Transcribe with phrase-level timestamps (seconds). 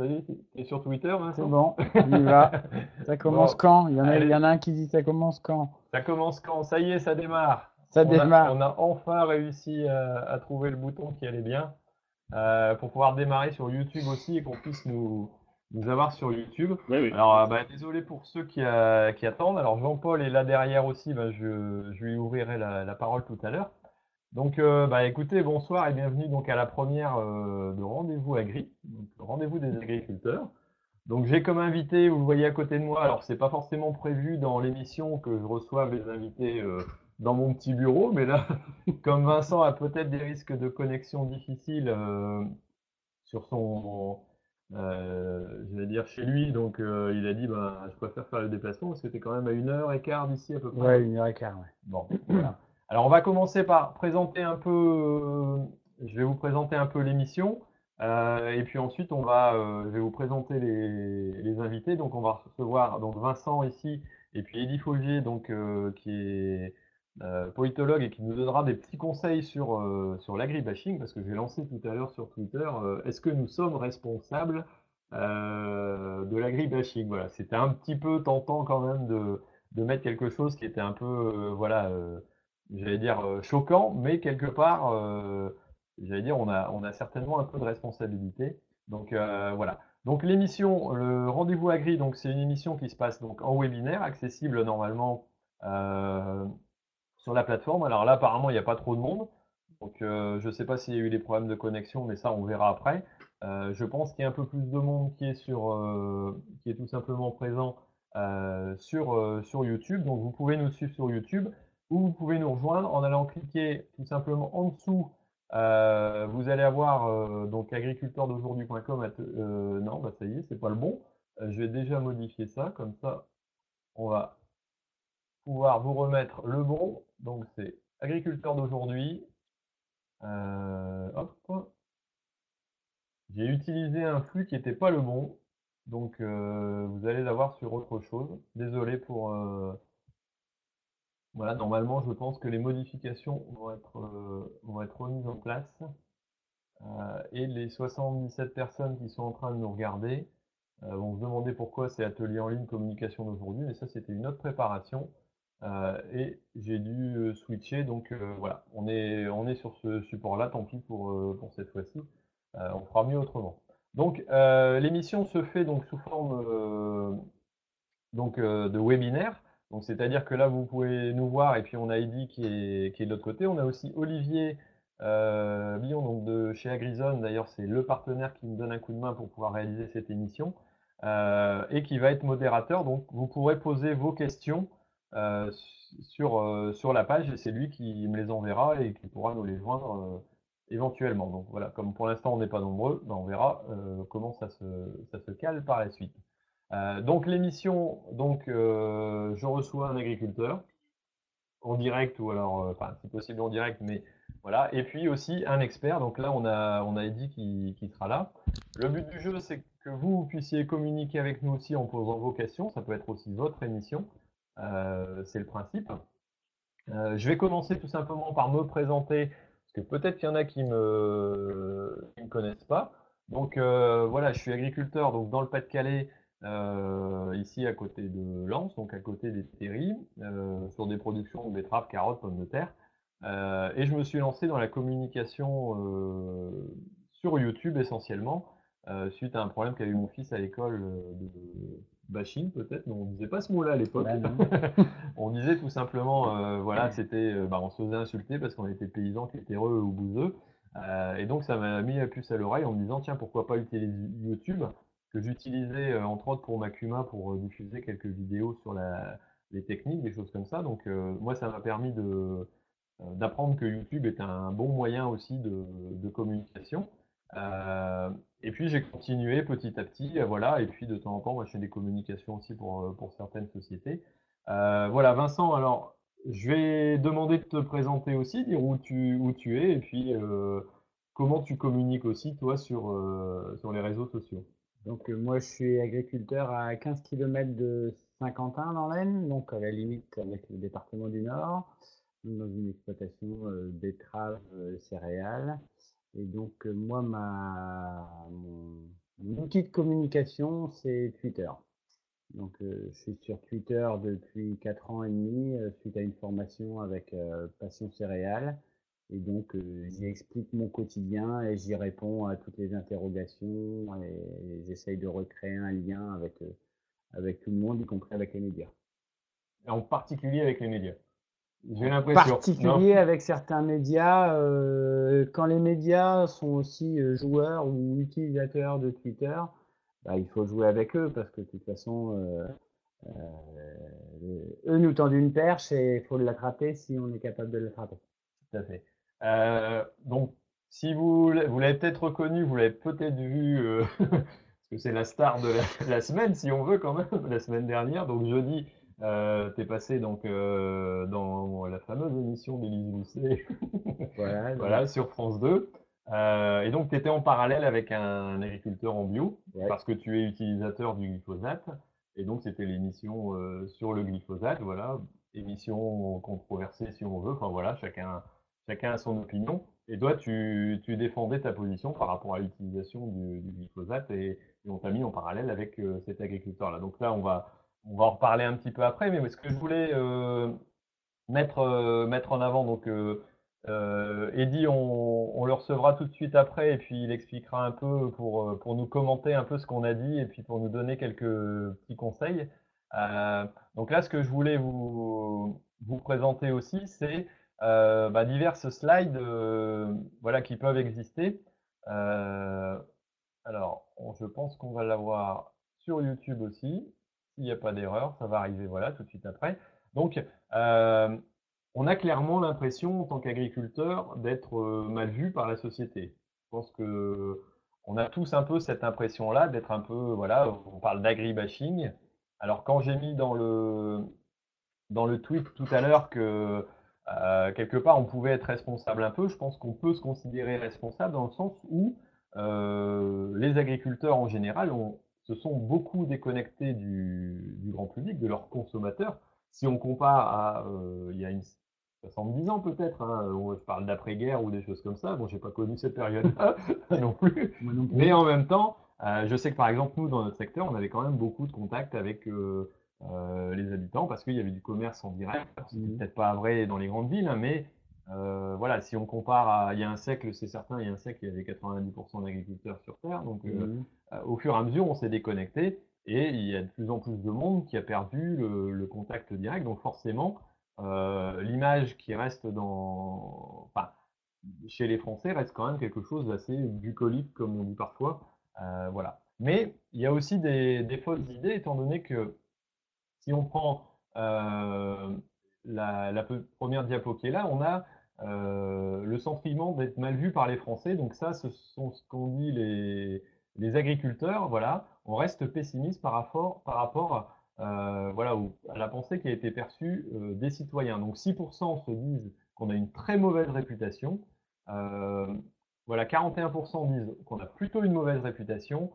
[0.00, 0.24] Salut,
[0.54, 2.50] t'es sur Twitter, C'est bon, on y va.
[3.04, 3.88] Ça commence Bon, quand?
[3.88, 4.24] Il y, en a, allez.
[4.24, 5.72] il y en a un qui dit ça commence quand?
[5.92, 6.62] Ça commence quand?
[6.62, 7.70] Ça y est, ça démarre.
[7.90, 8.54] Ça on a- démarre.
[8.56, 11.74] on a enfin réussi à, à trouver le bouton qui allait bien
[12.32, 15.30] euh, pour pouvoir démarrer sur YouTube aussi et qu'on puisse nous,
[15.72, 16.72] nous avoir sur YouTube.
[16.88, 17.12] Oui, oui.
[17.12, 19.58] Alors, euh, bah, désolé pour ceux qui, euh, qui attendent.
[19.58, 21.12] Alors, Jean-Paul est là derrière aussi.
[21.12, 23.68] bah, je, je lui ouvrirai la, la parole tout à l'heure.
[24.32, 28.70] Donc, euh, bah, écoutez, bonsoir et bienvenue donc à la première euh, de Rendez-vous Agri,
[29.18, 30.48] Rendez-vous des agriculteurs.
[31.06, 33.92] Donc, j'ai comme invité, vous le voyez à côté de moi, alors c'est pas forcément
[33.92, 36.78] prévu dans l'émission que je reçoive les invités euh,
[37.18, 38.46] dans mon petit bureau, mais là,
[39.02, 41.92] comme Vincent a peut-être des risques de connexion difficiles
[43.24, 44.20] sur son,
[44.72, 48.90] je vais dire chez lui, donc il a dit bah, je préfère faire le déplacement
[48.90, 50.86] parce que c'était quand même à une heure et quart d'ici à peu près.
[50.86, 51.58] Ouais, une heure et quart.
[51.58, 51.66] ouais.
[51.84, 52.56] Bon, voilà.
[52.90, 55.58] Alors on va commencer par présenter un peu, euh,
[56.04, 57.60] je vais vous présenter un peu l'émission,
[58.00, 61.94] euh, et puis ensuite on va, euh, je vais vous présenter les, invités.
[61.96, 64.02] Donc on va recevoir donc Vincent ici,
[64.34, 65.52] et puis Eddie Faugier, donc
[65.96, 66.74] qui est
[67.54, 69.80] politologue et qui nous donnera des petits conseils sur
[70.20, 72.68] sur l'agribashing, parce que j'ai lancé tout à l'heure sur Twitter,
[73.04, 74.64] est-ce que nous sommes responsables
[75.12, 77.08] de l'agribashing?
[77.08, 80.80] Voilà, c'était un petit peu tentant quand même de de mettre quelque chose qui était
[80.80, 81.90] un peu, voilà.
[82.74, 85.50] J'allais dire euh, choquant, mais quelque part, euh,
[86.02, 88.60] j'allais dire, on a, on a certainement un peu de responsabilité.
[88.88, 89.80] Donc euh, voilà.
[90.04, 94.02] Donc l'émission, le rendez-vous agri, donc c'est une émission qui se passe donc en webinaire,
[94.02, 95.26] accessible normalement
[97.18, 97.82] sur la plateforme.
[97.82, 99.28] Alors là, apparemment, il n'y a pas trop de monde.
[99.82, 102.32] Donc je ne sais pas s'il y a eu des problèmes de connexion, mais ça,
[102.32, 103.04] on verra après.
[103.42, 105.78] Je pense qu'il y a un peu plus de monde qui est sur,
[106.62, 107.76] qui est tout simplement présent
[108.78, 110.04] sur, sur YouTube.
[110.04, 111.50] Donc vous pouvez nous suivre sur YouTube
[111.90, 115.12] ou vous pouvez nous rejoindre en allant cliquer tout simplement en dessous.
[115.52, 119.12] Euh, vous allez avoir euh, donc agriculteurdaujourd'hui.com.
[119.18, 121.02] Euh, non, bah ça y est, c'est pas le bon.
[121.40, 123.26] Euh, je vais déjà modifier ça, comme ça,
[123.96, 124.38] on va
[125.44, 127.02] pouvoir vous remettre le bon.
[127.20, 129.24] Donc c'est agriculteur d'aujourd'hui.
[130.22, 131.36] Hop.
[133.34, 135.38] J'ai utilisé un flux qui n'était pas le bon.
[135.86, 138.38] Donc vous allez l'avoir sur autre chose.
[138.54, 139.32] Désolé pour.
[141.34, 145.82] Voilà, normalement, je pense que les modifications vont être, euh, remises en place.
[146.82, 150.28] Euh, et les 77 personnes qui sont en train de nous regarder
[150.82, 154.26] euh, vont se demander pourquoi c'est atelier en ligne communication d'aujourd'hui, mais ça c'était une
[154.26, 155.10] autre préparation.
[156.12, 160.78] Et j'ai dû switcher, donc voilà, on est, on est sur ce support-là, tant pis
[160.80, 162.00] pour, pour cette fois-ci.
[162.54, 163.60] On fera mieux autrement.
[163.92, 167.20] Donc l'émission se fait donc sous forme
[168.14, 169.42] donc, de webinaire.
[169.70, 173.04] Donc, c'est-à-dire que là, vous pouvez nous voir, et puis on a Eddy qui est,
[173.04, 173.46] de l'autre côté.
[173.46, 174.58] On a aussi Olivier
[175.02, 177.20] euh, Billon, donc de chez Agrizone.
[177.20, 180.10] D'ailleurs, c'est le partenaire qui me donne un coup de main pour pouvoir réaliser cette
[180.10, 180.54] émission,
[181.04, 182.84] euh, et qui va être modérateur.
[182.84, 184.68] Donc, vous pourrez poser vos questions
[185.14, 185.50] euh,
[186.00, 189.56] sur, la page, et c'est lui qui me les enverra et qui pourra nous les
[189.56, 190.22] joindre
[190.68, 191.28] éventuellement.
[191.28, 193.64] Donc, voilà, comme pour l'instant, on n'est pas nombreux, ben, on verra
[194.08, 196.16] comment ça se cale par la suite.
[196.72, 200.62] Euh, donc l'émission, donc euh, je reçois un agriculteur
[201.62, 204.04] en direct ou alors, euh, enfin c'est possible en direct, mais
[204.42, 204.72] voilà.
[204.72, 205.98] Et puis aussi un expert.
[205.98, 208.32] Donc là on a on a Eddy qui, qui sera là.
[208.76, 212.32] Le but du jeu c'est que vous puissiez communiquer avec nous aussi en posant vos
[212.32, 212.70] questions.
[212.70, 214.06] Ça peut être aussi votre émission.
[214.58, 215.90] Euh, c'est le principe.
[216.88, 220.44] Je vais commencer tout simplement par me présenter parce que peut-être qu'il y en a
[220.44, 222.92] qui me qui me connaissent pas.
[223.28, 226.08] Donc voilà, je suis agriculteur donc dans le Pas-de-Calais
[226.42, 231.48] euh, ici à côté de Lens, donc à côté des terries, euh, sur des productions
[231.48, 232.72] de betteraves, carottes, pommes de terre.
[233.24, 236.50] Euh, et je me suis lancé dans la communication euh,
[237.12, 238.46] sur YouTube essentiellement,
[239.10, 240.80] suite à un problème qu'a eu mon fils à l'école
[241.20, 241.30] de
[242.08, 244.08] bashing peut-être, mais on disait pas ce mot-là à l'époque.
[244.20, 244.72] Bah
[245.16, 249.28] on disait tout simplement, voilà, c'était, bah, on se faisait insulter parce qu'on était paysans
[249.28, 250.34] clétéreux ou bouseux.
[251.18, 253.58] Et donc ça m'a mis la puce à l'oreille en me disant, tiens, pourquoi pas
[253.58, 254.64] utiliser YouTube
[255.10, 259.18] que j'utilisais euh, entre autres pour Macuma pour euh, diffuser quelques vidéos sur la,
[259.50, 260.62] les techniques, des choses comme ça.
[260.62, 261.92] Donc euh, moi, ça m'a permis
[263.16, 266.88] d'apprendre que YouTube est un bon moyen aussi de, communication.
[268.42, 270.60] Et puis j'ai continué petit à petit, voilà.
[270.62, 274.02] Et puis de temps en temps, moi, je fais des communications aussi pour, certaines sociétés.
[274.46, 275.96] Voilà, Vincent, alors
[276.28, 280.12] je vais demander de te présenter aussi, dire où tu, où tu es et puis
[281.14, 282.94] comment tu communiques aussi, toi, sur,
[283.60, 284.44] sur les réseaux sociaux.
[284.86, 289.58] Donc euh, moi je suis agriculteur à 15 km de Saint-Quentin dans l'Aisne, donc à
[289.58, 291.74] la limite avec le département du Nord,
[292.24, 295.58] dans une exploitation euh, betteraves euh, céréales.
[296.18, 298.76] Et donc euh, moi ma mon,
[299.20, 301.48] mon outil de communication c'est Twitter.
[302.34, 307.12] Donc je suis sur Twitter depuis 4 ans et demi suite à une formation avec
[307.58, 308.56] Passion Céréales.
[309.12, 314.62] Et donc, euh, j'y explique mon quotidien et j'y réponds à toutes les interrogations et
[314.68, 316.56] j'essaye de recréer un lien avec, euh,
[317.14, 318.68] avec tout le monde, y compris avec les médias.
[319.66, 320.94] Et en particulier avec les médias.
[321.72, 322.22] J'ai En l'impression.
[322.36, 329.36] particulier avec certains médias, euh, quand les médias sont aussi joueurs ou utilisateurs de Twitter,
[330.04, 332.16] bah, il faut jouer avec eux parce que de toute façon,
[334.66, 337.96] eux nous tendent une perche et il faut l'attraper si on est capable de l'attraper.
[338.50, 338.82] Tout à fait.
[339.22, 340.34] Euh, donc,
[340.70, 345.04] si vous, vous l'avez peut-être reconnu, vous l'avez peut-être vu, euh, parce que c'est la
[345.04, 348.06] star de la, la semaine, si on veut quand même, la semaine dernière.
[348.06, 348.66] Donc, jeudi,
[349.02, 353.46] euh, t'es passé donc, euh, dans la fameuse émission d'Élise Lucet,
[354.58, 355.70] Voilà, sur France 2.
[356.12, 359.68] Euh, et donc, tu étais en parallèle avec un agriculteur en bio, ouais.
[359.68, 361.64] parce que tu es utilisateur du glyphosate.
[362.16, 364.98] Et donc, c'était l'émission euh, sur le glyphosate, voilà,
[365.34, 367.32] émission controversée si on veut.
[367.32, 368.22] Enfin, voilà, chacun,
[368.70, 369.64] chacun a son opinion.
[369.88, 374.90] Et toi, tu, défendais ta position par rapport à l'utilisation du, glyphosate et, on t'a
[374.90, 376.78] mis en parallèle avec euh, cet agriculteur-là.
[376.78, 377.50] Donc là, on va,
[377.84, 379.10] on va en reparler un petit peu après.
[379.10, 380.52] Mais ce que je voulais euh,
[381.28, 382.86] mettre, euh, mettre en avant, donc,
[383.66, 388.12] Eddy, on, on le recevra tout de suite après et puis il expliquera un peu
[388.12, 390.96] pour, pour nous commenter un peu ce qu'on a dit et puis pour nous donner
[390.98, 391.24] quelques
[391.80, 392.48] petits conseils.
[393.74, 397.26] Donc là, ce que je voulais vous, vous présenter aussi, c'est
[397.60, 401.42] bah, diverses slides euh, voilà, qui peuvent exister.
[401.88, 402.78] Euh,
[403.44, 403.86] alors,
[404.18, 406.92] je pense qu'on va l'avoir sur YouTube aussi.
[407.34, 409.58] S'il n'y a pas d'erreur, ça va arriver voilà, tout de suite après.
[409.94, 410.22] Donc,
[410.54, 411.16] euh,
[411.74, 416.14] on a clairement l'impression, en tant qu'agriculteur, d'être euh, mal vu par la société.
[416.44, 417.42] Je pense que
[417.84, 421.92] on a tous un peu cette impression-là, d'être un peu, voilà, on parle d'agribashing.
[422.38, 424.00] Alors, quand j'ai mis dans le,
[424.90, 426.66] dans le tweet tout à l'heure que
[427.18, 430.56] euh, quelque part on pouvait être responsable un peu, je pense qu'on peut se considérer
[430.56, 431.98] responsable dans le sens où
[432.36, 434.72] euh, les agriculteurs en général
[435.24, 439.18] se sont beaucoup déconnectés du, du grand public, de leurs consommateurs.
[439.50, 441.42] Si on compare à euh, il y a une
[442.02, 445.16] 70 ans peut-être, hein, on- je parle d'après-guerre ou des choses comme ça.
[445.16, 446.56] Bon, j'ai pas connu cette période-là
[447.00, 447.54] non plus.
[447.60, 447.96] Moi non plus.
[447.96, 448.76] Mais en même temps,
[449.26, 451.52] je sais que par exemple, nous, dans notre secteur, on avait quand même beaucoup de
[451.52, 452.26] contacts avec
[453.02, 455.48] euh, les habitants parce qu'il y avait du commerce en direct.
[455.68, 455.96] C'était Mhm.
[455.98, 457.66] peut-être pas vrai dans les grandes villes, hein, mais
[458.10, 460.90] euh, voilà, si on compare à il y a un siècle, c'est certain, il y
[460.90, 463.22] a un siècle, il y avait 90% d'agriculteurs sur Terre.
[463.22, 463.84] Donc, euh, Mhm.
[464.12, 466.90] euh, au fur et à mesure, on s'est déconnecté et il y a de plus
[466.90, 469.64] en plus de monde qui a perdu le, le contact direct.
[469.64, 470.38] Donc, forcément,
[470.78, 473.90] l'image qui reste dans, enfin,
[474.66, 478.20] chez les Français reste quand même quelque chose d'assez bucolique, comme on dit parfois.
[478.92, 479.20] Voilà.
[479.38, 482.34] Mais il y a aussi des, des fausses idées, étant donné que
[483.20, 483.86] si on prend
[484.16, 485.16] euh,
[485.64, 486.26] la,
[486.58, 487.84] première diapo qui est là, on a
[488.22, 490.94] euh, le sentiment d'être mal vu par les Français.
[490.94, 493.22] Donc ça, ce sont ce qu'ont dit les,
[493.76, 494.48] agriculteurs.
[494.48, 496.62] Voilà, on reste pessimiste par rapport,
[497.60, 498.12] euh,
[498.68, 500.98] à la pensée qui a été perçue des citoyens.
[500.98, 504.20] Donc 6% se disent qu'on a une très mauvaise réputation.
[504.66, 508.90] Voilà, 41% disent qu'on a plutôt une mauvaise réputation,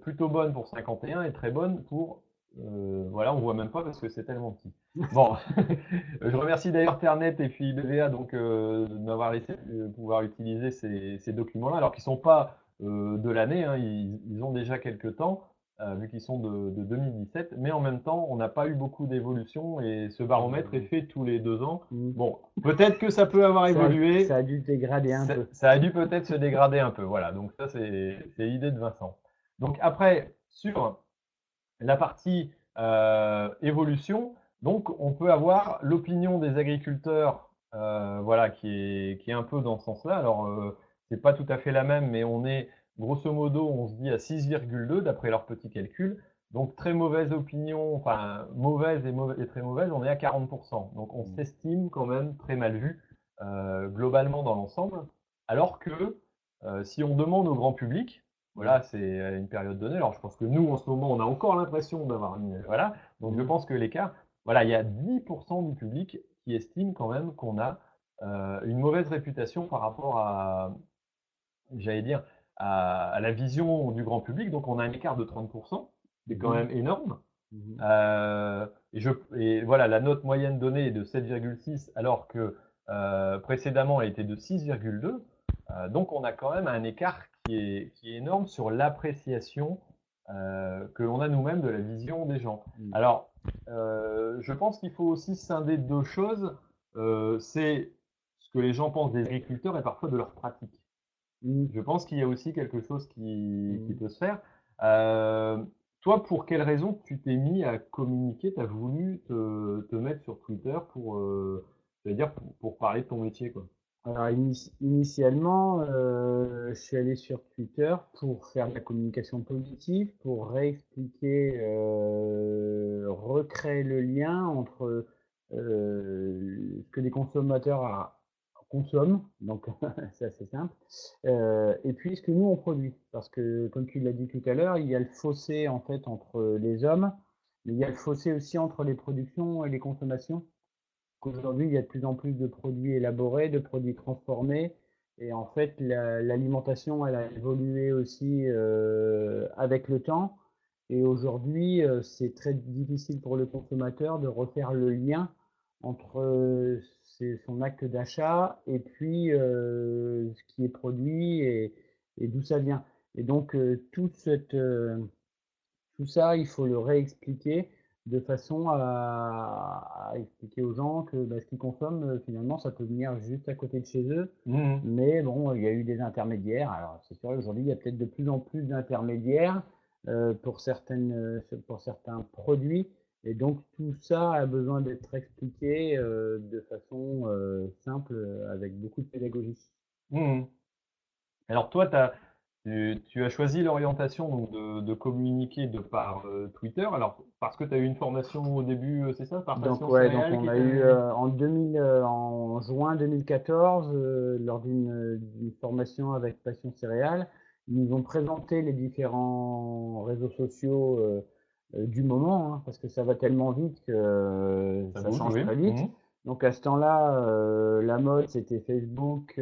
[0.00, 2.22] plutôt bonne pour 51 et très bonne pour
[2.58, 4.72] euh, voilà, on voit même pas parce que c'est tellement petit.
[5.12, 5.36] Bon,
[6.20, 10.70] je remercie d'ailleurs Ternet et puis BVA donc euh, de m'avoir laissé euh, pouvoir utiliser
[10.70, 14.78] ces, ces documents-là, alors qu'ils sont pas euh, de l'année, hein, ils, ils ont déjà
[14.78, 15.44] quelques temps,
[15.96, 19.06] vu qu'ils sont de, de 2017, mais en même temps, on n'a pas eu beaucoup
[19.06, 21.80] d'évolution et ce baromètre est fait tous les deux ans.
[21.90, 22.12] Mhm.
[22.12, 24.26] Bon, peut-être que ça peut avoir Ça a- évolué.
[24.26, 25.46] Ça a dû dégrader un Ça, peu.
[25.52, 27.02] ça a dû peut-être se dégrader un peu.
[27.02, 29.16] Voilà, donc ça, c'est c'est l'idée de Vincent.
[29.58, 30.98] Donc après, sur
[31.80, 39.18] la partie euh, évolution, donc on peut avoir l'opinion des agriculteurs, euh, voilà, qui est,
[39.22, 40.16] qui est un peu dans ce sens-là.
[40.16, 40.76] Alors, euh,
[41.08, 42.68] c'est pas tout à fait la même, mais on est
[42.98, 46.22] grosso modo, on se dit à 6,2 d'après leur petit calcul.
[46.52, 50.94] Donc très mauvaise opinion, enfin mauvaise et, mauvaise et très mauvaise, on est à 40%.
[50.94, 51.34] Donc on Mm.
[51.36, 53.00] s'estime quand même très mal vu
[53.42, 55.06] euh, globalement dans l'ensemble.
[55.48, 56.18] Alors que
[56.64, 58.22] euh, si on demande au grand public,
[58.54, 59.96] voilà, c'est à une période donnée.
[59.96, 62.60] Alors je pense que nous, en ce moment, on a encore l'impression d'avoir une.
[62.66, 62.94] Voilà.
[63.20, 63.46] Donc je Mm.
[63.46, 64.12] pense que l'écart.
[64.44, 67.78] voilà, il y a 10% du public qui estime quand même qu'on a
[68.64, 70.74] une mauvaise réputation par rapport à,
[71.76, 72.22] j'allais dire,
[72.56, 74.50] à, la vision du grand public.
[74.50, 75.88] Donc, on a un écart de 30%,
[76.28, 76.54] c'est quand mmh.
[76.54, 77.18] même énorme.
[77.52, 77.82] Mmh.
[78.92, 82.56] et, je, et voilà, la note moyenne donnée est de 7,6, alors que
[83.42, 85.22] précédemment, elle était de 6,2.
[85.90, 89.80] donc, on a quand même un écart qui est, qui est énorme sur l'appréciation
[90.28, 92.62] euh, que l'on a nous-mêmes de la vision des gens.
[92.78, 92.94] Mm.
[92.94, 93.30] Alors,
[93.68, 96.56] euh, je pense qu'il faut aussi scinder deux choses.
[96.96, 97.90] Euh, c'est
[98.38, 100.78] ce que les gens pensent des agriculteurs et parfois de leur pratique.
[101.42, 101.66] Mm.
[101.72, 103.96] Je pense qu'il y a aussi quelque chose qui, mm.
[103.96, 104.40] peut se faire.
[106.00, 110.40] toi, pour quelle raison tu t'es mis à communiquer, tu as voulu te, mettre sur
[110.42, 111.20] Twitter pour,
[112.06, 113.66] dire, pour, pour, parler de ton métier quoi?
[114.04, 114.30] Alors,
[114.80, 123.06] initialement, euh, je suis allé sur Twitter pour faire la communication positive, pour réexpliquer, euh,
[123.10, 125.06] recréer le lien entre
[125.52, 128.16] euh, ce que les consommateurs
[128.70, 129.66] consomment, donc
[130.14, 130.74] c'est assez simple,
[131.84, 132.94] et puis ce que nous on produit.
[133.12, 135.80] Parce que, comme tu l'as dit tout à l'heure, il y a le fossé en
[135.80, 137.12] fait entre les hommes,
[137.66, 140.46] mais il y a le fossé aussi entre les productions et les consommations.
[141.22, 144.74] Aujourd'hui, il y a de plus en plus de produits élaborés, de produits transformés.
[145.18, 150.38] Et en fait, l'alimentation, elle a évolué aussi euh, avec le temps.
[150.88, 155.30] Et aujourd'hui, euh, c'est très difficile pour le consommateur de refaire le lien
[155.82, 156.80] entre euh,
[157.44, 161.74] son acte d'achat et puis ce qui est produit et,
[162.18, 162.82] d'où ça vient.
[163.14, 163.54] Et donc,
[163.92, 164.10] tout
[166.06, 167.68] ça, il faut le réexpliquer
[168.06, 172.84] de façon à, expliquer aux gens que bah, ce qu'ils consomment, euh, finalement, ça peut
[172.84, 174.32] venir juste à côté de chez eux.
[174.46, 176.70] Mmh Mais bon, il y a eu des intermédiaires.
[176.70, 179.62] Alors, c'est sûr, aujourd'hui, il y a peut-être de plus en plus d'intermédiaires
[180.08, 182.88] euh, pour, certaines, euh, pour certains produits.
[183.22, 187.30] Et donc, tout ça a besoin d'être expliqué de façon
[187.84, 188.14] simple,
[188.50, 189.58] avec beaucoup de pédagogie.
[190.10, 190.44] Mmh
[191.50, 192.14] Alors, toi, tu as
[193.08, 194.48] tu, as choisi l'orientation
[194.82, 196.86] de, communiquer de par euh, Twitter.
[196.92, 199.80] Alors, parce que tu as eu une formation au début, euh, c'est ça par Donc,
[199.88, 203.92] ouais, donc on a eu euh, en, 2000, en juin 2014,
[204.40, 205.20] lors d'une
[205.60, 207.28] formation avec Passion Céréales,
[207.68, 211.24] ils nous ont présenté les différents réseaux sociaux
[211.74, 215.82] du moment, hein, parce que ça va tellement vite que ça, change très vite.
[215.82, 215.90] Mmh.
[216.26, 219.40] Donc à ce temps-là, la mode c'était Facebook,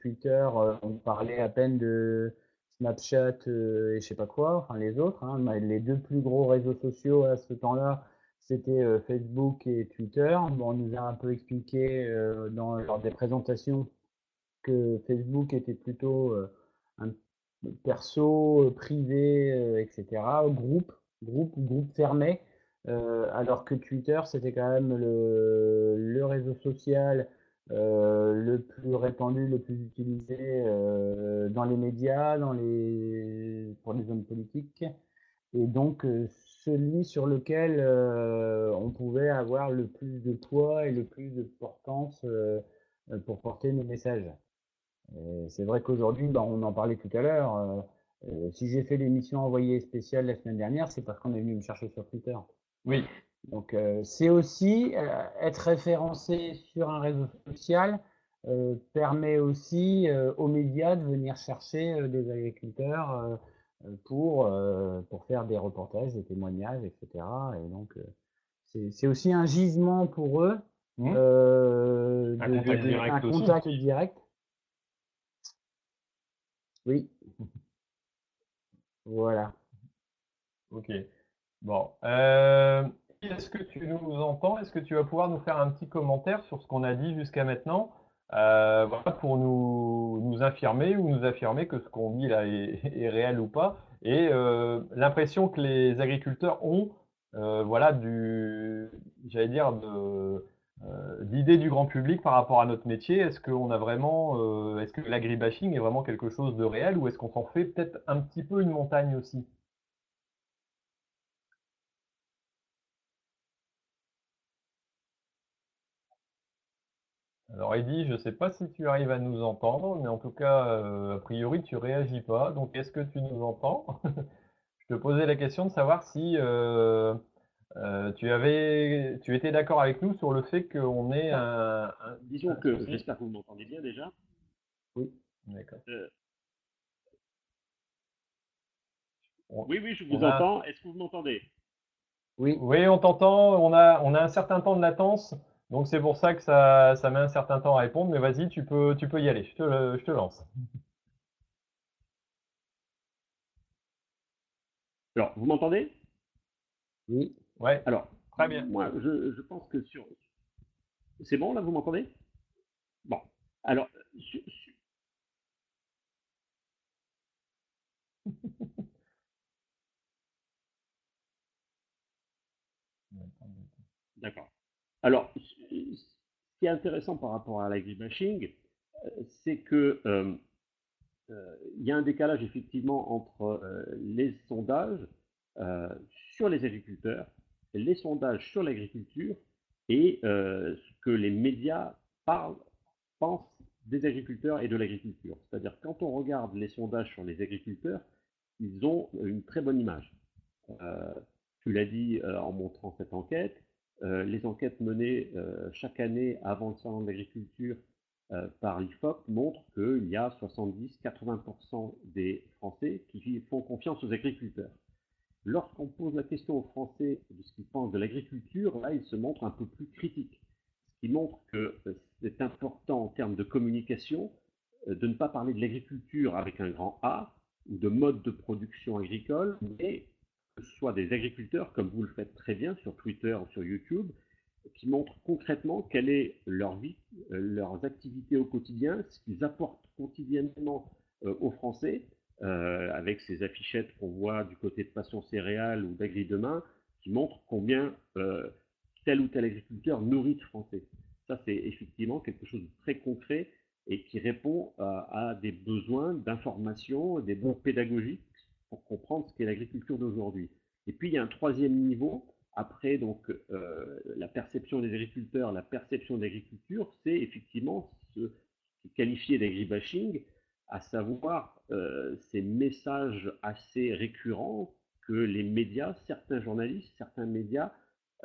[0.00, 0.48] Twitter,
[0.82, 2.34] on parlait à peine de
[2.78, 5.24] Snapchat euh, et je sais pas quoi, enfin les autres.
[5.24, 8.04] Hein, les deux plus gros réseaux sociaux à ce temps-là,
[8.40, 10.36] c'était euh, Facebook et Twitter.
[10.60, 13.88] On nous a un peu expliqué euh, dans, lors des présentations
[14.62, 16.34] que Facebook était plutôt
[16.98, 17.12] un
[17.84, 20.92] perso, privé, etc., groupe,
[21.22, 22.42] groupe, groupe fermé,
[22.86, 27.28] alors que Twitter, c'était quand même le, le réseau social
[27.70, 34.10] euh, le plus répandu, le plus utilisé euh, dans les médias, dans les, pour les
[34.10, 34.84] hommes politiques,
[35.52, 37.80] et donc euh, celui sur lequel
[38.74, 42.24] on pouvait avoir le plus de poids et le plus de portance
[43.24, 44.30] pour porter nos messages.
[45.48, 47.86] C'est vrai qu'aujourd'hui, bah, on en parlait tout à l'heure,
[48.50, 51.62] si j'ai fait l'émission envoyée spéciale la semaine dernière, c'est parce qu'on est venu me
[51.62, 52.36] chercher sur Twitter.
[52.84, 53.04] Oui,
[53.50, 57.98] donc, euh, c'est aussi euh, être référencé sur un réseau social
[58.46, 63.38] euh, permet aussi aux médias de venir chercher des agriculteurs
[64.04, 64.50] pour,
[65.10, 67.24] pour faire des reportages, des témoignages, etc.
[67.60, 67.94] Et donc,
[68.90, 70.58] c'est aussi un gisement pour eux,
[70.98, 71.14] mmh.
[71.14, 74.18] de, un contact, direct, un contact direct.
[76.86, 77.10] Oui.
[79.04, 79.52] voilà.
[80.70, 80.90] Ok.
[81.60, 81.90] Bon.
[83.22, 84.58] Est-ce que tu nous entends?
[84.58, 87.14] Est-ce que tu vas pouvoir nous faire un petit commentaire sur ce qu'on a dit
[87.14, 87.90] jusqu'à maintenant?
[88.34, 88.86] Euh,
[89.20, 93.48] pour nous, nous affirmer ou nous affirmer que ce qu'on dit là est, réel ou
[93.48, 93.76] pas.
[94.02, 96.90] Et euh, l'impression que les agriculteurs ont
[97.34, 98.88] euh, voilà du
[99.26, 100.46] j'allais dire de
[101.56, 103.18] du grand public par rapport à notre métier.
[103.18, 107.18] Est-ce qu'on a vraiment est-ce que l'agribashing est vraiment quelque chose de réel ou est-ce
[107.18, 109.44] qu'on s'en fait peut-être un petit peu une montagne aussi?
[117.58, 120.30] Alors Eddy, je ne sais pas si tu arrives à nous entendre, mais en tout
[120.30, 122.52] cas, euh, a priori, tu réagis pas.
[122.52, 124.00] Donc, est-ce que tu nous entends?
[124.88, 127.14] Je te posais la question de savoir si euh,
[127.76, 132.54] euh, tu avais, tu étais d'accord avec nous sur le fait qu'on ait un, Disons
[132.54, 134.12] que, j'espère que vous m'entendez bien déjà.
[134.94, 135.12] Oui.
[135.48, 135.80] D'accord.
[139.50, 140.62] Oui, oui, je vous entends.
[140.62, 141.42] Est-ce que vous m'entendez?
[142.38, 142.56] Oui.
[142.60, 143.60] Oui, on t'entend.
[143.62, 145.34] On a, on a un certain temps de latence.
[145.70, 148.10] Donc c'est pour ça que ça, ça met un certain temps à répondre.
[148.10, 149.44] Mais vas-y, tu peux, tu peux y aller.
[149.44, 150.44] Je te, je te lance.
[155.16, 155.92] Alors, vous m'entendez?
[157.08, 157.36] Oui.
[157.58, 157.82] Ouais.
[157.86, 158.64] Alors, très bien.
[158.66, 160.06] Moi, je, je pense que sur.
[161.22, 162.08] C'est bon là, vous m'entendez?
[163.06, 163.20] Bon.
[163.64, 163.88] Alors,
[174.16, 174.50] D'accord.
[175.02, 175.32] Alors,
[175.96, 178.50] ce qui est intéressant par rapport à l'agribashing,
[179.04, 179.10] euh,
[179.44, 180.34] c'est que euh,
[181.30, 183.60] euh, il y a un décalage effectivement entre
[184.00, 185.06] les sondages
[186.36, 187.26] sur les agriculteurs,
[187.74, 189.36] les sondages sur l'agriculture
[189.88, 192.56] et ce que les médias parlent,
[193.18, 193.52] pensent
[193.86, 195.36] des agriculteurs et de l'agriculture.
[195.50, 198.00] C'est-à-dire quand on regarde les sondages sur les agriculteurs,
[198.60, 200.14] ils ont une très bonne image.
[201.62, 203.60] tu l'as dit en montrant cette enquête,
[204.02, 207.76] les enquêtes menées euh, chaque année avant le salon de l'agriculture
[208.32, 214.70] euh, par l'IFOP montrent qu'il y a 70-80% des Français qui font confiance aux agriculteurs.
[215.44, 219.16] Lorsqu'on pose la question aux Français de ce qu'ils pensent de l'agriculture, là, ils se
[219.16, 220.40] montrent un peu plus critiques.
[220.94, 221.78] Ce qui montre que
[222.20, 224.30] c'est important en termes de communication
[224.86, 227.34] de ne pas parler de l'agriculture avec un grand A
[227.70, 230.06] ou de mode de production agricole, mais
[230.58, 233.62] que ce soit des agriculteurs, comme vous le faites très bien sur Twitter ou sur
[233.62, 234.10] YouTube,
[234.74, 236.96] qui montrent concrètement quelle est leur vie,
[237.30, 240.90] euh, leurs activités au quotidien, ce qu'ils apportent quotidiennement
[241.24, 242.02] euh, aux Français,
[242.42, 246.64] euh, avec ces affichettes qu'on voit du côté de Passion Céréales ou d'Agri Demain,
[247.02, 247.94] qui montrent combien
[249.04, 250.82] tel ou tel agriculteur nourrit le Français.
[251.28, 253.52] Ça, c'est effectivement quelque chose de très concret
[253.86, 258.27] et qui répond à, à des besoins d'information, des bons pédagogiques
[258.68, 260.50] pour comprendre ce qu'est l'agriculture d'aujourd'hui.
[260.86, 265.52] Et puis il y a un troisième niveau, après donc euh, la perception des agriculteurs,
[265.52, 270.22] la perception de l'agriculture, c'est effectivement ce qui est qualifié d'agribashing,
[270.68, 274.74] à savoir euh, ces messages assez récurrents
[275.06, 277.72] que les médias, certains journalistes, certains médias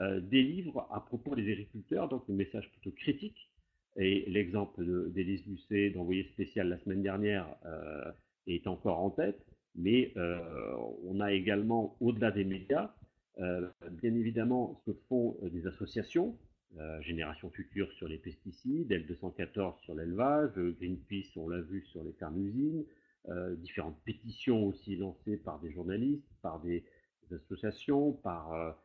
[0.02, 3.50] euh, délivrent à propos des agriculteurs, donc des messages plutôt critiques.
[3.96, 7.48] Et l'exemple d'Élise Lucet d'envoyé spécial la semaine dernière
[8.48, 12.94] est encore en tête mais euh, on a également, au-delà des médias,
[13.40, 16.38] euh, bien évidemment ce que font euh, des associations,
[17.02, 22.84] Génération Future sur les pesticides, L214 sur l'élevage, Greenpeace, on l'a vu, sur les fermes-usines,
[23.58, 26.84] différentes pétitions aussi lancées par des journalistes, par des,
[27.32, 28.76] associations, par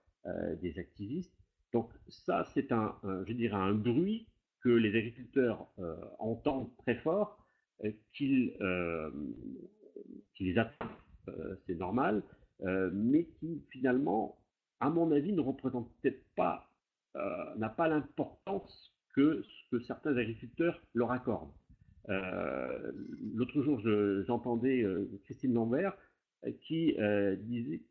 [0.61, 1.33] des activistes.
[1.73, 2.95] Donc ça, c'est un,
[3.27, 4.29] je dirais, un bruit
[4.61, 5.67] que les agriculteurs
[6.19, 7.43] entendent très fort,
[8.13, 8.55] qu'ils
[10.39, 10.87] qui les attend,
[11.29, 12.23] euh, c'est normal,
[12.63, 14.39] euh, mais qui finalement,
[14.81, 16.71] à mon avis, ne représente peut-être pas,
[17.17, 21.53] euh, n'a pas l'importance que ce que certains agriculteurs leur accordent.
[23.35, 23.81] L'autre jour,
[24.27, 24.83] j'entendais
[25.25, 25.95] Christine Lambert
[26.63, 26.97] qui
[27.41, 27.83] disait,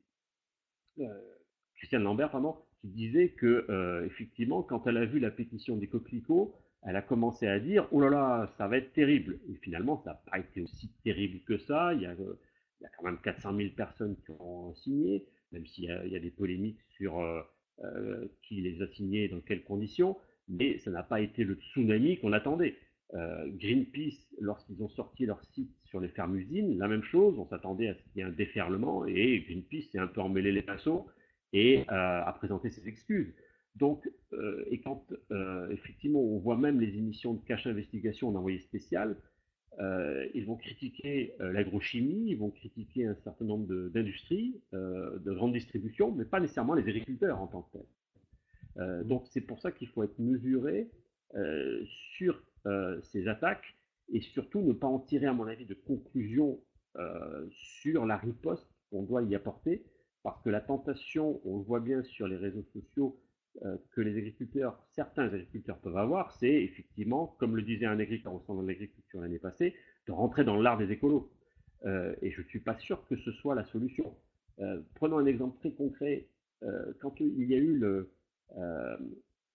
[1.75, 6.55] Christiane Lambert, pardon, qui disait que effectivement, quand elle a vu la pétition des coquelicots,
[6.83, 9.39] elle a commencé à dire Oh là là, ça va être terrible.
[9.49, 11.93] Et finalement, ça n'a pas été aussi terrible que ça.
[11.93, 16.19] Il y, a, quand même 400 000 personnes qui ont signé, même s'il y, a
[16.19, 17.41] des polémiques sur euh,
[17.83, 20.17] euh, qui les a signés et dans quelles conditions.
[20.47, 22.77] Mais ça n'a pas été le tsunami qu'on attendait.
[23.13, 27.89] Euh, Greenpeace, lorsqu'ils ont sorti leur site sur les fermes-usines, la même chose, on s'attendait
[27.89, 31.07] à ce qu'il y ait un déferlement et Greenpeace s'est un peu emmêlé les pinceaux
[31.53, 33.33] et a présenté ses excuses.
[33.77, 38.35] Donc, euh, et quand euh, effectivement on voit même les émissions de cache investigation en
[38.35, 39.17] envoyé spécial,
[39.79, 46.11] euh, ils vont critiquer l'agrochimie, ils vont critiquer un certain nombre d'industries, de, grande distribution,
[46.11, 49.07] mais pas nécessairement les agriculteurs en tant que tels.
[49.07, 50.89] donc c'est pour ça qu'il faut être mesuré
[51.85, 52.41] sur
[53.03, 53.75] ces attaques
[54.11, 56.59] et surtout ne pas en tirer, à mon avis, de conclusion
[57.51, 59.83] sur la riposte qu'on doit y apporter,
[60.23, 63.19] parce que la tentation, on le voit bien sur les réseaux sociaux,
[63.91, 68.39] que les agriculteurs, certains agriculteurs peuvent avoir, c'est effectivement, comme le disait un agriculteur au
[68.41, 69.75] centre de l'agriculture l'année passée,
[70.07, 71.31] de rentrer dans l'art des écolos.
[71.85, 74.15] Euh, et je ne suis pas sûr que ce soit la solution.
[74.59, 76.27] Euh, prenons un exemple très concret.
[76.99, 77.79] quand il y a eu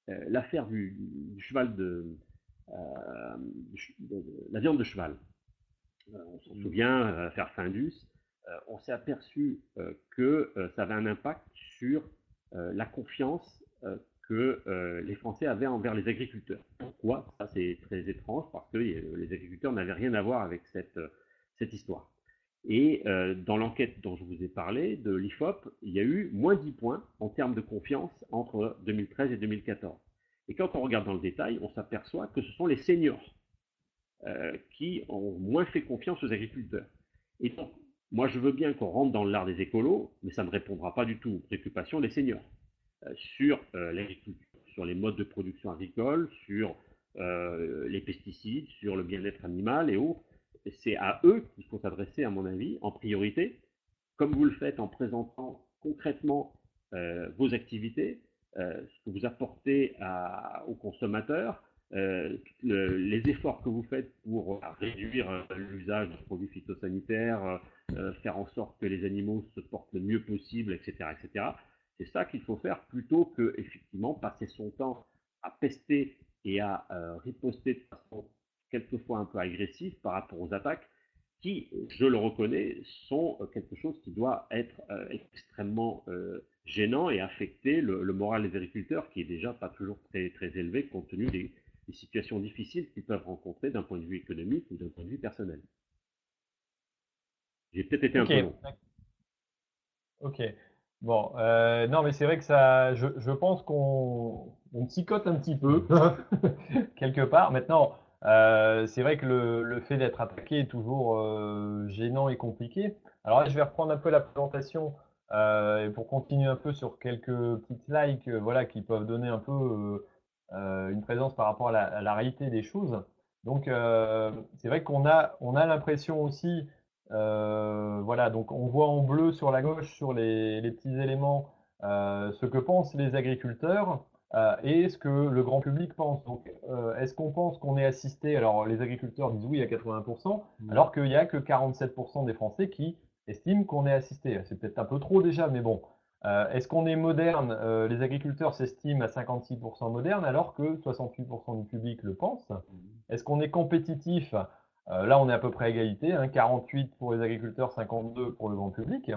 [0.06, 0.96] l'affaire du,
[1.38, 2.16] cheval de,
[4.50, 5.16] la viande de cheval,
[6.12, 6.62] on s'en mmh.
[6.62, 8.08] souvient, l'affaire Findus,
[8.68, 9.60] on s'est aperçu
[10.10, 12.08] que ça avait un impact sur
[12.52, 13.61] la confiance euh,
[14.28, 16.62] que euh, les Français avaient envers les agriculteurs.
[16.78, 17.26] Pourquoi?
[17.38, 21.08] Ça, c'est très étrange parce que les agriculteurs n'avaient rien à voir avec cette, euh,
[21.60, 22.10] histoire.
[22.64, 26.30] Et euh, dans l'enquête dont je vous ai parlé, de l'IFOP, il y a eu
[26.32, 29.96] moins 10 points en termes de confiance entre 2013 et 2014.
[30.48, 33.34] Et quand on regarde dans le détail, on s'aperçoit que ce sont les seniors
[34.26, 36.86] euh, qui ont moins fait confiance aux agriculteurs.
[37.38, 37.72] Et donc,
[38.10, 41.04] moi, je veux bien qu'on rentre dans l'art des écolos, mais ça ne répondra pas
[41.04, 42.61] du tout aux préoccupations des seniors euh,
[43.14, 46.76] sur l'agriculture, sur les modes de production agricole, sur
[47.16, 50.22] les pesticides, sur le bien-être animal et autres
[50.70, 53.60] c'est à eux qu'il faut s'adresser, à mon avis, en priorité,
[54.16, 56.54] comme vous le faites en présentant concrètement
[56.94, 58.20] euh, vos activités,
[58.58, 59.96] euh, ce que vous apportez
[60.66, 61.62] aux consommateurs,
[61.94, 67.60] euh, les efforts que vous faites pour réduire l'usage de produits phytosanitaires,
[68.22, 71.46] faire en sorte que les animaux se portent le mieux possible, etc., etc.
[71.98, 75.06] C'est ça qu'il faut faire plutôt que effectivement passer son temps
[75.42, 76.86] à pester et à
[77.24, 78.28] riposter de façon
[78.70, 80.88] quelquefois un peu agressif par rapport aux attaques
[81.42, 87.10] qui, je le reconnais, sont euh, quelque chose qui doit être euh, extrêmement euh, gênant
[87.10, 91.08] et affecter le, moral des agriculteurs, qui est déjà pas toujours très, très élevé compte
[91.08, 91.52] tenu des,
[91.92, 95.18] situations difficiles qu'ils peuvent rencontrer d'un point de vue économique ou d'un point de vue
[95.18, 95.60] personnel.
[97.74, 98.56] J'ai peut-être été un peu long.
[100.20, 100.40] Ok.
[101.02, 101.32] Bon,
[101.88, 105.86] non, mais c'est vrai que ça, je, je pense qu'on on psychote un petit peu
[106.96, 107.50] quelque part.
[107.50, 107.92] Maintenant,
[108.24, 112.96] euh, c'est vrai que le, fait d'être attaqué est toujours euh, gênant et compliqué.
[113.24, 114.94] Alors là, je vais reprendre un peu la présentation
[115.32, 120.04] euh, pour continuer un peu sur quelques petites likes voilà, qui peuvent donner un peu
[120.54, 123.02] une présence par rapport à la, réalité des choses.
[123.44, 123.70] Donc,
[124.56, 126.68] c'est vrai qu'on a, on a l'impression aussi,
[127.10, 131.48] voilà, donc on voit en bleu sur la gauche, sur les, les petits éléments,
[131.82, 134.04] ce que pensent les agriculteurs.
[134.34, 136.24] Euh, et ce que le grand public pense.
[136.24, 138.36] Donc, euh, est-ce qu'on pense qu'on est assisté?
[138.36, 140.70] Alors, les agriculteurs disent oui à 80%, mmh.
[140.70, 142.96] alors qu'il n'y a que 47% des Français qui
[143.28, 144.40] estiment qu'on est assisté.
[144.44, 145.82] C'est peut-être un peu trop déjà, mais bon.
[146.24, 147.58] Euh, est-ce qu'on est moderne?
[147.88, 152.48] Les agriculteurs s'estiment à 56% moderne, alors que 68% du public le pense.
[152.48, 152.62] Mmh.
[153.10, 154.34] Est-ce qu'on est compétitif?
[154.88, 158.48] Là, on est à peu près à égalité, 48 hein, pour les agriculteurs, 52 pour
[158.48, 159.12] le grand public.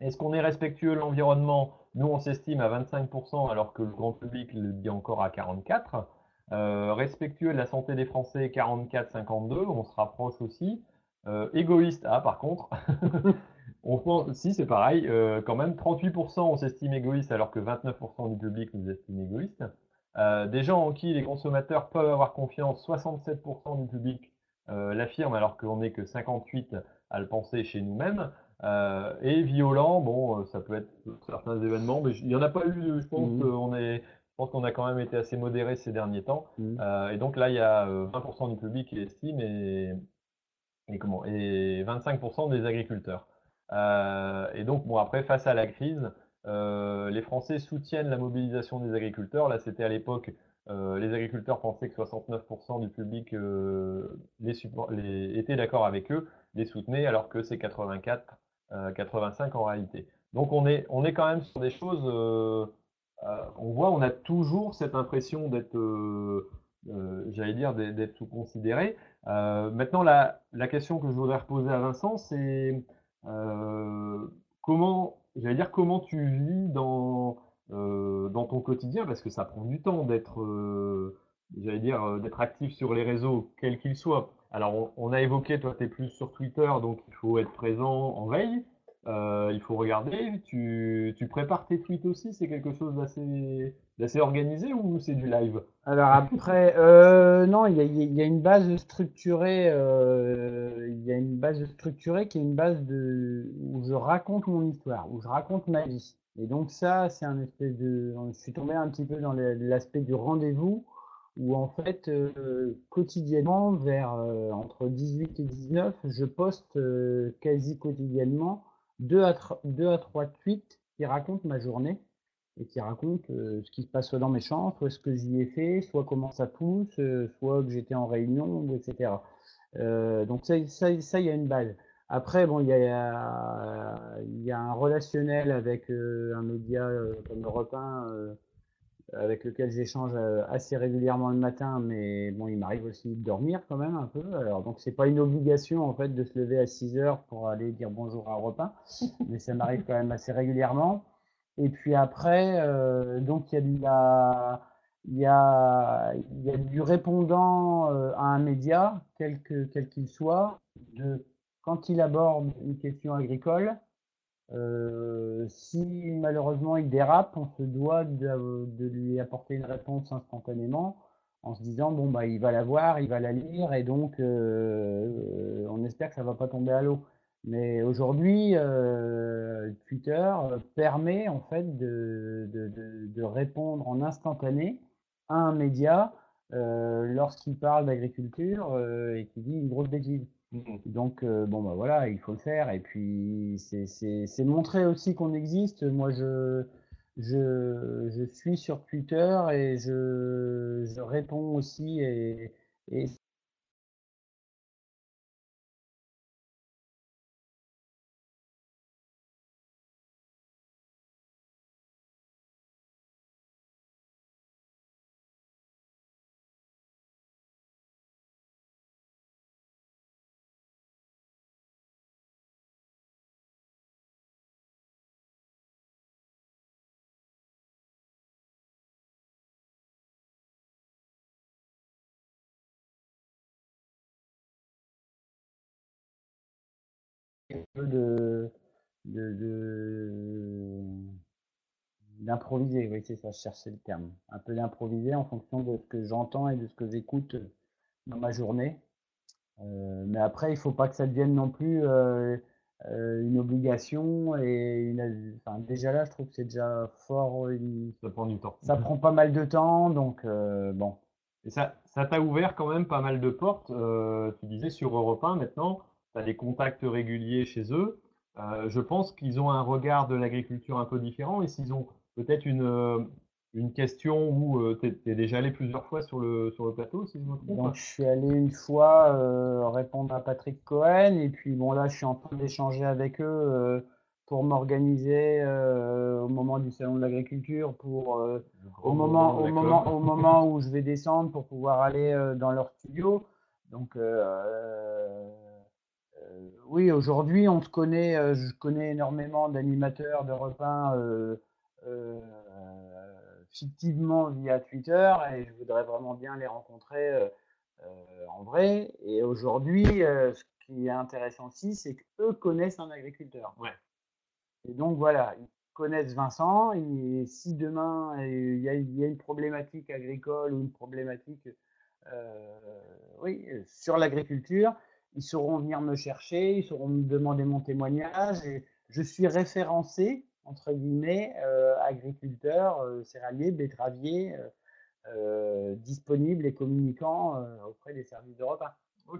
[0.00, 1.74] Est-ce qu'on est respectueux de l'environnement?
[1.94, 6.04] Nous, on s'estime à 25%, alors que le grand public le dit encore à 44%.
[6.52, 10.84] Euh, respectueux de la santé des Français, 44-52, on se rapproche aussi.
[11.26, 12.68] Euh, égoïste, ah par contre,
[13.84, 18.32] on pense, si c'est pareil, euh, quand même 38% on s'estime égoïste alors que 29%
[18.32, 19.64] du public nous estime égoïste.
[20.50, 24.31] des gens en qui les consommateurs peuvent avoir confiance, 67% du public
[24.68, 26.76] l'affirment alors qu'on n'est que 58
[27.10, 28.30] à le penser chez nous-mêmes.
[28.64, 30.88] Euh, et violent, bon, euh, ça peut être
[31.26, 33.40] certains événements, mais il n'y en a pas eu, je pense mmh.
[33.40, 36.46] qu'on est, je pense qu'on a quand même été assez modéré ces derniers temps.
[36.58, 36.76] Mmh.
[36.80, 39.92] Euh, et donc là, il y a 20% du public qui estime et,
[40.88, 43.26] et comment, et 25% des agriculteurs.
[43.72, 46.12] et donc, bon, après, face à la crise,
[46.44, 49.48] les Français soutiennent la mobilisation des agriculteurs.
[49.48, 50.30] Là, c'était à l'époque,
[50.68, 53.34] les agriculteurs pensaient que 69% du public
[54.90, 58.38] les, était d'accord avec eux, les soutenait, alors que c'est 84
[58.94, 60.06] 85 euh, en réalité.
[60.32, 62.66] Donc on est, on est quand même sur des choses, euh,
[63.24, 65.76] euh, on voit, on a toujours cette impression d'être,
[67.32, 68.96] j'allais dire, d'être sous-considéré.
[69.26, 72.82] maintenant, la, la, question que je voudrais reposer à Vincent, c'est
[74.62, 77.36] comment, j'allais dire, comment tu vis dans,
[77.70, 80.44] dans ton quotidien, parce que ça prend du temps d'être,
[81.58, 84.32] j'allais dire, d'être actif sur les réseaux, quels qu'ils soient.
[84.50, 87.90] Alors, on, a évoqué, toi, tu es plus sur Twitter, donc il faut être présent
[87.90, 88.64] en veille.
[89.06, 90.40] Il faut regarder.
[90.44, 92.34] Tu, prépares tes tweets aussi?
[92.34, 92.94] C'est quelque chose
[93.98, 95.62] d'assez organisé ou c'est du live?
[95.84, 99.66] Alors après, euh, non, il y a, une base structurée.
[99.66, 105.10] Il y a une base structurée qui est une base où je raconte mon histoire,
[105.10, 106.14] où je raconte ma vie.
[106.38, 108.14] Et donc ça, c'est un espèce de.
[108.32, 110.84] Je suis tombé un petit peu dans l'aspect du rendez-vous
[111.36, 117.78] où en fait euh, quotidiennement vers euh, entre 18 et 19 je poste euh, quasi
[117.78, 118.64] quotidiennement
[118.98, 121.98] deux à, deux à trois tweets qui racontent ma journée
[122.60, 125.40] et qui racontent ce qui se passe soit dans mes champs, soit ce que j'y
[125.40, 127.00] ai fait, soit comment ça pousse,
[127.38, 129.10] soit que j'étais en réunion, etc.
[129.74, 131.74] donc ça, ça, ça, il y a une base.
[132.14, 136.88] Après, bon, il y a, il y a un relationnel avec un média
[137.26, 138.36] comme Europe 1
[139.14, 143.60] avec lequel j'échange euh, assez régulièrement le matin, mais bon, il m'arrive aussi de dormir
[143.68, 144.22] quand même un peu.
[144.36, 147.48] Alors, donc, c'est pas une obligation en fait de se lever à 6 heures pour
[147.48, 148.74] aller dire bonjour à repas,
[149.28, 151.04] mais ça m'arrive quand même assez régulièrement.
[151.58, 154.62] Et puis après, euh, donc il y a de la,
[155.04, 159.90] il y a, il y a du répondant euh, à un média, quel que quel
[159.90, 160.60] qu'il soit,
[160.94, 161.22] de
[161.62, 163.76] quand il aborde une question agricole,
[164.52, 170.96] euh, si malheureusement il dérape, on se doit de, lui apporter une réponse instantanément
[171.42, 174.20] en se disant bon bah il va la voir, il va la lire et donc
[174.20, 177.04] euh, on espère que ça va pas tomber à l'eau.
[177.44, 180.32] Mais aujourd'hui, euh, Twitter
[180.76, 184.80] permet en fait de, de, répondre en instantané
[185.28, 186.12] à un média
[186.52, 190.26] euh, lorsqu'il parle d'agriculture euh, et qu'il dit une grosse bêtise.
[190.52, 195.14] Mmh donc euh, bon bah voilà, il faut le faire et puis c'est montrer aussi
[195.14, 195.82] qu'on existe.
[195.82, 196.66] Moi je
[198.32, 202.00] suis sur Twitter et je, réponds aussi
[242.22, 244.10] d'improviser, oui, c'est ça, je cherchais le terme.
[244.30, 247.36] Un peu d'improviser en fonction de ce que j'entends et de ce que j'écoute
[248.06, 248.80] dans ma journée.
[249.60, 252.36] Euh, mais après, il ne faut pas que ça devienne non plus euh,
[252.86, 254.34] euh, une obligation.
[254.36, 254.96] Et
[255.44, 257.48] enfin, déjà là, je trouve que c'est déjà fort.
[258.00, 258.56] ça prend du temps.
[258.62, 260.96] Ça prend pas mal de temps, donc bon.
[261.44, 263.72] Et ça, ça t'a ouvert quand même pas mal de portes.
[264.38, 265.80] tu disais sur Europe 1 maintenant
[266.12, 268.00] tu as des contacts réguliers chez eux.
[268.38, 271.86] Euh, je pense qu'ils ont un regard de l'agriculture un peu différent et s'ils ont
[272.16, 272.98] peut-être une, euh,
[273.54, 277.06] une question où euh, tu es, déjà allé plusieurs fois sur le, sur le plateau,
[277.06, 277.56] si je me trompe.
[277.56, 281.96] Donc, je suis allé une fois répondre à Patrick Cohen et puis bon, là, je
[281.96, 283.84] suis en train d'échanger avec eux
[284.26, 288.20] pour m'organiser au moment du salon de l'agriculture, pour
[288.82, 292.70] au moment, au moment, au moment où je vais descendre pour pouvoir aller dans leur
[292.70, 293.26] studio.
[293.70, 293.96] Donc,
[296.32, 301.36] euh, oui, aujourd'hui, on se connaît, euh, je connais énormément d'animateurs de repas euh,
[303.50, 307.30] fictivement via Twitter et je voudrais vraiment bien les rencontrer
[308.28, 308.92] en vrai.
[309.02, 313.54] Et aujourd'hui, ce qui est intéressant aussi, c'est qu'eux connaissent un agriculteur.
[313.58, 313.70] Ouais.
[314.68, 316.72] Et donc voilà, ils connaissent Vincent.
[316.72, 321.48] Et si demain il y, a, une problématique agricole ou une problématique
[323.22, 324.74] oui, sur l'agriculture,
[325.14, 328.44] ils sauront venir me chercher, ils sauront me demander mon témoignage.
[328.46, 334.48] Et je suis référencé, entre guillemets, euh, agriculteur, euh, céréalier, betteravier, euh,
[335.08, 338.76] euh disponible et communiquant euh, auprès des services de repas.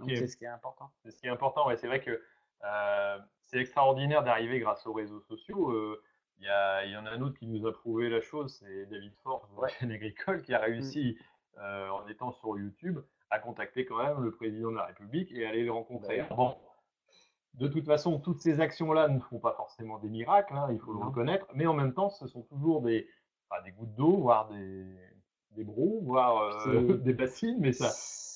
[0.07, 0.91] C'est ce qui est important.
[1.03, 1.75] C'est ce qui est important, ouais.
[1.75, 2.21] C'est vrai que
[3.41, 5.97] c'est extraordinaire d'arriver grâce aux réseaux sociaux.
[6.39, 9.13] Il y, y, en a un autre qui nous a prouvé la chose, c'est David
[9.23, 9.69] Force, ouais.
[9.81, 11.17] agricole, qui a réussi
[11.57, 11.61] mmh.
[11.61, 15.63] en étant sur YouTube à contacter quand même le président de la République et aller
[15.63, 16.23] le rencontrer.
[16.29, 16.55] Bon,
[17.53, 20.93] de toute façon, toutes ces actions-là ne font pas forcément des miracles, hein, il faut
[20.93, 23.07] le reconnaître, mais en même temps, ce sont toujours des,
[23.63, 24.85] des gouttes d'eau, voire des,
[25.55, 27.91] des brous, voire euh, des bassines, mais ça,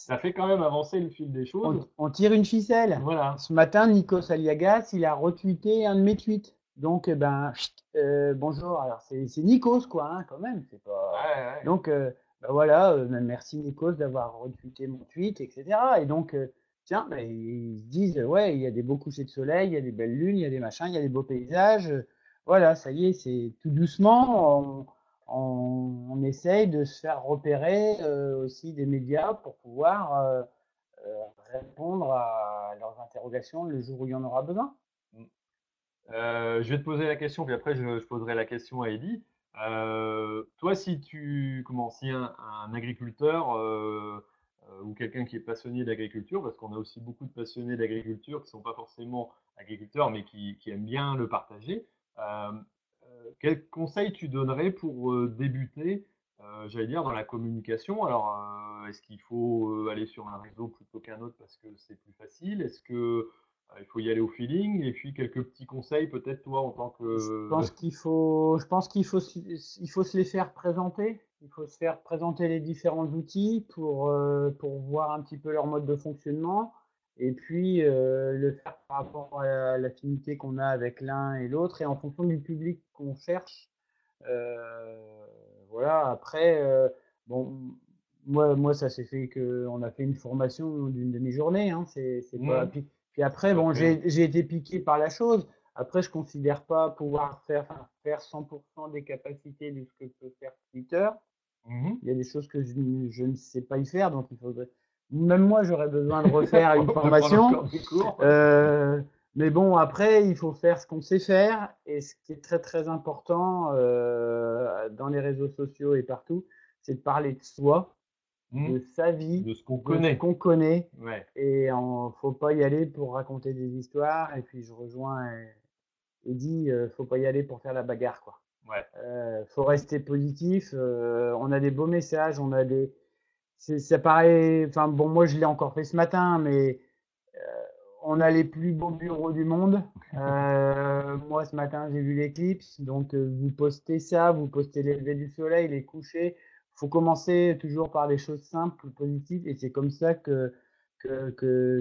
[0.08, 1.86] ça fait quand même avancer le fil des choses.
[1.98, 2.98] On, tire une ficelle.
[3.04, 3.36] Voilà.
[3.40, 6.56] Ce matin, Nikos Aliagas, il a retweeté un de mes tweets.
[6.78, 7.52] Donc, eh ben,
[7.98, 8.80] euh, bonjour.
[8.80, 10.64] Alors, c'est Nikos, quoi, hein, quand même.
[10.70, 11.62] C'est pas.
[11.66, 15.66] Donc, euh, ben voilà, euh, merci Nikos d'avoir retweeté mon tweet, etc.
[16.00, 16.34] Et donc,
[16.88, 19.74] tiens, ben, ils se disent, ouais, il y a des beaux couchers de soleil, il
[19.74, 21.24] y a des belles lunes, il y a des machins, il y a des beaux
[21.24, 21.94] paysages.
[22.46, 24.88] voilà, ça y est, c'est tout doucement,
[25.28, 30.46] on, on, essaye de se faire repérer euh, aussi des médias pour pouvoir
[31.54, 34.76] répondre à leurs interrogations le jour où il y en aura besoin.
[36.10, 39.24] je vais te poser la question, puis après je, poserai la question à Eddy.
[39.66, 42.34] Euh, toi, si tu, comment, si un,
[42.74, 44.26] agriculteur euh, euh,
[44.84, 48.48] ou quelqu'un qui est passionné d'agriculture, parce qu'on a aussi beaucoup de passionnés d'agriculture qui
[48.48, 51.86] ne sont pas forcément agriculteurs, mais qui, aiment bien le partager,
[53.40, 56.06] quel conseil tu donnerais pour débuter,
[56.68, 58.04] j'allais dire, dans la communication?
[58.06, 58.36] Alors,
[58.88, 62.70] est-ce qu'il faut aller sur un réseau plutôt qu'un autre parce que c'est plus facile?
[63.80, 66.90] Il faut y aller au feeling et puis quelques petits conseils peut-être toi en tant
[66.90, 71.22] que je pense qu'il faut je pense qu'il faut il faut se les faire présenter.
[71.44, 75.52] Il faut se faire présenter les différents outils pour euh, pour voir un petit peu
[75.52, 76.74] leur mode de fonctionnement
[77.18, 81.82] et puis euh, le faire par rapport à l'affinité qu'on a avec l'un et l'autre
[81.82, 83.70] et en fonction du public qu'on cherche
[84.28, 85.28] euh,
[85.70, 86.08] voilà.
[86.08, 86.60] Après
[87.28, 87.76] bon
[88.26, 92.22] moi moi ça s'est fait que on a fait une formation d'une demi-journée hein, c'est
[92.24, 92.88] c'est pas Puis
[93.24, 95.48] après, bon, j'ai été piqué par la chose.
[95.76, 97.68] Après, je considère pas pouvoir faire,
[98.04, 101.08] faire 100% des capacités de ce que peut faire Twitter.
[101.66, 102.74] Mmh il y a des choses que je,
[103.10, 104.70] je, ne sais pas y faire, donc il faudrait.
[105.12, 107.66] Même moi, j'aurais besoin de refaire une formation.
[108.22, 109.02] Euh,
[109.36, 111.70] mais bon, après, il faut faire ce qu'on sait faire.
[111.86, 116.46] Et ce qui est très, très important euh, dans les réseaux sociaux et partout,
[116.82, 117.97] c'est de parler de soi,
[118.52, 118.74] mmh.
[118.74, 120.18] de sa vie, de ce qu'on connaît.
[120.18, 120.90] qu'on connaît.
[121.36, 124.36] Et il ne faut pas y aller pour raconter des histoires.
[124.38, 125.30] Et puis, je rejoins
[126.26, 128.40] et, dit, euh, faut pas y aller pour faire la bagarre, quoi.
[128.70, 128.86] Ouais.
[128.98, 130.74] Euh, faut rester positif.
[130.74, 132.94] Euh, on a des beaux messages, on a des.
[133.60, 134.66] Ça paraît.
[134.68, 136.80] Enfin bon, moi je l'ai encore fait ce matin, mais
[137.36, 137.64] euh,
[138.04, 139.84] on a les plus beaux bureaux du monde.
[140.14, 144.96] Euh, moi ce matin j'ai vu l'éclipse, donc euh, vous postez ça, vous postez les
[144.96, 146.38] levées du soleil, les couchers.
[146.78, 150.54] Faut commencer toujours par des choses simples, positives, et c'est comme ça que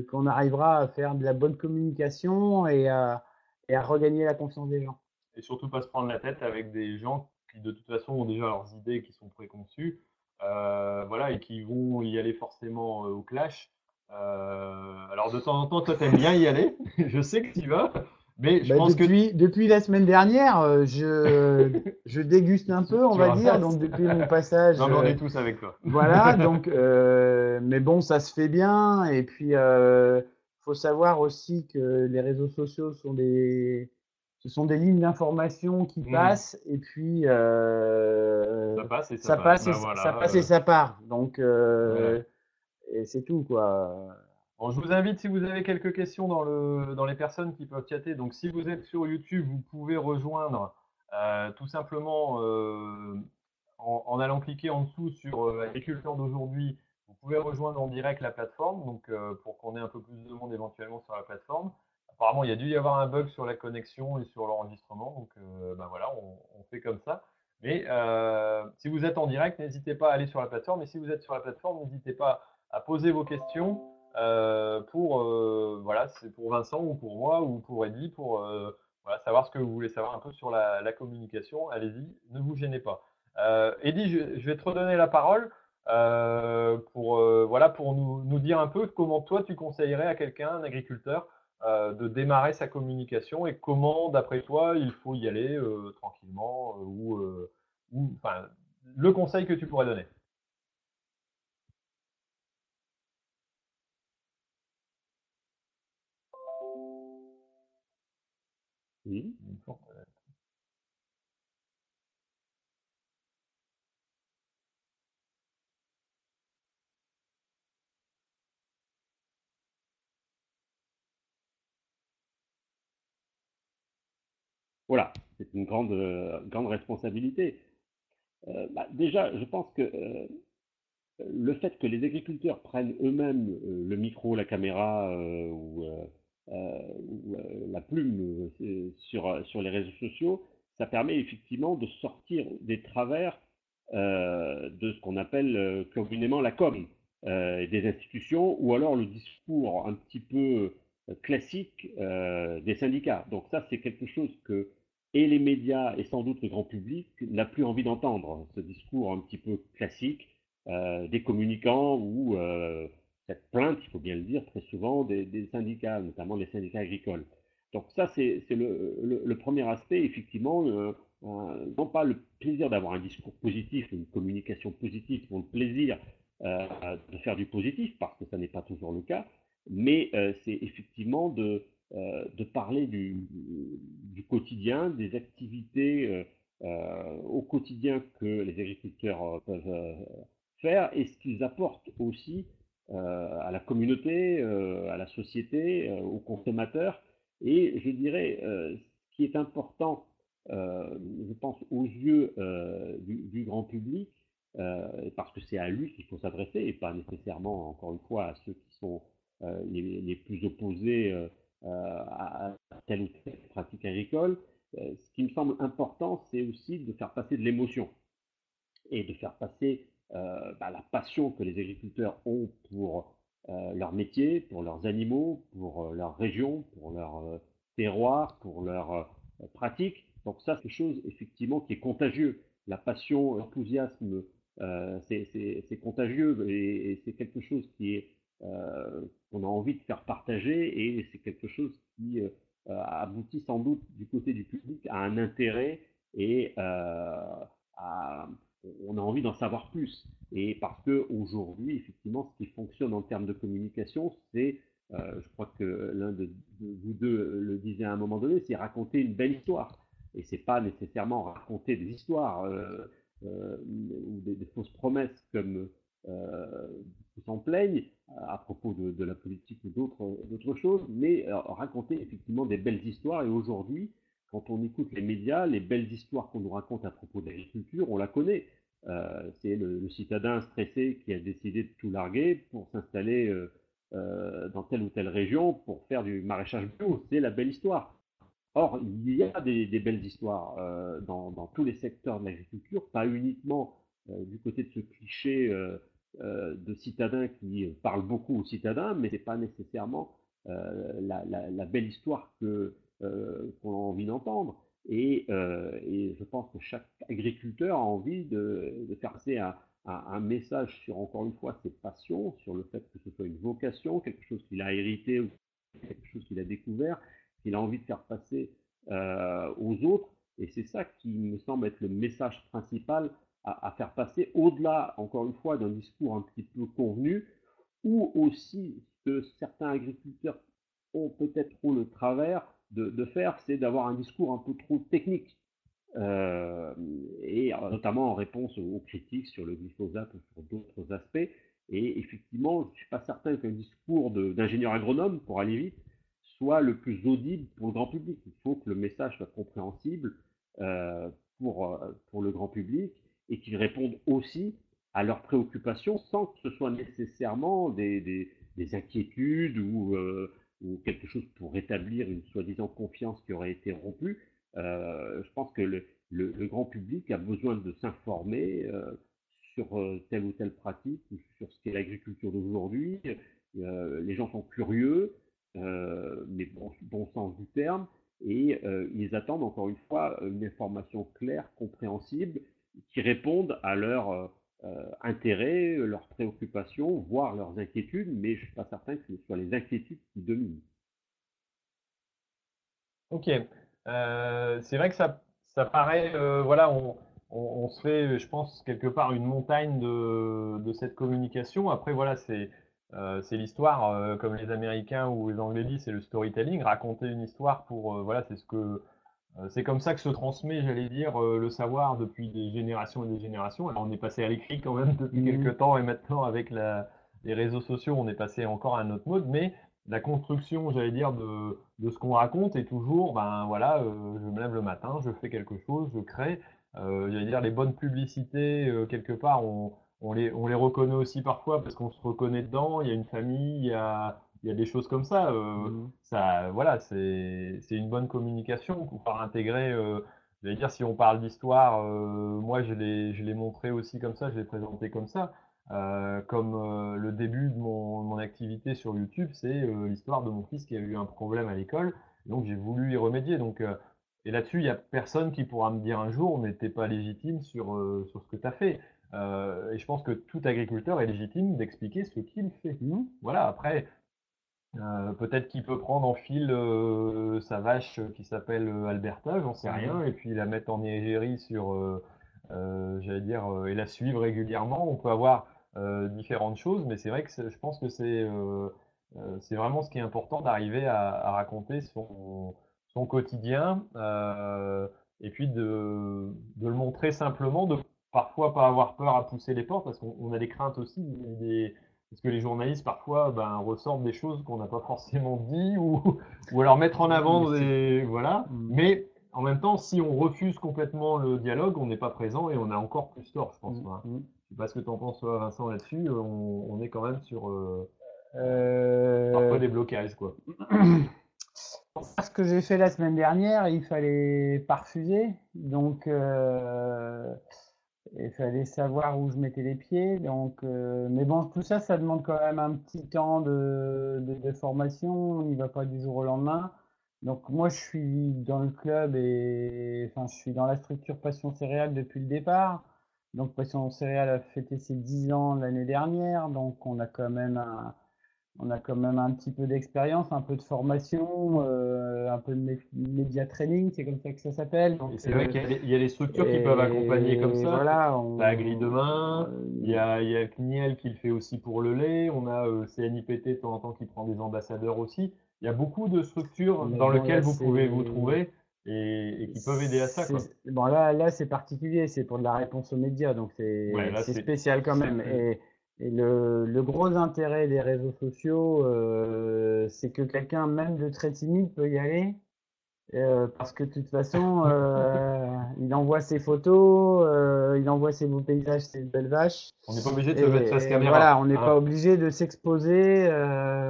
[0.09, 3.25] qu'on arrivera à faire de la bonne communication et à,
[3.71, 4.99] à regagner la confiance des gens
[5.37, 8.25] et surtout pas se prendre la tête avec des gens qui de toute façon ont
[8.25, 10.01] déjà leurs idées qui sont préconçues,
[10.43, 13.71] euh, voilà, et qui vont y aller forcément euh, au clash.
[14.11, 16.77] Euh, alors de temps en temps, toi, t'aimes bien y aller.
[16.99, 17.93] je sais que tu vas.
[18.39, 19.37] Mais je bah, pense depuis, que...
[19.37, 21.71] depuis la semaine dernière, je,
[22.07, 23.59] je déguste un peu, on va dire.
[23.59, 24.79] Donc depuis mon passage.
[24.79, 25.79] Non, on est tous avec toi.
[25.85, 26.37] voilà.
[26.37, 29.05] Donc, mais bon, ça se fait bien.
[29.07, 30.25] Et puis, il
[30.63, 33.91] faut savoir aussi que les réseaux sociaux sont des
[34.47, 36.13] ce sont des lignes d'information qui mmh.
[36.13, 40.61] passent et puis euh, ça passe et ça, passe, et, ben ça passe et ça
[40.61, 41.01] part.
[41.09, 42.23] Donc euh,
[42.93, 44.09] et c'est tout quoi.
[44.61, 47.87] Je vous invite si vous avez quelques questions dans le dans les personnes qui peuvent
[47.89, 48.15] chatter.
[48.15, 50.75] Donc si vous êtes sur YouTube, vous pouvez rejoindre
[51.13, 52.37] euh, tout simplement
[53.79, 56.79] en, en, allant cliquer en dessous sur agriculteur d'aujourd'hui.
[57.09, 59.11] Vous pouvez rejoindre en direct la plateforme, donc
[59.43, 61.71] pour qu'on ait un peu plus de monde éventuellement sur la plateforme
[62.17, 65.13] apparemment, il y a dû y avoir un bug sur la connexion et sur l'enregistrement.
[65.19, 67.23] Donc, euh, ben voilà, on, fait comme ça.
[67.63, 70.83] Mais euh, si vous êtes en direct, n'hésitez pas à aller sur la plateforme.
[70.83, 73.81] Et si vous êtes sur la plateforme, n'hésitez pas à poser vos questions
[74.17, 75.23] euh, pour,
[75.83, 78.41] voilà, c'est pour Vincent ou pour moi ou pour Eddie pour
[79.05, 81.69] voilà, savoir ce que vous voulez savoir un peu sur la, communication.
[81.71, 83.03] Allez-y, ne vous gênez pas.
[83.83, 85.51] Eddie, je, vais te redonner la parole.
[86.93, 90.65] pour, voilà, pour nous, nous, dire un peu comment toi tu conseillerais à quelqu'un, un
[90.65, 91.27] agriculteur,
[91.65, 96.77] euh, de démarrer sa communication et comment, d'après toi, il faut y aller euh, tranquillement
[96.79, 97.51] euh,
[97.93, 98.43] ou, enfin,
[98.95, 100.07] le conseil que tu pourrais donner.
[109.07, 109.35] Oui.
[124.89, 127.63] Voilà, c'est une grande, euh, grande responsabilité.
[128.49, 130.29] Euh, bah, déjà, je pense que euh,
[131.31, 135.11] le fait que les agriculteurs prennent eux-mêmes le micro, la caméra
[135.51, 135.85] ou,
[136.49, 138.51] la plume
[138.97, 140.47] sur, sur les réseaux sociaux,
[140.79, 143.39] ça permet effectivement de sortir des travers
[143.93, 146.87] de ce qu'on appelle communément la com
[147.25, 150.75] des institutions ou alors le discours un petit peu
[151.23, 153.27] classique des syndicats.
[153.31, 154.71] Donc ça, c'est quelque chose que
[155.17, 159.13] et les médias et sans doute le grand public n'a plus envie d'entendre ce discours
[159.13, 160.29] un petit peu classique
[160.67, 162.87] euh, des communicants ou euh,
[163.27, 167.25] cette plainte, il faut bien le dire, très souvent des, syndicats, notamment des syndicats agricoles.
[167.73, 173.35] Donc ça, c'est le, premier aspect, effectivement, euh, non pas le plaisir d'avoir un discours
[173.35, 175.99] positif, une communication positive pour le plaisir
[176.41, 179.27] de faire du positif, parce que ça n'est pas toujours le cas,
[179.69, 180.11] mais
[180.45, 186.25] c'est effectivement de, euh, parler du, quotidien, des activités euh,
[186.63, 189.97] euh, au quotidien que les agriculteurs peuvent
[190.57, 192.47] faire et ce qu'ils apportent aussi
[192.93, 197.03] à la communauté, à la société, aux consommateurs.
[197.41, 200.07] Et je dirais, ce qui est important,
[200.49, 202.35] je pense, aux yeux
[203.01, 204.11] du, grand public,
[204.55, 208.35] parce que c'est à lui qu'il faut s'adresser et pas nécessairement, encore une fois, à
[208.45, 209.03] ceux qui sont
[209.43, 211.29] les, plus opposés
[211.65, 212.55] euh, à,
[212.87, 214.39] telle ou telle pratique agricole.
[214.79, 217.89] Euh, ce qui me semble important, c'est aussi de faire passer de l'émotion
[218.91, 223.15] et de faire passer euh, bah, la passion que les agriculteurs ont pour
[223.49, 227.41] leur métier, pour leurs animaux, pour leur région, pour leur
[227.77, 229.09] terroir, pour leur
[229.55, 230.07] pratique.
[230.25, 232.43] Donc ça, c'est quelque chose effectivement qui est contagieux.
[232.67, 234.25] La passion, l'enthousiasme,
[235.09, 238.11] c'est contagieux et, c'est quelque chose qui est
[239.31, 242.21] qu'on a envie de faire partager et c'est quelque chose qui
[242.69, 245.81] aboutit sans doute du côté du public à un intérêt
[246.15, 247.49] et à,
[248.87, 250.07] on a envie d'en savoir plus.
[250.33, 254.61] Et parce que aujourd'hui, effectivement, ce qui fonctionne en termes de communication, c'est,
[254.93, 258.57] euh, je crois que l'un de, vous deux le disait à un moment donné, c'est
[258.57, 259.79] raconter une belle histoire.
[260.15, 262.87] Et c'est pas nécessairement raconter des histoires euh,
[263.25, 265.69] euh, ou des, fausses promesses comme
[267.15, 267.83] qui s'en plaignent
[268.29, 273.25] à propos de, la politique ou d'autres choses, mais raconter effectivement des belles histoires.
[273.25, 273.91] Et aujourd'hui,
[274.31, 277.91] quand on écoute les médias, les belles histoires qu'on nous raconte à propos de l'agriculture,
[277.91, 278.47] on la connaît.
[278.89, 283.53] Euh, c'est le, citadin stressé qui a décidé de tout larguer pour s'installer euh,
[283.95, 287.05] euh, dans telle ou telle région pour faire du maraîchage bio.
[287.09, 287.99] C'est la belle histoire.
[288.55, 290.57] Or, il y a des, belles histoires
[291.03, 293.77] dans, tous les secteurs de l'agriculture, pas uniquement
[294.09, 295.51] du côté de ce cliché
[296.19, 300.17] de citadin qui parle beaucoup aux citadins, mais ce n'est pas nécessairement
[300.47, 304.61] la, belle histoire que qu'on a envie d'entendre.
[304.91, 310.99] Euh, et, je pense que chaque agriculteur a envie de, faire passer un, message sur,
[310.99, 314.45] encore une fois, ses passions, sur le fait que ce soit une vocation, quelque chose
[314.49, 315.31] qu'il a hérité ou
[315.81, 317.01] quelque chose qu'il a découvert,
[317.43, 318.53] qu'il a envie de faire passer
[318.91, 320.09] euh, aux autres.
[320.39, 323.11] Et c'est ça qui me semble être le message principal
[323.45, 327.29] à, faire passer, au-delà, encore une fois, d'un discours un petit peu convenu,
[327.85, 330.37] ou aussi que certains agriculteurs
[330.95, 335.37] ont peut-être trop le travers de, faire, c'est d'avoir un discours un peu trop technique.
[335.97, 336.75] Euh,
[337.23, 341.29] et euh, notamment en réponse aux, critiques sur le glyphosate ou sur d'autres aspects.
[341.69, 345.79] Et effectivement, je ne suis pas certain qu'un discours d'ingénieur agronome, pour aller vite,
[346.39, 348.19] soit le plus audible pour le grand public.
[348.27, 350.15] Il faut que le message soit compréhensible
[350.61, 351.09] euh,
[351.39, 352.93] pour, pour le grand public
[353.29, 354.55] et qu'il réponde aussi
[354.95, 359.97] à leurs préoccupations sans que ce soit nécessairement des, des inquiétudes ou
[360.63, 364.19] ou quelque chose pour rétablir une soi-disant confiance qui aurait été rompue,
[364.57, 365.87] euh, je pense que le,
[366.47, 368.93] grand public a besoin de s'informer euh,
[369.55, 373.01] sur euh, telle ou telle pratique ou sur ce qu'est l'agriculture d'aujourd'hui.
[373.55, 375.15] les gens sont curieux,
[375.55, 377.87] mais bon, bon sens du terme,
[378.25, 378.61] et
[378.95, 382.41] ils attendent encore une fois une information claire, compréhensible,
[382.91, 383.75] qui réponde à
[384.63, 389.17] leurs intérêts, leurs préoccupations, voire leurs inquiétudes, mais je ne suis pas certain que ce
[389.27, 390.61] soit les inquiétudes qui dominent.
[393.11, 393.31] Ok.
[393.87, 395.23] Euh, c'est vrai que ça,
[395.55, 396.97] ça paraît, euh, voilà, on,
[397.31, 401.71] on, se fait, je pense, quelque part une montagne de, de cette communication.
[401.71, 402.51] Après, voilà, c'est
[402.95, 406.63] euh, c'est l'histoire, comme les Américains ou les Anglais disent, c'est le storytelling.
[406.63, 408.83] Raconter une histoire pour, voilà, c'est ce que,
[409.49, 413.19] c'est comme ça que se transmet, j'allais dire, le savoir depuis des générations et des
[413.19, 413.69] générations.
[413.69, 416.51] Alors, on est passé à l'écrit quand même depuis mmh quelques temps, et maintenant avec
[416.51, 416.89] la,
[417.25, 419.29] les réseaux sociaux, on est passé encore à un autre mode.
[419.29, 419.53] Mais
[419.89, 424.27] la construction, j'allais dire, de, de ce qu'on raconte est toujours, ben voilà, euh, je
[424.27, 426.41] me lève le matin, je fais quelque chose, je crée.
[426.77, 430.95] Euh, j'allais dire, les bonnes publicités, euh, quelque part, on, on, les, on les reconnaît
[430.95, 434.21] aussi parfois parce qu'on se reconnaît dedans, il y a une famille, il y a,
[434.47, 435.31] il y a des choses comme ça.
[435.31, 435.91] Mmh.
[436.03, 439.75] ça voilà, c'est une bonne communication pour pouvoir intégrer.
[440.43, 444.45] j'allais dire, si on parle d'histoire, moi je l'ai montré aussi comme ça, je l'ai
[444.45, 445.33] présenté comme ça.
[445.73, 450.31] Euh, comme euh, le début de mon, mon activité sur YouTube, c'est euh, l'histoire de
[450.31, 451.93] mon fils qui a eu un problème à l'école.
[452.27, 453.39] Donc j'ai voulu y remédier.
[453.39, 453.63] Donc,
[454.25, 456.89] et là-dessus, il n'y a personne qui pourra me dire un jour, mais t'es pas
[456.89, 457.67] légitime sur,
[458.11, 458.81] sur ce que tu as fait.
[459.13, 462.77] et je pense que tout agriculteur est légitime d'expliquer ce qu'il fait.
[462.81, 463.05] Mmh.
[463.23, 463.87] Voilà, après,
[465.19, 466.55] peut-être qu'il peut prendre en fil
[467.43, 472.01] sa vache qui s'appelle Alberta, j'en sais rien, et puis la mettre en égérie sur,
[472.51, 474.91] j'allais dire, et la suivre régulièrement.
[474.91, 475.47] On peut avoir
[475.77, 478.71] euh, différentes choses, mais c'est vrai que je pense que c'est euh,
[479.17, 482.55] euh, c'est vraiment ce qui est important d'arriver à, raconter son,
[482.89, 483.85] son quotidien
[485.21, 487.77] et puis de, de, le montrer simplement, de
[488.11, 491.03] parfois pas avoir peur à pousser les portes parce qu'on a des craintes aussi
[491.41, 491.75] des,
[492.11, 496.03] parce que les journalistes parfois ben, ressortent des choses qu'on n'a pas forcément dit ou,
[496.53, 498.69] ou alors mettre en avant des voilà mmh.
[498.71, 502.57] mais en même temps si on refuse complètement le dialogue on n'est pas présent et
[502.57, 503.83] on a encore plus tort je pense.
[504.05, 504.21] Mmh.
[504.47, 506.07] Je sais pas ce que tu en penses, Vincent, là-dessus.
[506.07, 507.91] Euh, on, est quand même sur euh,
[508.37, 510.15] euh, parfois des blocages.
[510.15, 510.37] Quoi.
[512.23, 515.35] Ce que j'ai fait la semaine dernière, il fallait pas refuser.
[515.55, 516.09] Donc,
[518.19, 520.19] il fallait savoir où je mettais les pieds.
[520.19, 525.11] Donc, mais bon, tout ça, ça demande quand même un petit temps de, de formation.
[525.11, 526.73] On n'y va pas du jour au lendemain.
[527.23, 531.53] Donc, moi, je suis dans le club et enfin, je suis dans la structure Passion
[531.53, 532.85] Céréales depuis le départ.
[533.37, 537.59] Donc Passion Céréales a fêté ses 10 ans l'année dernière, donc on a quand même
[537.59, 537.95] un,
[538.59, 542.55] on a quand même un petit peu d'expérience, un peu de formation, euh, un peu
[542.55, 544.99] de média training, c'est comme ça que ça s'appelle.
[545.19, 547.71] C'est vrai qu'il y, a des structures qui peuvent accompagner comme ça.
[547.71, 549.51] Voilà, on, la grille demain,
[549.83, 552.47] il y a, il y a CNIEL qui le fait aussi pour le lait, on
[552.47, 555.33] a CNIPT de temps en temps qui prend des ambassadeurs aussi.
[555.63, 558.51] Il y a beaucoup de structures dans lesquelles vous pouvez vous trouver
[558.87, 560.27] et, qui peuvent aider à ça.
[560.27, 560.39] Quoi.
[560.67, 563.93] Bon, là, là c'est particulier, c'est pour de la réponse aux médias, donc c'est
[564.33, 565.21] spécial quand même.
[565.21, 565.61] Et,
[565.99, 571.33] et le, le, gros intérêt des réseaux sociaux, euh, c'est que quelqu'un, même de très
[571.33, 572.35] timide, peut y aller.
[573.15, 575.47] Euh, parce que de toute façon, euh,
[575.79, 577.25] il envoie ses photos,
[577.79, 579.71] il envoie ses beaux paysages, ses belles vaches.
[579.89, 581.11] On n'est pas obligé de se mettre face caméra.
[581.11, 583.31] Voilà, on n'est pas obligé de s'exposer.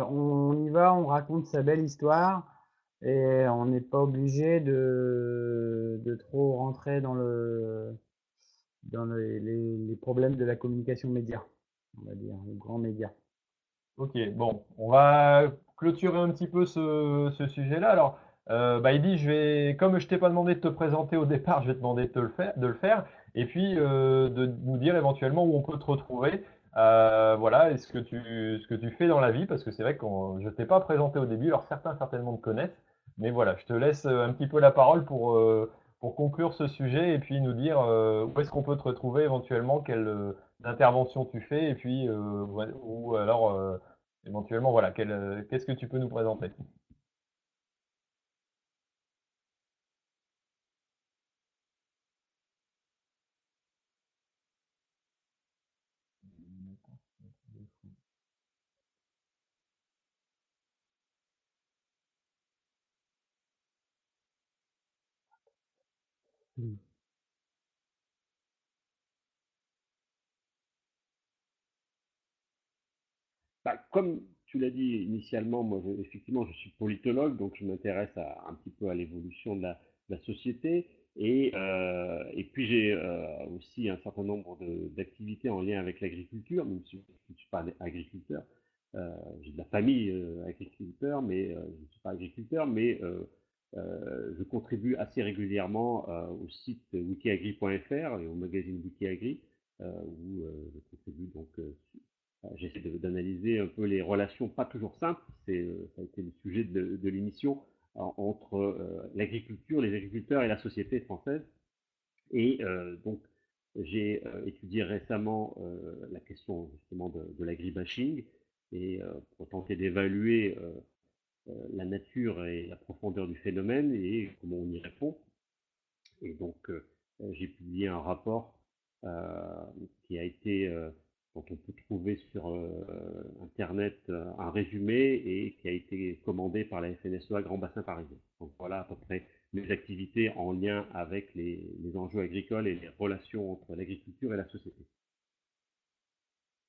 [0.08, 2.46] On, on, y va, on raconte sa belle histoire.
[3.02, 7.96] Et on n'est pas obligé de, de trop rentrer dans, le,
[8.84, 11.44] dans les, les, les problèmes de la communication média,
[12.00, 13.10] on va dire, les grands médias.
[13.96, 15.44] Ok, bon, on va
[15.76, 17.88] clôturer un petit peu ce, sujet-là.
[17.88, 18.18] Alors,
[18.50, 21.68] euh, bah, je vais, comme je t'ai pas demandé de te présenter au départ, je
[21.68, 24.96] vais te demander de, le, faire, de le faire, et puis euh, de nous dire
[24.96, 26.44] éventuellement où on peut te retrouver.
[26.76, 28.20] Euh, voilà, et ce que tu,
[28.60, 30.06] ce que tu fais dans la vie, parce que c'est vrai que
[30.40, 32.78] je t'ai pas présenté au début, alors certains certainement te connaissent,
[33.16, 35.70] mais voilà, je te laisse un petit peu la parole pour, euh,
[36.00, 39.24] pour conclure ce sujet et puis nous dire euh, où est-ce qu'on peut te retrouver
[39.24, 40.34] éventuellement, quelle
[40.64, 43.78] intervention tu fais et puis ou alors
[44.26, 46.50] éventuellement voilà, qu'est-ce que tu peux nous présenter?
[66.56, 66.76] Mmh.
[73.64, 78.54] Bah, comme tu l'as dit initialement, moi, effectivement, je suis politologue, donc je m'intéresse un
[78.54, 79.78] petit peu à l'évolution de la,
[80.24, 80.86] société.
[81.16, 84.56] Et, euh, et puis j'ai euh, aussi un certain nombre
[84.96, 88.44] d'activités en lien avec l'agriculture, même si je ne suis pas agriculteur.
[88.94, 89.10] Euh,
[89.42, 90.14] j'ai de la famille
[90.46, 93.00] agriculteur, mais je ne suis pas agriculteur, mais
[93.76, 99.40] euh, je contribue assez régulièrement euh, au site wikiagri.fr et au magazine Wikiagri,
[99.80, 100.44] euh, où
[100.74, 101.48] je contribue donc
[102.54, 106.62] j'essaie d'analyser un peu les relations pas toujours simples, c'est ça a été le sujet
[106.62, 107.60] de, l'émission
[107.96, 108.76] entre
[109.16, 111.42] l'agriculture, les agriculteurs et la société française.
[112.30, 112.60] Et
[113.04, 113.20] donc
[113.80, 115.56] j'ai étudié récemment
[116.12, 118.22] la question justement de, de l'agribashing
[118.70, 119.00] et
[119.36, 120.56] pour tenter d'évaluer
[121.72, 125.16] la nature et la profondeur du phénomène et comment on y répond.
[126.22, 126.86] Et donc, euh,
[127.32, 128.58] j'ai publié un rapport
[129.04, 129.64] euh,
[130.02, 130.68] qui a été,
[131.34, 132.52] dont on peut trouver sur
[133.42, 133.98] Internet
[134.38, 138.18] un résumé et qui a été commandé par la FNSEA Grand Bassin Parisien.
[138.40, 142.74] Donc voilà à peu près mes activités en lien avec les, les enjeux agricoles et
[142.74, 144.84] les relations entre l'agriculture et la société.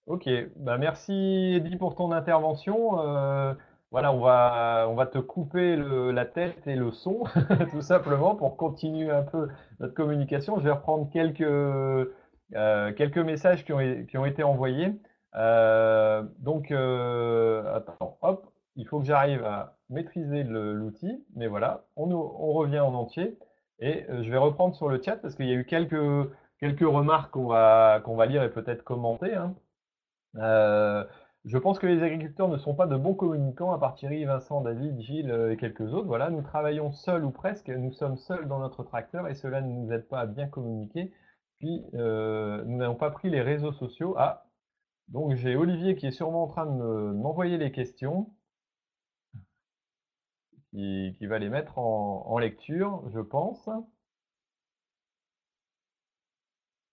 [0.07, 3.01] Ok, bah merci Eddie pour ton intervention.
[3.01, 3.53] Euh,
[3.91, 7.23] voilà, on va, te couper la tête et le son,
[7.71, 9.47] tout simplement, pour continuer un peu
[9.79, 10.59] notre communication.
[10.59, 14.99] Je vais reprendre quelques, euh, messages qui ont, été envoyés.
[15.35, 22.07] Euh, donc, euh, attends, hop, il faut que j'arrive à maîtriser l'outil, mais voilà, on,
[22.53, 23.37] revient en entier.
[23.79, 25.93] Et je vais reprendre sur le chat parce qu'il y a eu quelques,
[26.81, 29.33] remarques qu'on va, lire et peut-être commenter.
[29.33, 29.55] Hein.
[31.47, 34.59] Je pense que les agriculteurs ne sont pas de bons communicants, à part Thierry, Vincent,
[34.61, 36.07] David, Gilles euh, et quelques autres.
[36.07, 39.71] Voilà, nous travaillons seuls ou presque, nous sommes seuls dans notre tracteur et cela ne
[39.71, 41.13] nous aide pas à bien communiquer.
[41.59, 44.15] Puis, euh, nous n'avons pas pris les réseaux sociaux.
[44.17, 44.45] Ah,
[45.07, 48.29] donc j'ai Olivier qui est sûrement en train de m'envoyer les questions,
[50.71, 53.69] qui, va les mettre en, lecture, je pense.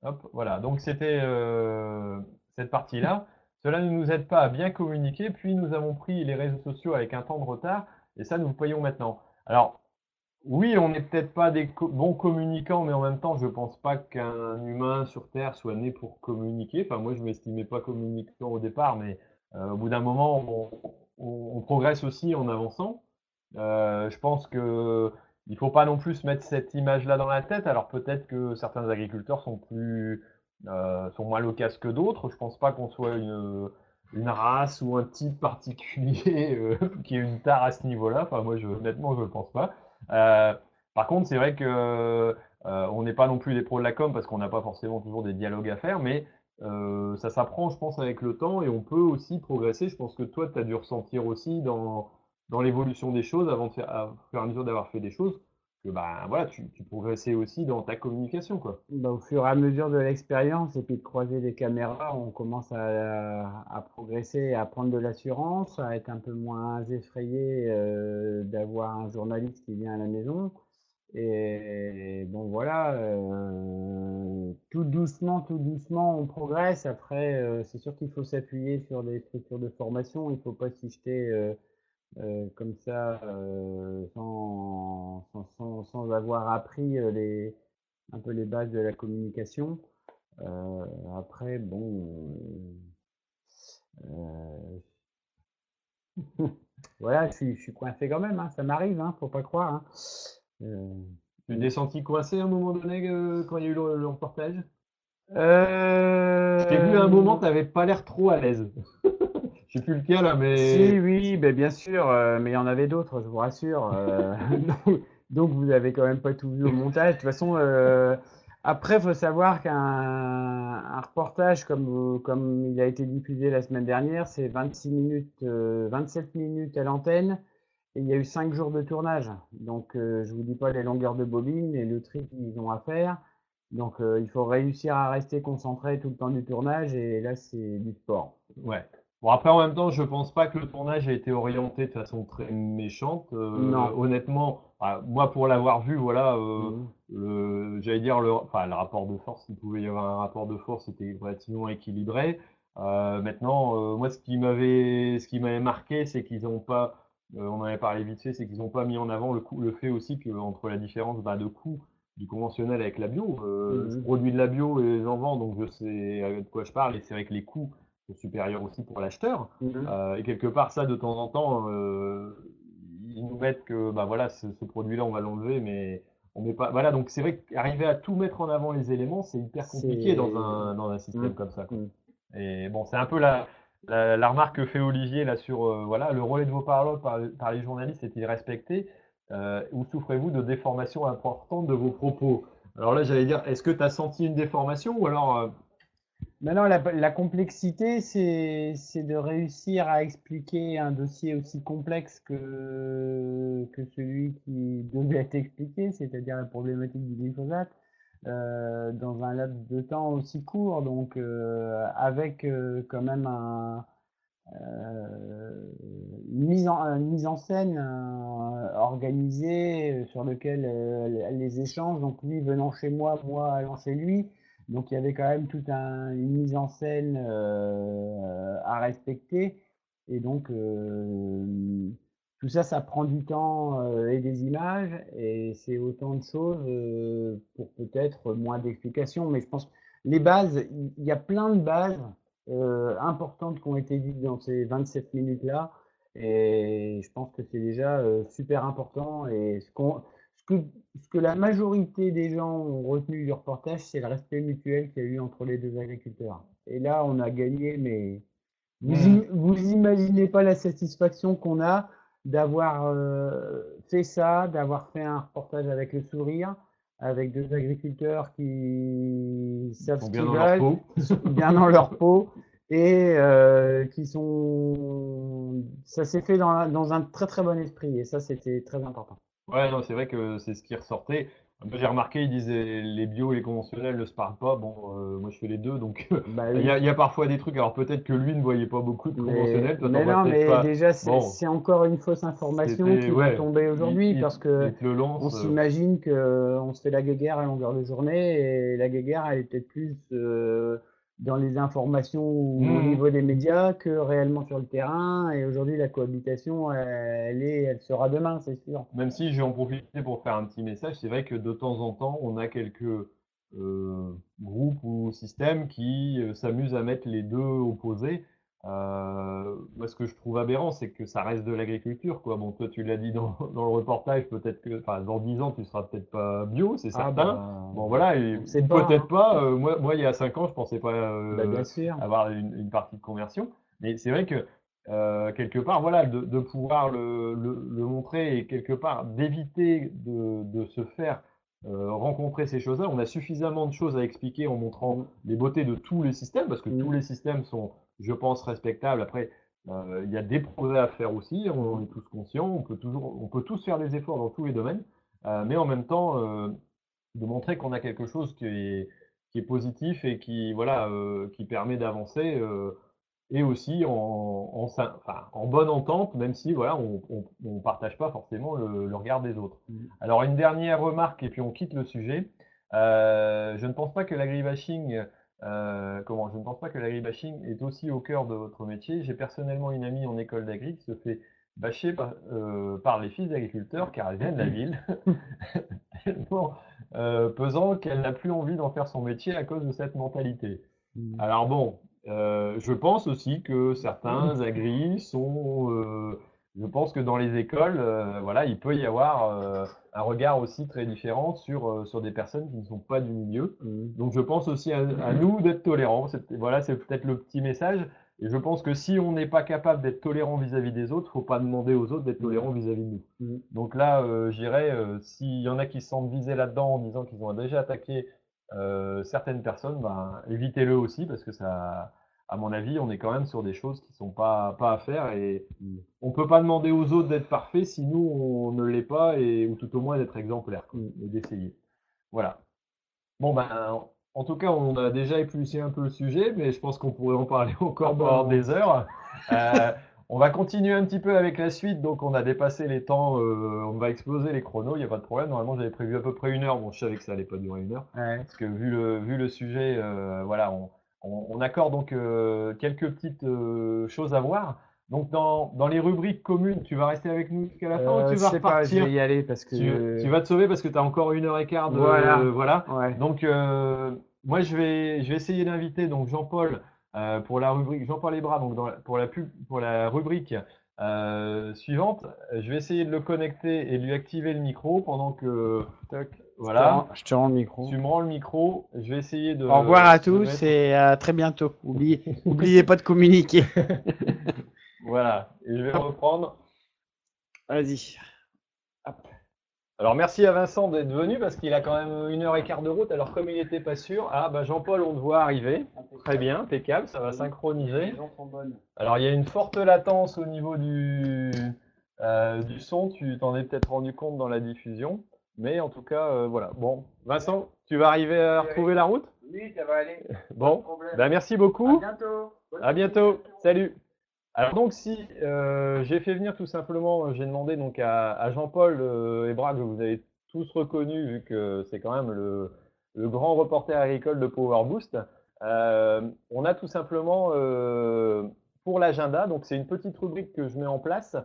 [0.02, 2.20] Hop, voilà, donc c'était euh,
[2.56, 3.26] cette partie-là.
[3.64, 6.94] Cela ne nous aide pas à bien communiquer, puis nous avons pris les réseaux sociaux
[6.94, 7.86] avec un temps de retard,
[8.18, 9.20] et ça, nous payons maintenant.
[9.46, 9.80] Alors,
[10.44, 13.78] oui, on n'est peut-être pas des bons communicants, mais en même temps, je ne pense
[13.78, 16.86] pas qu'un humain sur Terre soit né pour communiquer.
[16.86, 19.18] Enfin, moi, je ne m'estimais pas communicant au départ, mais
[19.54, 20.44] euh, au bout d'un moment,
[21.16, 23.02] on, progresse aussi en avançant.
[23.56, 25.10] Euh, je pense que
[25.46, 27.66] il faut pas non plus mettre cette image-là dans la tête.
[27.66, 30.22] Alors peut-être que certains agriculteurs sont plus
[30.66, 32.30] sont moins loquaces que d'autres.
[32.30, 33.70] Je pense pas qu'on soit une,
[34.26, 38.22] race ou un type particulier euh, qui ait une tare à ce niveau-là.
[38.22, 39.72] Enfin, moi, honnêtement, je ne pense pas.
[40.10, 40.54] Euh,
[40.94, 41.64] par contre, c'est vrai que
[42.66, 44.62] euh, on n'est pas non plus des pros de la com parce qu'on n'a pas
[44.62, 46.26] forcément toujours des dialogues à faire, mais
[46.62, 49.88] euh, ça s'apprend, je pense, avec le temps et on peut aussi progresser.
[49.88, 52.10] Je pense que toi, tu as dû ressentir aussi dans,
[52.62, 55.40] l'évolution des choses, avant de faire, à mesure d'avoir fait des choses,
[55.84, 58.58] que bah, voilà, tu, tu progressais aussi dans ta communication.
[58.58, 58.82] Quoi.
[58.88, 62.30] Bah, au fur et à mesure de l'expérience et puis de croiser des caméras, on
[62.30, 68.42] commence à, à progresser, à prendre de l'assurance, à être un peu moins effrayé euh,
[68.44, 70.52] d'avoir un journaliste qui vient à la maison.
[71.16, 76.86] Et bon voilà, euh, tout doucement, tout doucement, on progresse.
[76.86, 80.30] Après, euh, c'est sûr qu'il faut s'appuyer sur des structures de formation.
[80.30, 81.54] Il ne faut pas s'y jeter
[82.18, 87.56] euh, comme ça euh, sans, sans, sans, sans avoir appris euh, les,
[88.12, 89.78] un peu les bases de la communication.
[91.16, 92.40] Après, bon,
[97.00, 98.38] voilà, je suis, je suis coincé quand même.
[98.40, 99.74] Hein, ça m'arrive, hein, faut pas croire.
[99.74, 99.84] Hein.
[101.48, 103.96] Tu t'es senti coincé à un moment donné euh, quand il y a eu le,
[103.96, 104.62] le reportage?
[105.36, 108.70] Euh, Je t'ai vu à un moment, tu n'avais pas l'air trop à l'aise.
[109.74, 110.56] Je sais plus lequel, là, mais.
[110.56, 113.90] Si, oui, ben bien sûr, euh, mais il y en avait d'autres, je vous rassure.
[113.92, 114.36] euh,
[114.86, 115.00] donc,
[115.30, 117.14] donc vous avez quand même pas tout vu au montage.
[117.14, 118.14] De toute façon, euh,
[118.62, 124.28] après, faut savoir qu'un un reportage comme, comme il a été diffusé la semaine dernière,
[124.28, 127.40] c'est 26 minutes, euh, 27 minutes à l'antenne.
[127.96, 129.30] Et il y a eu 5 jours de tournage.
[129.52, 132.80] Donc, je vous dis pas les longueurs de bobine et le tri qu'ils ont à
[132.80, 133.18] faire.
[133.70, 136.92] Donc, il faut réussir à rester concentré tout le temps du tournage.
[136.96, 138.36] Et là, c'est du sport.
[138.56, 138.84] Ouais.
[139.24, 141.92] Bon, après, en même temps, je pense pas que le tournage ait été orienté de
[141.92, 143.32] façon très méchante.
[143.32, 143.90] Euh, Non.
[143.96, 146.88] Honnêtement, ah, moi, pour l'avoir vu, voilà, euh, Mhm.
[147.08, 150.46] le, j'allais dire le, enfin, le rapport de force, il pouvait y avoir un rapport
[150.46, 152.38] de force, c'était relativement équilibré.
[152.76, 156.94] Euh, maintenant, moi, ce qui m'avait, ce qui m'avait marqué, c'est qu'ils n'ont pas,
[157.34, 159.58] on en avait parlé vite fait, c'est qu'ils n'ont pas mis en avant le coup,
[159.58, 161.80] le fait aussi que entre la différence bah, de coût
[162.18, 163.90] du conventionnel avec la bio, Mhm.
[163.90, 166.94] je produis de la bio et j'en vends, donc je sais de quoi je parle,
[166.96, 167.72] et c'est vrai que les coûts
[168.06, 169.48] sont supérieurs aussi pour l'acheteur.
[169.60, 169.86] Mhm.
[169.88, 172.34] Euh, et quelque part, ça, de temps en temps, euh,
[173.08, 176.02] ils nous mettent que, bah voilà, ce, ce produit-là, on va l'enlever, mais
[176.34, 176.70] on met pas.
[176.70, 180.14] Voilà, donc c'est vrai qu'arriver à tout mettre en avant les éléments, c'est hyper compliqué
[180.14, 181.34] dans un, dans un système Mm.
[181.34, 181.64] comme ça.
[181.64, 181.78] quoi.
[181.78, 181.90] Mm.
[182.36, 183.46] Et bon, c'est un peu la,
[183.86, 187.00] la, la remarque que fait Olivier là sur, euh, voilà, le relais de vos paroles
[187.00, 188.88] par, par les journalistes est-il respecté?
[189.72, 192.44] Ou souffrez-vous de déformations importantes de vos propos?
[192.76, 195.50] Alors là, j'allais dire, est-ce que tu as senti une déformation ou alors
[196.44, 203.66] Maintenant, la, complexité, c'est, de réussir à expliquer un dossier aussi complexe que,
[203.96, 207.70] celui qui devait être expliqué, c'est-à-dire la problématique du glyphosate,
[208.26, 213.86] euh, dans un laps de temps aussi court, donc euh, avec euh, quand même un,
[216.30, 217.78] une, mise en, une mise en scène
[218.76, 220.60] organisée sur lequel
[221.38, 224.28] les échanges, donc lui venant chez moi, moi allant chez lui,
[224.68, 229.62] donc il y avait quand même toute un, une mise en scène euh, à respecter.
[230.08, 231.90] Et donc euh,
[232.40, 234.92] tout ça, ça prend du temps euh, et des images.
[235.16, 239.28] Et c'est autant de choses pour peut-être moins d'explications.
[239.28, 239.70] Mais je pense
[240.04, 240.66] les bases,
[240.98, 241.98] il y a plein de bases
[243.00, 245.72] importantes qui ont été dites dans ces 27 minutes-là.
[246.14, 249.26] Et je pense que c'est déjà super important.
[249.26, 250.02] Et ce qu'on
[250.46, 250.54] que,
[251.02, 255.02] ce que la majorité des gens ont retenu du reportage, c'est le respect mutuel qu'il
[255.02, 256.44] y a eu entre les deux agriculteurs.
[256.66, 258.22] Et là, on a gagné, mais
[258.82, 259.16] vous, Mm.
[259.16, 261.88] im- vous imaginez pas la satisfaction qu'on a
[262.24, 266.54] d'avoir euh, fait ça, d'avoir fait un reportage avec le sourire,
[266.98, 270.78] avec deux agriculteurs qui savent ce qu'ils veulent, peau?
[270.94, 272.28] qui sont bien dans leur peau
[272.70, 275.64] et euh, qui sont.
[275.84, 279.18] Ça s'est fait dans un très très bon esprit et ça, c'était très important.
[279.48, 281.28] Ouais, non, c'est vrai que c'est ce qui ressortait.
[281.72, 284.56] J'ai remarqué, ils disaient les bio et les conventionnels ne se parlent pas.
[284.56, 286.94] Bon, euh, moi je fais les deux, donc Bah, il y a, il y a
[286.94, 287.54] parfois des trucs.
[287.54, 290.22] Alors peut-être que lui ne voyait pas beaucoup de Mais, conventionnels, toi mais vois non,
[290.24, 290.62] peut-être mais pas.
[290.62, 291.20] déjà, c'est Bon.
[291.20, 293.30] c'est encore une fausse information C'était- qui ouais.
[293.30, 296.72] va tomber aujourd'hui Il- parce que il te le lance, on euh, s'imagine que on
[296.74, 299.96] se fait la guéguerre à longueur de journée et la guéguerre, elle est peut-être plus
[300.12, 300.78] euh,
[301.18, 302.88] dans les informations ou au Mhm.
[302.88, 305.30] niveau des médias que réellement sur le terrain.
[305.30, 308.86] Et aujourd'hui, la cohabitation, elle, est, elle sera demain, c'est sûr.
[308.94, 311.52] Même si je vais en profiter pour faire un petit message, c'est vrai que de
[311.52, 313.08] temps en temps, on a quelques
[313.56, 318.24] euh, groupes ou systèmes qui euh, s'amusent à mettre les deux opposés.
[318.66, 322.36] Euh, moi, ce que je trouve aberrant, c'est que ça reste de l'agriculture, quoi.
[322.36, 325.50] Bon, toi, tu l'as dit dans, dans le reportage, peut-être que, enfin, dans 10 ans,
[325.52, 327.12] tu seras peut-être pas bio, c'est Ah, certain.
[327.34, 327.44] bah,
[327.74, 329.08] Bon, voilà, et sait pas, peut-être hein.
[329.10, 329.42] pas.
[329.44, 331.94] euh, moi, moi, il y a 5 ans, je pensais pas euh, bah, bien sûr.
[332.00, 333.50] avoir une, une partie de conversion.
[333.80, 334.46] Mais c'est vrai que
[335.36, 340.42] quelque part, voilà, de, de pouvoir le, le, le montrer et quelque part d'éviter de,
[340.44, 341.22] de se faire
[341.66, 342.88] rencontrer ces choses-là.
[342.90, 345.04] On a suffisamment de choses à expliquer en montrant Mm.
[345.24, 346.78] les beautés de tous les systèmes, parce que Mm.
[346.78, 349.02] tous les systèmes sont, je pense, respectables.
[349.02, 349.30] Après,
[349.68, 352.62] euh, il y a des progrès à faire aussi, on en est tous conscients, on
[352.62, 354.84] peut toujours, on peut tous faire des efforts dans tous les domaines,
[355.26, 356.48] euh, mais en même temps, euh,
[357.14, 358.88] de montrer qu'on a quelque chose qui est,
[359.30, 360.88] qui est positif et qui, voilà,
[361.36, 362.40] qui permet d'avancer,
[363.30, 367.02] et aussi en, en, syn- enfin, en bonne entente, même si, voilà, on
[367.44, 369.60] on partage pas forcément le, le regard des autres.
[369.68, 369.88] Mhm.
[370.00, 372.30] Alors, une dernière remarque, et puis on quitte le sujet.
[372.72, 375.04] Je ne pense pas que l'agribashing
[375.42, 379.02] euh, comment je ne pense pas que l'agribashing est aussi au cœur de votre métier.
[379.02, 381.20] J'ai personnellement une amie en école d'agri qui se fait
[381.56, 384.82] bâcher par, euh, par les fils d'agriculteurs car elle vient de la ville,
[386.04, 386.54] tellement
[386.94, 390.62] euh, pesant qu'elle n'a plus envie d'en faire son métier à cause de cette mentalité.
[390.96, 391.20] Mm.
[391.20, 396.16] Alors bon, je pense aussi que certains agris sont,
[396.60, 400.38] je pense que dans les écoles, euh, voilà, il peut y avoir euh, un regard
[400.38, 403.56] aussi très différent sur, euh, sur des personnes qui ne sont pas du milieu.
[403.60, 403.94] Mm.
[403.96, 406.06] Donc je pense aussi à, à nous d'être tolérants.
[406.30, 407.88] Voilà, c'est peut-être le petit message.
[408.20, 411.22] Et je pense que si on n'est pas capable d'être tolérant vis-à-vis des autres, faut
[411.22, 413.42] pas demander aux autres d'être tolérants vis-à-vis de nous.
[413.50, 414.30] Donc là, euh,
[415.00, 418.06] s'il y en a qui se sentent visés là-dedans en disant qu'ils ont déjà attaqué
[419.02, 421.92] certaines personnes, ben, évitez-le aussi parce que ça,
[422.28, 424.78] à mon avis, on est quand même sur des choses qui sont pas, pas à
[424.78, 425.76] faire et Mm.
[426.02, 429.46] on peut pas demander aux autres d'être parfaits si nous on ne l'est pas et
[429.46, 431.54] ou tout au moins d'être exemplaire quoi, et d'essayer.
[432.12, 432.40] Voilà.
[433.20, 433.80] Bon ben,
[434.14, 436.92] en tout cas, on a déjà épluché un peu le sujet, mais je pense qu'on
[436.92, 438.86] pourrait en parler encore Ah bah, pendant des heures.
[439.32, 439.72] Euh,
[440.08, 443.18] on va continuer un petit peu avec la suite, donc on a dépassé les temps,
[443.18, 445.30] euh, on va exploser les chronos, il n'y a pas de problème.
[445.30, 447.38] Normalement, j'avais prévu à peu près une heure, bon, je savais que ça allait pas
[447.38, 448.18] durer une heure, Ouais.
[448.18, 450.70] parce que vu le, vu le sujet, euh, voilà, on,
[451.04, 454.58] on, on accorde donc euh, quelques petites euh, choses à voir.
[454.90, 458.06] Donc dans, dans les rubriques communes, tu vas rester avec nous jusqu'à la fin Euh,
[458.06, 459.56] ou tu je vas sais pas, je repartir vais y aller parce que.
[459.56, 461.78] tu, tu vas te sauver parce que tu as encore une heure et quart de
[461.78, 462.16] Voilà.
[462.18, 462.64] voilà.
[462.68, 462.94] Ouais.
[462.94, 463.92] Donc euh,
[464.24, 466.60] moi je vais je vais essayer d'inviter donc Jean-Paul
[466.96, 470.34] euh, pour la rubrique Jean-Paul Lebras donc dans pour la pub pour la rubrique
[470.80, 472.04] euh, suivante.
[472.32, 476.08] Je vais essayer de le connecter et de lui activer le micro pendant que Toc.
[476.38, 476.88] Voilà.
[476.94, 477.68] Je te rends le micro.
[477.68, 478.68] Tu me rends le micro.
[478.74, 479.46] Je vais essayer de.
[479.46, 481.54] Au revoir à tous mettre- et à très bientôt.
[481.62, 483.44] Oubliez, oubliez pas de communiquer.
[484.86, 485.30] Voilà.
[485.46, 486.36] Et je vais reprendre.
[487.48, 487.96] Vas-y.
[489.78, 492.62] Alors merci à Vincent d'être venu parce qu'il a quand même une heure et quart
[492.62, 492.92] de route.
[492.92, 495.66] Alors comme il n'était pas sûr, ah bah Jean-Paul on te voit arriver.
[496.04, 497.92] Très bien, impeccable, ça va synchroniser.
[497.96, 498.56] gens sont bonnes.
[498.76, 501.32] Alors il y a une forte latence au niveau du,
[502.00, 505.02] euh, du son, tu t'en es peut-être rendu compte dans la diffusion.
[505.36, 506.50] Mais en tout cas, euh, voilà.
[506.56, 509.04] Bon, Vincent, tu vas arriver à retrouver la route?
[509.32, 509.98] Oui, ça va aller.
[510.36, 510.64] Bon,
[510.96, 511.78] bah, merci beaucoup.
[511.78, 512.32] bientôt.
[512.62, 513.20] À bientôt.
[513.42, 513.76] Salut.
[514.36, 518.32] Alors donc si euh, j'ai fait venir tout simplement, euh, j'ai demandé donc à, à
[518.32, 522.50] Jean-Paul euh, Ebra que vous avez tous reconnu vu que c'est quand même le,
[522.96, 524.98] le grand reporter agricole de Power Boost.
[525.42, 527.28] Euh, on a tout simplement
[528.64, 531.16] pour l'agenda, donc c'est une petite rubrique que je mets en place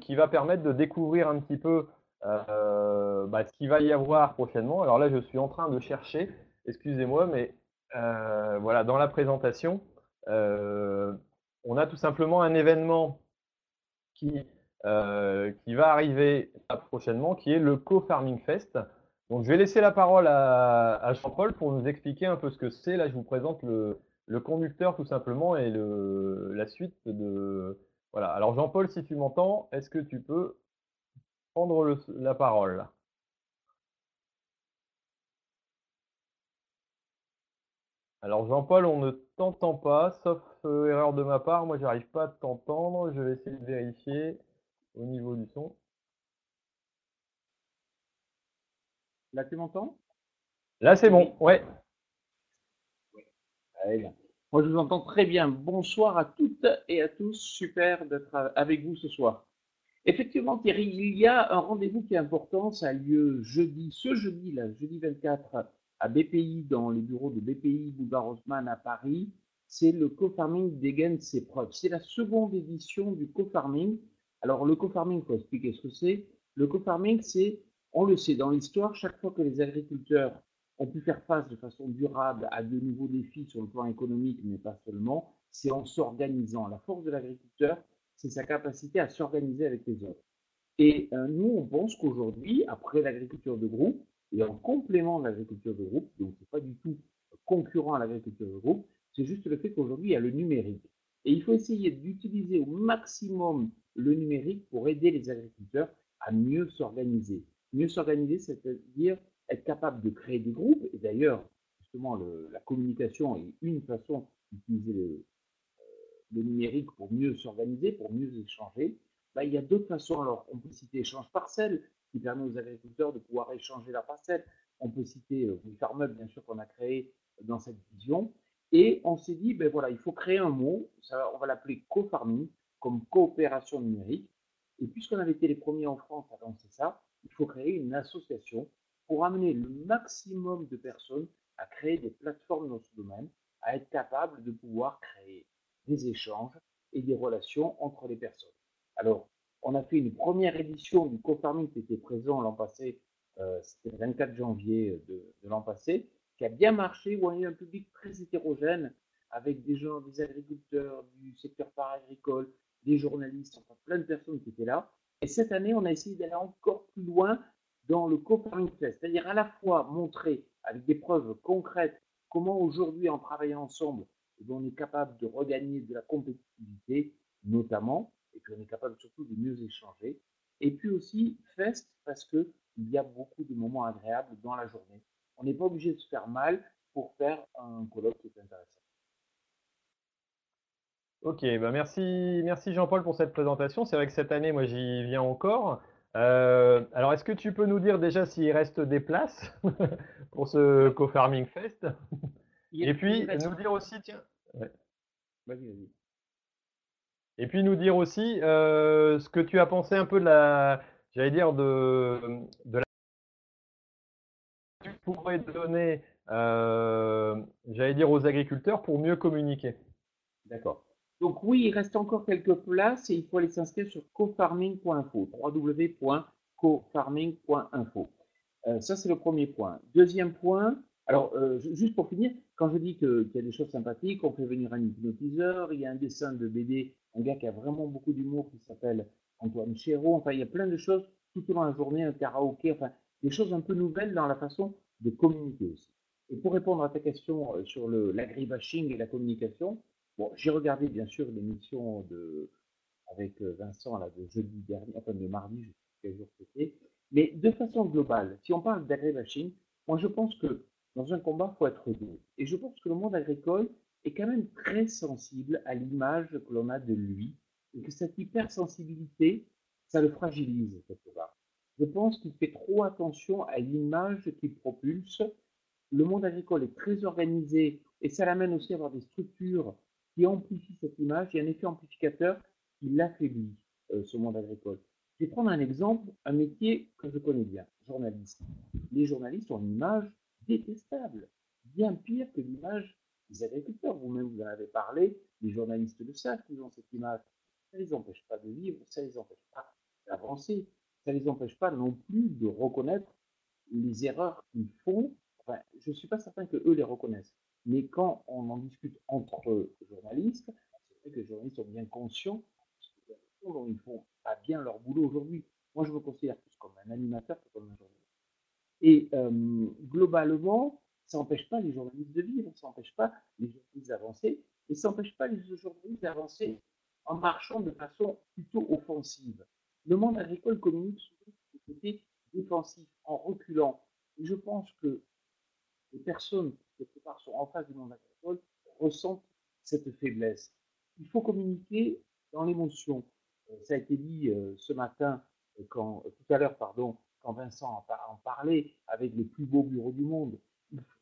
[0.00, 1.88] qui va permettre de découvrir un petit peu
[2.24, 4.82] euh, bah, ce qu'il va y avoir prochainement.
[4.82, 6.30] Alors là, je suis en train de chercher,
[6.66, 7.54] excusez-moi, mais
[7.96, 9.80] euh, voilà, dans la présentation,
[10.28, 11.12] euh,
[11.64, 13.20] on a tout simplement un événement
[14.14, 14.46] qui,
[15.64, 16.52] qui va arriver
[16.88, 18.78] prochainement, qui est le Co-Farming Fest.
[19.30, 22.58] Donc, je vais laisser la parole à, à Jean-Paul pour nous expliquer un peu ce
[22.58, 22.96] que c'est.
[22.96, 27.78] Là, je vous présente le, le conducteur tout simplement et le, la suite de.
[28.12, 28.28] Voilà.
[28.28, 30.56] Alors, Jean-Paul, si tu m'entends, est-ce que tu peux
[31.54, 32.86] prendre le- la parole
[38.20, 41.66] Alors Jean-Paul, on ne t'entend pas, sauf euh, erreur de ma part.
[41.66, 43.12] Moi, j'arrive pas à t'entendre.
[43.12, 44.38] Je vais essayer de vérifier
[44.96, 45.76] au niveau du son.
[49.34, 49.98] Là, tu m'entends?
[50.80, 51.36] Là, c'est bon.
[51.40, 51.64] Ouais.
[53.86, 54.12] Bien.
[54.52, 55.46] Moi, je vous entends très bien.
[55.48, 57.34] Bonsoir à toutes et à tous.
[57.34, 59.44] Super d'être a- avec vous ce soir.
[60.04, 62.72] Effectivement, Thierry, il y a un rendez-vous qui est important.
[62.72, 65.68] Ça a lieu jeudi, ce jeudi, là, jeudi 24,
[66.00, 69.30] à BPI, dans les bureaux de BPI Boulevard Haussmann à Paris.
[69.68, 71.70] C'est le co-farming dégaine ses preuves.
[71.70, 73.98] C'est la seconde édition du co-farming.
[74.42, 76.26] Alors, le co-farming, il faut expliquer ce que c'est.
[76.56, 77.60] Le co-farming, c'est,
[77.92, 80.34] on le sait, dans l'histoire, chaque fois que les agriculteurs
[80.78, 84.40] ont pu faire face de façon durable à de nouveaux défis sur le plan économique,
[84.42, 86.66] mais pas seulement, c'est en s'organisant.
[86.66, 87.78] La force de l'agriculteur,
[88.16, 90.22] c'est sa capacité à s'organiser avec les autres.
[90.78, 94.02] Et euh, nous, on pense qu'aujourd'hui, après l'agriculture de groupe,
[94.32, 96.96] et en complément de l'agriculture de groupe, donc c'est pas du tout
[97.44, 100.88] concurrent à l'agriculture de groupe, c'est juste le fait qu'aujourd'hui, il y a le numérique.
[101.24, 105.88] Et il faut essayer d'utiliser au maximum le numérique pour aider les agriculteurs
[106.20, 107.44] à mieux s'organiser.
[107.72, 109.18] Mieux s'organiser, c'est-à-dire
[109.50, 110.82] être capable de créer des groupes.
[110.94, 111.44] Et d'ailleurs,
[111.80, 115.24] justement, la communication est une façon d'utiliser le,
[116.34, 118.98] le numérique pour mieux s'organiser, pour mieux échanger.
[119.34, 120.20] Bah, il y a d'autres façons.
[120.20, 124.44] Alors, on peut citer échange parcelle, qui permet aux agriculteurs de pouvoir échanger la parcelle.
[124.80, 127.12] On peut citer euh, Farmer, bien sûr, qu'on a créé
[127.42, 128.32] dans cette vision.
[128.72, 130.90] Et on s'est dit, ben voilà, il faut créer un mot,
[131.34, 132.48] on va l'appeler co-farming,
[132.80, 134.28] comme coopération numérique.
[134.78, 137.94] Et puisqu'on avait été les premiers en France à lancer ça, il faut créer une
[137.94, 138.68] association
[139.06, 141.28] pour amener le maximum de personnes
[141.58, 143.28] à créer des plateformes dans ce domaine,
[143.60, 145.46] à être capables de pouvoir créer
[145.86, 146.58] des échanges
[146.92, 148.50] et des relations entre les personnes.
[148.96, 149.28] Alors,
[149.62, 153.00] on a fait une première édition du co-farming qui était présent l'an passé,
[153.38, 157.38] euh, c'était le 24 janvier de, l'an passé, qui a bien marché, où on a
[157.38, 158.94] eu un public très hétérogène,
[159.30, 162.52] avec des gens, des agriculteurs, du secteur paragricole,
[162.84, 164.92] des journalistes, enfin plein de personnes qui étaient là.
[165.22, 167.38] Et cette année, on a essayé d'aller encore plus loin
[167.88, 173.08] dans le co-farming fest, c'est-à-dire à la fois montrer avec des preuves concrètes comment aujourd'hui,
[173.08, 174.06] en travaillant ensemble,
[174.48, 177.14] eh on est capable de regagner de la compétitivité,
[177.44, 180.18] notamment, et puis on est capable surtout de mieux échanger.
[180.60, 182.46] Et puis aussi, fest, parce qu'il
[182.78, 185.02] y a beaucoup de moments agréables dans la journée.
[185.36, 186.62] On n'est pas obligé de se faire mal
[186.94, 188.80] pour faire un colloque qui est intéressant.
[191.22, 193.84] Ok, bah merci, merci Jean-Paul pour cette présentation.
[193.84, 195.80] C'est vrai que cette année, moi, j'y viens encore.
[196.16, 199.52] Euh, alors, est-ce que tu peux nous dire déjà s'il reste des places
[200.32, 201.86] pour ce Co-Farming Fest?
[202.72, 204.20] Et puis, nous dire aussi, tiens,
[207.38, 210.82] et puis nous dire aussi euh, ce que tu as pensé un peu de la,
[211.12, 212.20] j'allais dire de,
[212.64, 212.84] de la
[214.82, 219.76] tu pourrais donner, euh, j'allais dire aux agriculteurs pour mieux communiquer.
[220.46, 220.84] D'accord.
[221.20, 228.12] Donc oui, il reste encore quelques places et il faut aller s'inscrire sur cofarming.info, www.cofarming.info.
[228.66, 229.78] Euh, ça, c'est le premier point.
[229.94, 232.32] Deuxième point, alors, euh, juste pour finir,
[232.62, 235.80] quand je dis qu'il y a des choses sympathiques, on fait venir un hypnotiseur, il
[235.80, 239.08] y a un dessin de BD, un gars qui a vraiment beaucoup d'humour qui s'appelle
[239.40, 242.04] Antoine Chéreau, enfin, il y a plein de choses tout au long de la journée,
[242.04, 242.92] un karaoké, enfin,
[243.24, 245.90] des choses un peu nouvelles dans la façon de communiquer aussi.
[246.30, 249.82] Et pour répondre à ta question euh, sur l'agribashing et la communication,
[250.16, 252.06] bon, j'ai regardé bien sûr l'émission
[253.08, 256.28] avec euh, Vincent là, de jeudi dernier, enfin de mardi, je sais pas quel jour
[256.38, 256.74] c'était,
[257.10, 259.52] mais de façon globale, si on parle d'agribashing,
[259.88, 260.64] moi je pense que
[260.96, 262.20] dans un combat, il faut être doux.
[262.38, 263.70] Et je pense que le monde agricole
[264.04, 267.36] est quand même très sensible à l'image que l'on a de lui,
[267.74, 269.46] et que cette hypersensibilité,
[269.88, 271.36] ça le fragilise quelque part.
[271.78, 275.22] Je pense qu'il fait trop attention à l'image qu'il propulse.
[275.90, 279.74] Le monde agricole est très organisé et ça l'amène aussi à avoir des structures
[280.14, 281.34] qui amplifient cette image.
[281.34, 282.38] A un effet amplificateur
[282.78, 283.54] qui l'affaiblit,
[283.92, 284.78] euh, ce monde agricole.
[285.18, 288.42] Je vais prendre un exemple, un métier que je connais bien, journaliste.
[288.92, 290.10] Les journalistes ont une image
[290.46, 291.28] détestable,
[291.64, 292.96] bien pire que l'image
[293.30, 293.96] des agriculteurs.
[293.96, 297.20] Vous-même, vous en avez parlé, les journalistes le savent qu'ils ont cette image.
[297.70, 299.74] Ça ne les empêche pas de vivre, ça ne les empêche pas
[300.06, 300.68] d'avancer,
[301.04, 303.14] ça ne les empêche pas non plus de reconnaître
[303.70, 305.14] les erreurs qu'ils font.
[305.38, 307.34] Enfin, je ne suis pas certain que eux les reconnaissent.
[307.64, 310.52] Mais quand on en discute entre journalistes,
[310.88, 312.44] c'est vrai que les journalistes sont bien conscients
[313.44, 315.44] dont ils font pas bien leur boulot aujourd'hui.
[315.74, 318.01] Moi, je me considère plus comme un animateur que comme un journaliste.
[318.82, 319.30] Et euh,
[319.84, 324.74] globalement, ça n'empêche pas les journalistes de vivre, ça n'empêche pas les journalistes d'avancer, et
[324.74, 326.60] ça n'empêche pas les journalistes d'avancer
[327.04, 329.44] en marchant de façon plutôt offensive.
[329.86, 332.02] Le monde agricole communique souvent du côté
[332.32, 333.80] défensif, en reculant.
[334.18, 335.02] Et je pense que
[335.92, 338.40] les personnes qui, quelque part, sont en face du monde agricole
[338.78, 339.24] ressentent
[339.64, 340.52] cette faiblesse.
[340.98, 342.00] Il faut communiquer
[342.32, 343.04] dans l'émotion.
[343.50, 345.22] Euh, ça a été dit euh, ce matin,
[345.68, 350.02] quand, tout à l'heure, pardon, quand Vincent en, parlait avec les plus beaux bureaux du
[350.02, 350.38] monde,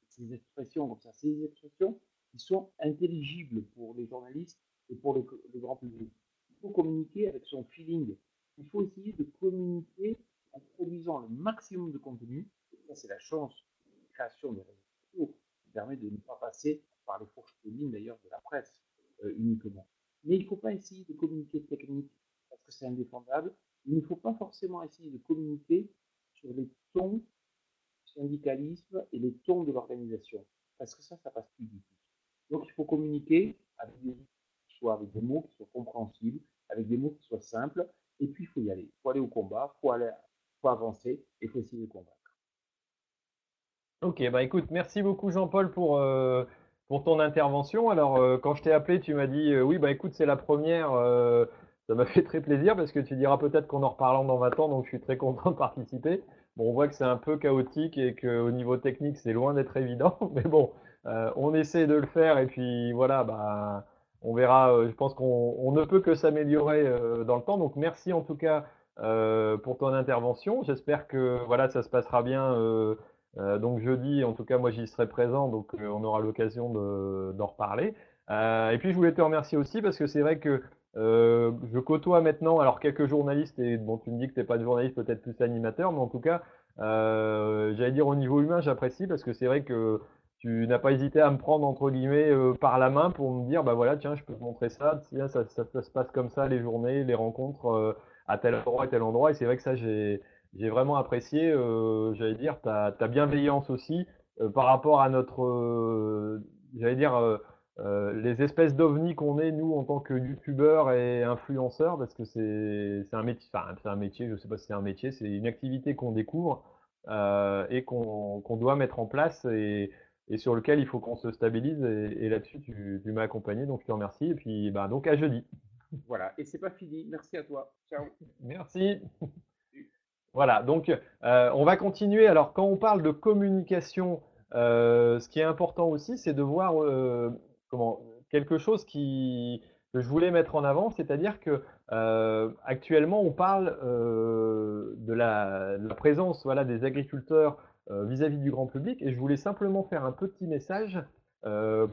[0.09, 1.99] ces expressions comme ça, ces expressions
[2.31, 4.61] qui sont intelligibles pour les journalistes
[4.91, 5.25] et pour le,
[5.57, 6.13] grand public.
[6.51, 8.17] Il faut communiquer avec son feeling.
[8.59, 10.19] Il faut essayer de communiquer
[10.53, 12.49] en produisant le maximum de contenu.
[12.87, 13.55] Ça, c'est la chance
[13.87, 17.57] de la création des réseaux sociaux qui permet de ne pas passer par les fourches
[17.65, 18.81] ligne d'ailleurs de la presse
[19.25, 19.87] euh, uniquement.
[20.25, 22.11] Mais il ne faut pas essayer de communiquer technique
[22.49, 23.55] parce que c'est indéfendable.
[23.87, 25.89] Il ne faut pas forcément essayer de communiquer
[26.41, 30.45] sur les tons du syndicalisme et les tons de l'organisation.
[30.79, 31.95] Parce que ça, ça passe plus du tout.
[32.51, 34.17] Donc il faut communiquer avec des,
[34.79, 37.89] soit avec des mots qui soient compréhensibles, avec des mots qui soient simples,
[38.19, 38.83] et puis il faut y aller.
[38.83, 39.95] Il faut aller au combat, il faut,
[40.61, 42.17] faut avancer, et il faut essayer de combattre.
[44.03, 46.45] Ok, bah écoute, merci beaucoup Jean-Paul pour, euh,
[46.89, 47.91] pour ton intervention.
[47.91, 50.37] Alors, euh, quand je t'ai appelé, tu m'as dit, euh, oui, bah écoute, c'est la
[50.37, 50.91] première
[51.91, 54.61] ça m'a fait très plaisir parce que tu diras peut-être qu'on en reparlant dans 20
[54.61, 56.23] ans, donc je suis très content de participer.
[56.57, 59.77] Bon, on voit que c'est un peu chaotique et qu'au niveau technique, c'est loin d'être
[59.77, 60.17] évident.
[60.35, 60.71] Mais bon,
[61.07, 63.87] euh, on essaie de le faire et puis voilà, bah,
[64.23, 64.73] on verra.
[64.73, 67.59] Euh, je pense qu'on on ne peut que s'améliorer euh, dans le temps.
[67.59, 68.65] Donc merci en tout cas
[69.63, 70.63] pour ton intervention.
[70.63, 72.55] J'espère que voilà, ça se passera bien.
[73.59, 77.47] donc jeudi, en tout cas, moi j'y serai présent, donc on aura l'occasion de- d'en
[77.47, 77.95] reparler.
[78.29, 80.63] Et puis je voulais te remercier aussi parce que c'est vrai que
[80.97, 84.47] euh, je côtoie maintenant, alors quelques journalistes, et bon, tu me dis que tu n'es
[84.47, 86.43] pas de journaliste, peut-être plus animateur, mais en tout cas,
[86.81, 90.01] euh, j'allais dire au niveau humain, j'apprécie parce que c'est vrai que
[90.39, 93.47] tu n'as pas hésité à me prendre entre guillemets euh, par la main pour me
[93.47, 96.49] dire, bah voilà, tiens, je peux te montrer ça, tiens, ça, se passe comme ça,
[96.49, 97.93] les journées, les rencontres euh,
[98.27, 100.21] à tel endroit et tel endroit, et c'est vrai que ça, j'ai
[100.59, 104.07] j'ai vraiment apprécié, euh, j'allais dire, ta, ta bienveillance aussi
[104.41, 106.41] euh, par rapport à notre,
[106.77, 107.39] j'allais dire,
[107.81, 112.25] euh, les espèces d'ovnis qu'on est, nous, en tant que youtubeurs et influenceurs, parce que
[112.25, 115.31] c'est un métier, enfin, c'est un métier, je sais pas si c'est un métier, c'est
[115.31, 116.63] une activité qu'on découvre
[117.09, 119.91] euh, et qu'on qu'on doit mettre en place et,
[120.29, 121.83] et sur lequel il faut qu'on se stabilise.
[121.83, 124.27] Et, et là-dessus, tu, tu m'as accompagné, donc je te remercie.
[124.27, 125.45] Et puis, bah, donc à jeudi.
[126.07, 127.07] Voilà, et c'est pas fini.
[127.11, 127.73] Merci à toi.
[127.89, 128.05] Ciao.
[128.41, 129.01] Merci.
[130.35, 130.91] Voilà, donc
[131.25, 132.27] euh, on va continuer.
[132.27, 134.21] Alors, quand on parle de communication,
[134.53, 136.75] ce qui est important aussi, c'est de voir
[137.71, 138.01] comment
[138.31, 141.63] quelque chose que je voulais mettre en avant, c'est-à-dire que
[141.93, 147.59] euh, actuellement, on parle euh, de la, présence voilà, des agriculteurs
[147.91, 151.03] euh, vis-à-vis du grand public, et je voulais simplement faire un petit message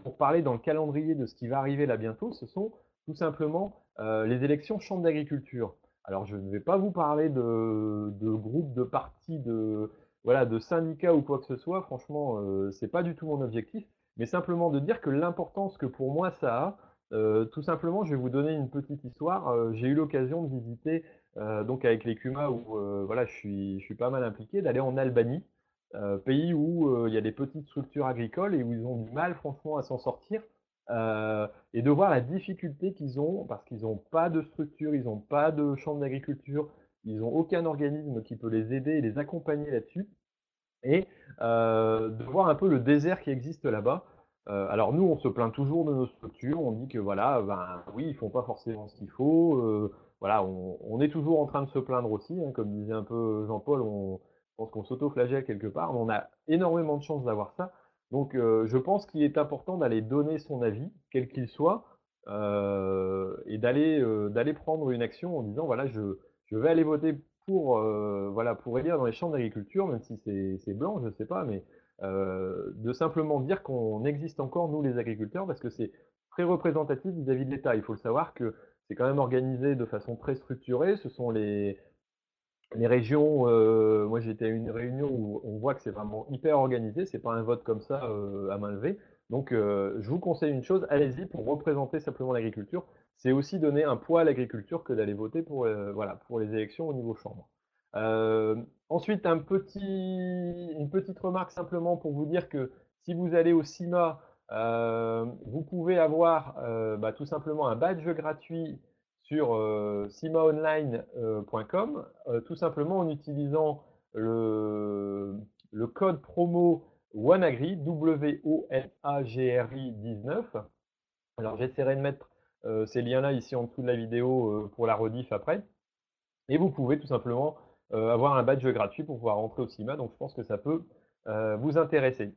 [0.03, 2.34] pour parler dans le calendrier de ce qui va arriver là bientôt.
[2.34, 2.73] Ce sont
[3.05, 5.73] tout simplement les élections chambre d'agriculture.
[6.03, 9.89] Alors, je ne vais pas vous parler de, de groupes, de partis, de,
[10.28, 11.82] voilà, de syndicats ou quoi que ce soit.
[11.84, 13.86] Franchement, euh, c'est pas du tout mon objectif,
[14.18, 16.78] mais simplement de dire que l'importance que pour moi ça a,
[17.13, 19.47] euh, tout simplement, je vais vous donner une petite histoire.
[19.49, 21.05] Euh, j'ai eu l'occasion de visiter,
[21.38, 22.61] euh, donc avec les Kuma, où
[23.05, 25.43] voilà, je suis, je suis pas mal impliqué, d'aller en Albanie,
[26.26, 29.36] pays où il y a des petites structures agricoles et où ils ont du mal,
[29.36, 30.41] franchement, à s'en sortir.
[30.89, 35.20] Et de voir la difficulté qu'ils ont, parce qu'ils n'ont pas de structure, ils n'ont
[35.20, 36.70] pas de chambre d'agriculture,
[37.05, 40.07] ils n'ont aucun organisme qui peut les aider et les accompagner là-dessus,
[40.88, 41.05] et
[41.41, 44.05] euh, de voir un peu le désert qui existe là-bas.
[44.49, 47.83] Euh, alors nous, on se plaint toujours de nos structures, on dit que voilà, ben
[47.93, 51.61] oui, ils font pas forcément ce qu'il faut, euh, voilà, on, est toujours en train
[51.61, 54.21] de se plaindre aussi, hein, comme disait un peu Jean-Paul, on
[54.55, 57.73] pense qu'on s'auto-flagelle quelque part, mais on a énormément de chance d'avoir ça.
[58.11, 61.83] Donc, je pense qu'il est important d'aller donner son avis, quel qu'il soit,
[62.25, 67.15] et d'aller d'aller prendre une action en disant voilà, je, je vais aller voter
[67.47, 70.19] pour euh, voilà pour élire dans les champs d'agriculture, même si
[70.59, 71.63] c'est blanc, je sais pas, mais
[72.03, 75.91] euh, de simplement dire qu'on existe encore nous les agriculteurs, parce que c'est
[76.29, 77.75] très représentatif vis-à-vis de l'État.
[77.75, 78.53] Il faut le savoir que
[78.87, 80.97] c'est quand même organisé de façon très structurée.
[80.97, 81.79] Ce sont les
[82.75, 86.59] les régions, euh, moi j'étais à une réunion où on voit que c'est vraiment hyper
[86.59, 88.01] organisé, c'est pas un vote comme ça
[88.51, 88.99] à main levée.
[89.29, 92.85] Donc je vous conseille une chose, allez-y pour représenter simplement l'agriculture.
[93.18, 95.93] C'est aussi donner un poids à l'agriculture que d'aller voter pour, euh,
[96.39, 97.49] les élections au niveau chambre.
[97.95, 98.55] Euh,
[98.89, 102.72] ensuite, une petite remarque simplement pour vous dire que
[103.03, 106.55] si vous allez au CIMA, euh, vous pouvez avoir
[106.99, 108.80] bah, tout simplement un badge gratuit
[109.28, 109.53] sur
[110.09, 115.36] simaonline.com, euh, tout simplement en utilisant le,
[115.93, 118.32] code promo OneAgri, W-O-N-A-G-R-I
[119.91, 120.55] 19.
[121.38, 122.30] Alors j'essaierai de mettre
[122.86, 125.64] ces liens-là ici en dessous de la vidéo euh, pour la rediff après.
[126.49, 127.58] Et vous pouvez tout simplement
[127.93, 130.58] euh, avoir un badge gratuit pour pouvoir rentrer au CIMA, donc je pense que ça
[130.58, 130.86] peut
[131.28, 132.34] euh, vous intéresser.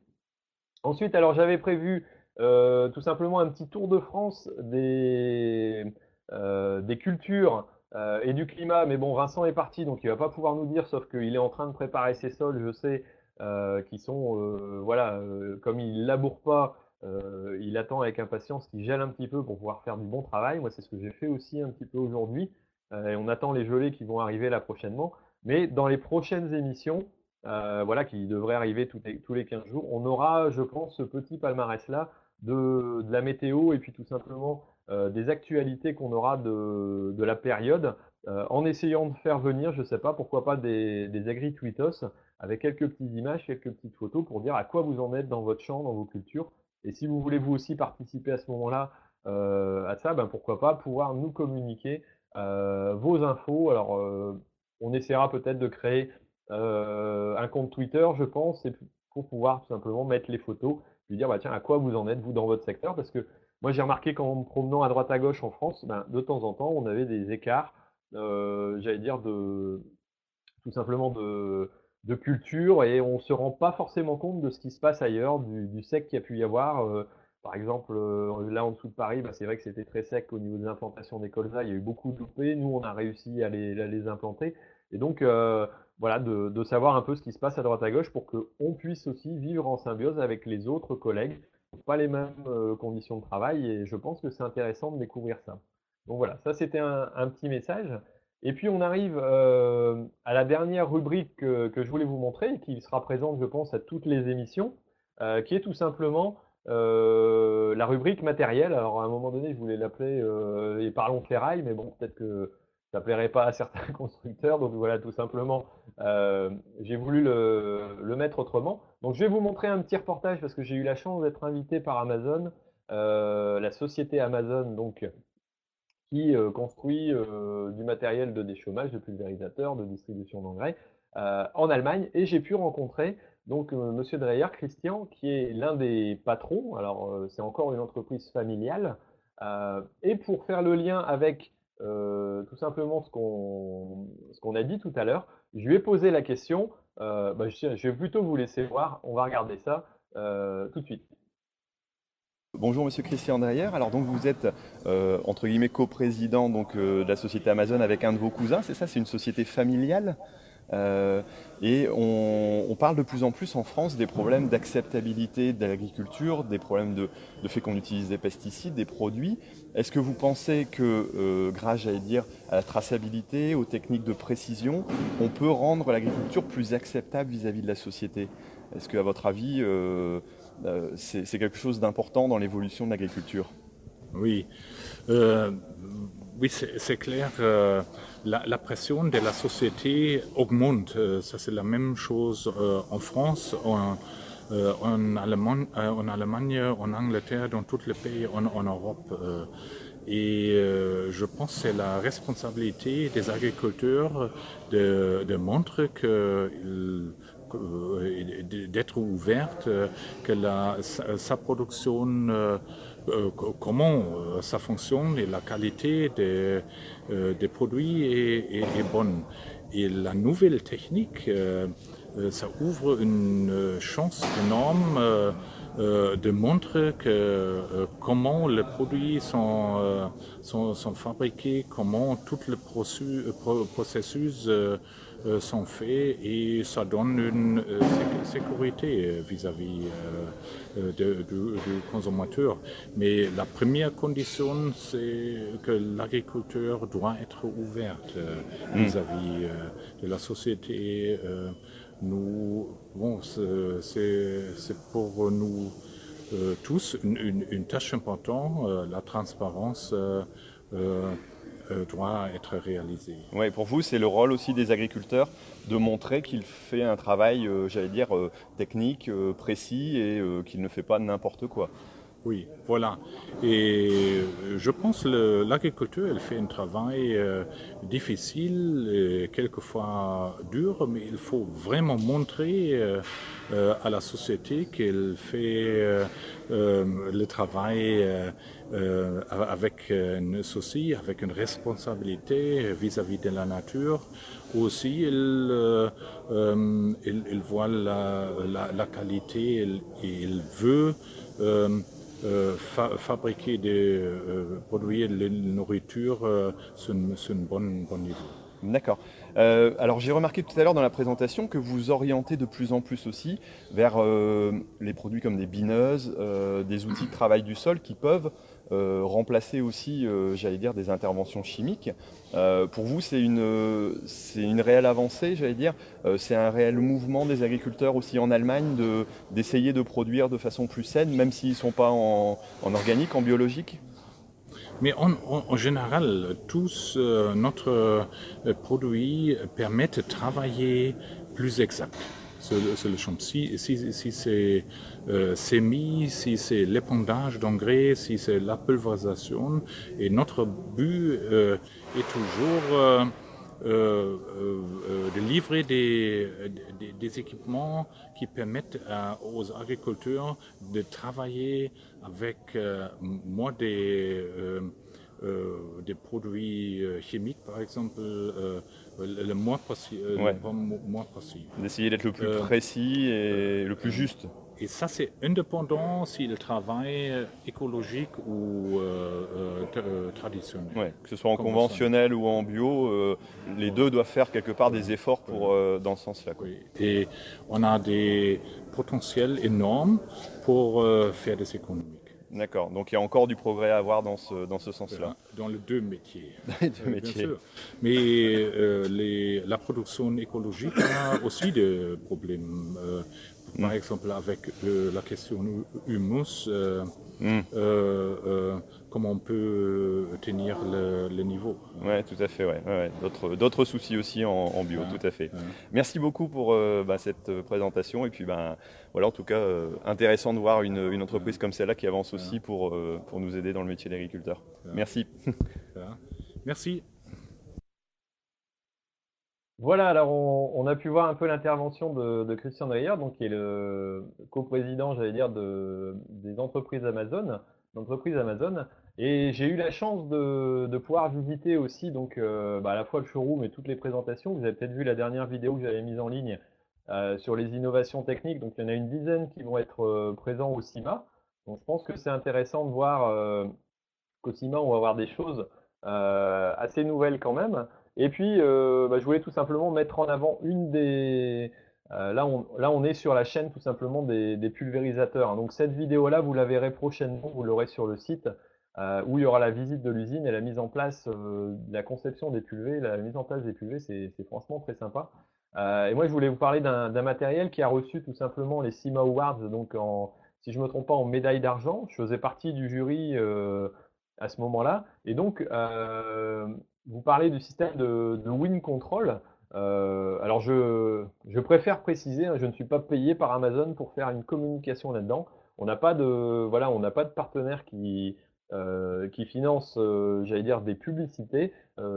[0.83, 2.07] Ensuite, alors j'avais prévu
[2.39, 5.85] euh, tout simplement un petit tour de France des,
[6.31, 10.15] euh, des cultures euh, et du climat, mais bon, Vincent est parti, donc il va
[10.15, 13.03] pas pouvoir nous dire, sauf qu'il est en train de préparer ses sols, je sais,
[13.41, 18.67] euh, qui sont, euh, voilà, euh, comme il laboure pas, euh, il attend avec impatience
[18.67, 20.59] qu'il gèle un petit peu pour pouvoir faire du bon travail.
[20.59, 22.51] Moi, c'est ce que j'ai fait aussi un petit peu aujourd'hui,
[22.93, 25.13] euh, et on attend les gelées qui vont arriver là prochainement.
[25.43, 26.99] Mais dans les prochaines émissions,
[27.47, 30.95] euh, voilà, qui devraient arriver tous les, tous les 15 jours, on aura, je pense,
[30.95, 32.11] ce petit palmarès-là
[32.43, 34.63] de, la météo et puis tout simplement
[35.13, 37.95] des actualités qu'on aura de, la période,
[38.27, 42.03] en essayant de faire venir, je sais pas, pourquoi pas des, des agri-tweetos
[42.41, 45.43] avec quelques petites images, quelques petites photos pour dire à quoi vous en êtes dans
[45.43, 46.51] votre champ, dans vos cultures.
[46.83, 48.91] Et si vous voulez vous aussi participer à ce moment-là
[49.27, 52.03] euh, à ça, ben pourquoi pas pouvoir nous communiquer
[52.37, 53.69] euh, vos infos.
[53.69, 54.41] Alors, euh,
[54.79, 56.11] on essaiera peut-être de créer
[56.49, 58.67] un compte Twitter, je pense,
[59.11, 60.79] pour pouvoir tout simplement mettre les photos,
[61.09, 63.25] lui dire bah tiens à quoi vous en êtes vous dans votre secteur, parce que
[63.61, 66.43] moi j'ai remarqué qu'en me promenant à droite à gauche en France, ben, de temps
[66.43, 67.73] en temps on avait des écarts,
[68.11, 69.81] j'allais dire de
[70.63, 71.71] tout simplement de
[72.05, 75.39] de culture et on se rend pas forcément compte de ce qui se passe ailleurs,
[75.39, 76.85] du, sec qu'il y a pu y avoir.
[76.85, 77.07] Euh,
[77.43, 80.31] par exemple, euh, là en dessous de Paris, bah, c'est vrai que c'était très sec
[80.33, 81.63] au niveau des implantations des colzas.
[81.63, 82.55] Il y a eu beaucoup de loupés.
[82.55, 84.55] Nous, on a réussi à les, les implanter.
[84.91, 85.67] Et donc, euh,
[85.99, 88.73] voilà, de, savoir un peu ce qui se passe à droite à gauche pour qu'on
[88.73, 91.39] puisse aussi vivre en symbiose avec les autres collègues.
[91.85, 92.33] Pas les mêmes
[92.79, 95.59] conditions de travail et je pense que c'est intéressant de découvrir ça.
[96.07, 97.97] Donc voilà, ça c'était un, petit message.
[98.43, 102.81] Et puis on arrive euh, à la dernière rubrique que, je voulais vous montrer, qui
[102.81, 104.73] sera présente, je pense, à toutes les émissions,
[105.21, 106.37] euh, qui est tout simplement
[106.67, 108.73] euh, la rubrique matériel.
[108.73, 110.23] Alors à un moment donné, je voulais l'appeler
[110.79, 112.51] et parlons ferraille, mais bon, peut-être que
[112.91, 114.57] ça plairait pas à certains constructeurs.
[114.57, 115.65] Donc voilà, tout simplement,
[116.79, 118.81] j'ai voulu le, le, mettre autrement.
[119.03, 121.43] Donc je vais vous montrer un petit reportage parce que j'ai eu la chance d'être
[121.43, 122.51] invité par Amazon,
[122.89, 125.05] la société Amazon, donc
[126.11, 130.75] qui euh, construit euh, du matériel de déchômage, de pulvérisateurs, de distribution d'engrais
[131.15, 132.09] euh, en Allemagne.
[132.13, 136.75] Et j'ai pu rencontrer donc Monsieur Dreyer, Christian, qui est l'un des patrons.
[136.75, 138.97] Alors c'est encore une entreprise familiale.
[140.03, 145.27] et pour faire le lien avec tout simplement ce qu'on a dit tout à l'heure.
[145.55, 146.69] Je lui ai posé la question.
[146.97, 148.99] Bah, je, vais plutôt vous laisser voir.
[149.03, 151.03] On va regarder ça tout de suite.
[152.61, 153.69] Bonjour Monsieur Christian Dreyer.
[153.73, 154.47] Alors donc vous êtes
[154.85, 158.61] euh, entre guillemets coprésident donc de la société Amazon avec un de vos cousins.
[158.61, 158.85] C'est ça?
[158.85, 160.15] C'est une société familiale?
[160.71, 161.23] Euh,
[161.63, 166.59] et on, parle de plus en plus en France des problèmes d'acceptabilité de l'agriculture, des
[166.59, 167.09] problèmes de,
[167.47, 169.39] fait qu'on utilise des pesticides, des produits.
[169.73, 174.13] Est-ce que vous pensez que, euh, grâce, j'allais dire, à la traçabilité, aux techniques de
[174.13, 174.85] précision,
[175.19, 178.27] on peut rendre l'agriculture plus acceptable vis-à-vis -vis de la société?
[178.75, 180.19] Est-ce que, à votre avis, euh, euh
[180.95, 183.49] c'est quelque chose d'important dans l'évolution de l'agriculture
[184.13, 184.45] Oui.
[185.09, 185.51] Euh,
[186.39, 187.29] oui, c'est clair.
[187.39, 187.83] Euh,
[188.25, 190.95] la, pression de la société augmente.
[190.95, 193.97] Euh, ça, c'est la même chose euh, en France, en,
[194.51, 194.73] euh,
[195.17, 199.13] Allemagne, euh, en, Angleterre, dans tous les pays en, Europe.
[199.21, 199.45] Euh,
[200.07, 200.57] et
[201.11, 204.31] je pense que c'est la responsabilité des agriculteurs
[204.71, 206.49] de, de montrer que
[208.69, 209.69] d'être ouverte,
[210.23, 212.59] que la, sa, production
[213.09, 216.61] euh, comment euh, ça fonctionne et la qualité des,
[217.09, 219.23] euh, produits est, bonne.
[219.73, 221.29] Et la nouvelle technique,
[222.29, 224.99] ça ouvre une chance énorme
[225.77, 230.11] de montrer que comment les produits sont,
[230.93, 234.77] fabriqués, comment tout le processus euh,
[235.39, 237.79] sont faits et ça donne une euh,
[238.23, 239.89] sécurité vis-à-vis -vis,
[240.77, 240.91] euh,
[241.23, 242.57] du consommateur.
[242.97, 248.77] Mais la première condition, c'est que l'agriculture doit être ouverte mm.
[248.77, 251.19] vis-à-vis -vis, de la société.
[252.01, 255.71] nous, bon, c'est pour nous
[256.63, 259.93] tous une, une, une, tâche importante, la transparence.
[259.93, 260.23] Euh,
[260.73, 261.13] euh,
[261.89, 263.15] doit être réalisé.
[263.33, 265.29] Oui, pour vous, c'est le rôle aussi des agriculteurs
[265.67, 270.43] de montrer qu'il fait un travail, euh, j'allais dire, euh, technique, euh, précis et euh,
[270.43, 271.69] qu'il ne fait pas n'importe quoi.
[272.23, 272.99] Oui, voilà.
[273.41, 273.89] Et
[274.55, 277.45] je pense que l'agriculture, elle fait un travail euh,
[277.81, 283.01] difficile, et quelquefois dur, mais il faut vraiment montrer euh,
[283.53, 286.05] euh, à la société qu'elle fait
[286.49, 288.05] le travail
[289.29, 293.99] avec un souci, avec une responsabilité vis-à-vis -vis de la nature.
[294.55, 295.91] Aussi, il,
[297.33, 299.63] il voit la, qualité
[300.03, 300.93] et il veut
[302.23, 307.59] euh, fa fabriquer des euh, produire de la nourriture euh, sur un bon,
[307.97, 308.15] niveau.
[308.63, 308.99] D'accord.
[309.37, 312.73] Euh, alors j'ai remarqué tout à l'heure dans la présentation que vous orientez de plus
[312.73, 313.39] en plus aussi
[313.73, 317.95] vers euh, les produits comme des bineuses, euh, des outils de travail du sol qui
[317.95, 318.29] peuvent
[318.71, 321.89] euh, remplacer aussi, euh, j'allais dire, des interventions chimiques.
[322.33, 323.95] Euh, pour vous, c'est une,
[324.35, 325.73] une réelle avancée, j'allais dire.
[326.17, 330.67] c'est un réel mouvement des agriculteurs aussi en Allemagne de, d'essayer de produire de façon
[330.67, 333.79] plus saine, même s'ils ne sont pas en, en organique, en biologique?
[334.81, 338.07] Mais en, général, tous euh, notre
[338.63, 340.95] produits permettent de travailler
[341.35, 341.95] plus exact
[342.41, 343.15] sur, sur le champ.
[343.19, 344.65] Si, c'est
[345.07, 349.61] euh, sémis, si c'est l'épandage d'engrais, si c'est la pulvérisation,
[349.99, 351.57] et notre but euh,
[351.97, 352.79] est toujours
[353.63, 357.87] euh, euh, de livrer des, équipements
[358.17, 358.79] qui permettent
[359.21, 360.37] aux agriculteurs
[360.73, 362.57] de travailler avec
[363.25, 364.23] moins des
[365.93, 368.01] produits chimiques, par exemple,
[368.99, 370.03] le moins, possible.
[371.59, 374.27] D'essayer d'être le plus précis et le plus juste.
[374.61, 377.11] Et ça, c'est indépendant si le travail
[377.47, 380.71] écologique ou euh, euh, traditionnel.
[380.75, 383.17] Ouais, que ce soit en conventionnel ou en bio, euh,
[383.57, 386.33] les deux doivent faire quelque part des efforts pour, dans ce sens-là.
[386.39, 386.57] Oui.
[386.79, 387.07] Et
[387.49, 388.39] on a des
[388.71, 389.97] potentiels énormes
[390.45, 392.00] pour faire des économies.
[392.33, 395.15] D'accord, donc il y a encore du progrès à avoir dans ce, dans ce sens-là.
[395.35, 396.31] Dans les deux métiers.
[396.47, 397.13] Dans les deux métiers.
[397.13, 397.39] Bien sûr.
[397.81, 397.93] Mais
[398.89, 402.77] les, la production écologique a aussi des problèmes.
[403.59, 403.73] Par mm.
[403.73, 405.43] exemple, avec la question
[405.87, 406.85] humus, euh,
[407.19, 407.41] mm.
[408.91, 411.57] Euh, euh, comment on peut tenir le, niveau.
[411.83, 412.45] Oui, tout à fait.
[412.45, 413.35] Ouais, ouais.
[413.37, 415.31] D'autres soucis aussi en, bio, tout à fait.
[415.71, 416.55] Merci beaucoup pour
[416.85, 418.05] bah, cette présentation.
[418.05, 418.57] Et puis, ben,
[418.93, 419.41] voilà, en tout cas,
[419.85, 422.75] intéressant de voir une, une entreprise comme celle-là qui avance aussi pour,
[423.07, 424.41] pour nous aider dans le métier d'agriculteur.
[424.73, 425.07] Merci.
[426.45, 426.83] Merci.
[429.61, 433.29] Voilà, alors on, a pu voir un peu l'intervention de, Christian Dreyer, donc qui est
[433.29, 437.39] le coprésident, j'allais dire, de, des entreprises Amazon,
[437.75, 438.65] d'entreprises Amazon.
[439.03, 442.99] Et j'ai eu la chance de, pouvoir visiter aussi donc euh, bah, à la fois
[442.99, 444.31] le showroom et toutes les présentations.
[444.35, 446.37] Vous avez peut-être vu la dernière vidéo que j'avais mise en ligne
[446.89, 448.39] euh, sur les innovations techniques.
[448.39, 451.07] Donc il y en a une dizaine qui vont être euh, présents au CIMA.
[451.47, 453.47] Donc je pense que c'est intéressant de voir
[454.21, 455.49] qu'au CIMA on va avoir des choses
[455.81, 457.67] assez nouvelles quand même.
[457.97, 461.51] Et puis, bah, je voulais tout simplement mettre en avant une des...
[461.89, 465.35] Là, on, là, on est sur la chaîne tout simplement des, pulvérisateurs.
[465.35, 468.29] Donc cette vidéo-là, vous la verrez prochainement, vous l'aurez sur le site,
[468.77, 471.07] euh, où il y aura la visite de l'usine et la mise en place,
[471.69, 475.11] la conception des pulvés, la mise en place des pulvés, c'est franchement très sympa.
[475.55, 479.01] et moi, je voulais vous parler d'un matériel qui a reçu tout simplement les CIMA
[479.01, 481.85] Awards, donc en, si je ne me trompe pas, en médaille d'argent.
[481.89, 483.17] Je faisais partie du jury
[484.19, 484.85] à ce moment-là.
[485.05, 485.45] Et donc,
[486.87, 489.19] vous parlez du système de, Win Control.
[489.53, 494.09] Euh, alors, je, préfère préciser, hein, je ne suis pas payé par Amazon pour faire
[494.09, 495.27] une communication là-dedans.
[495.57, 498.17] On n'a pas voilà, on n'a pas de partenaire qui
[498.53, 501.53] euh, qui finance, euh, j'allais dire, des publicités.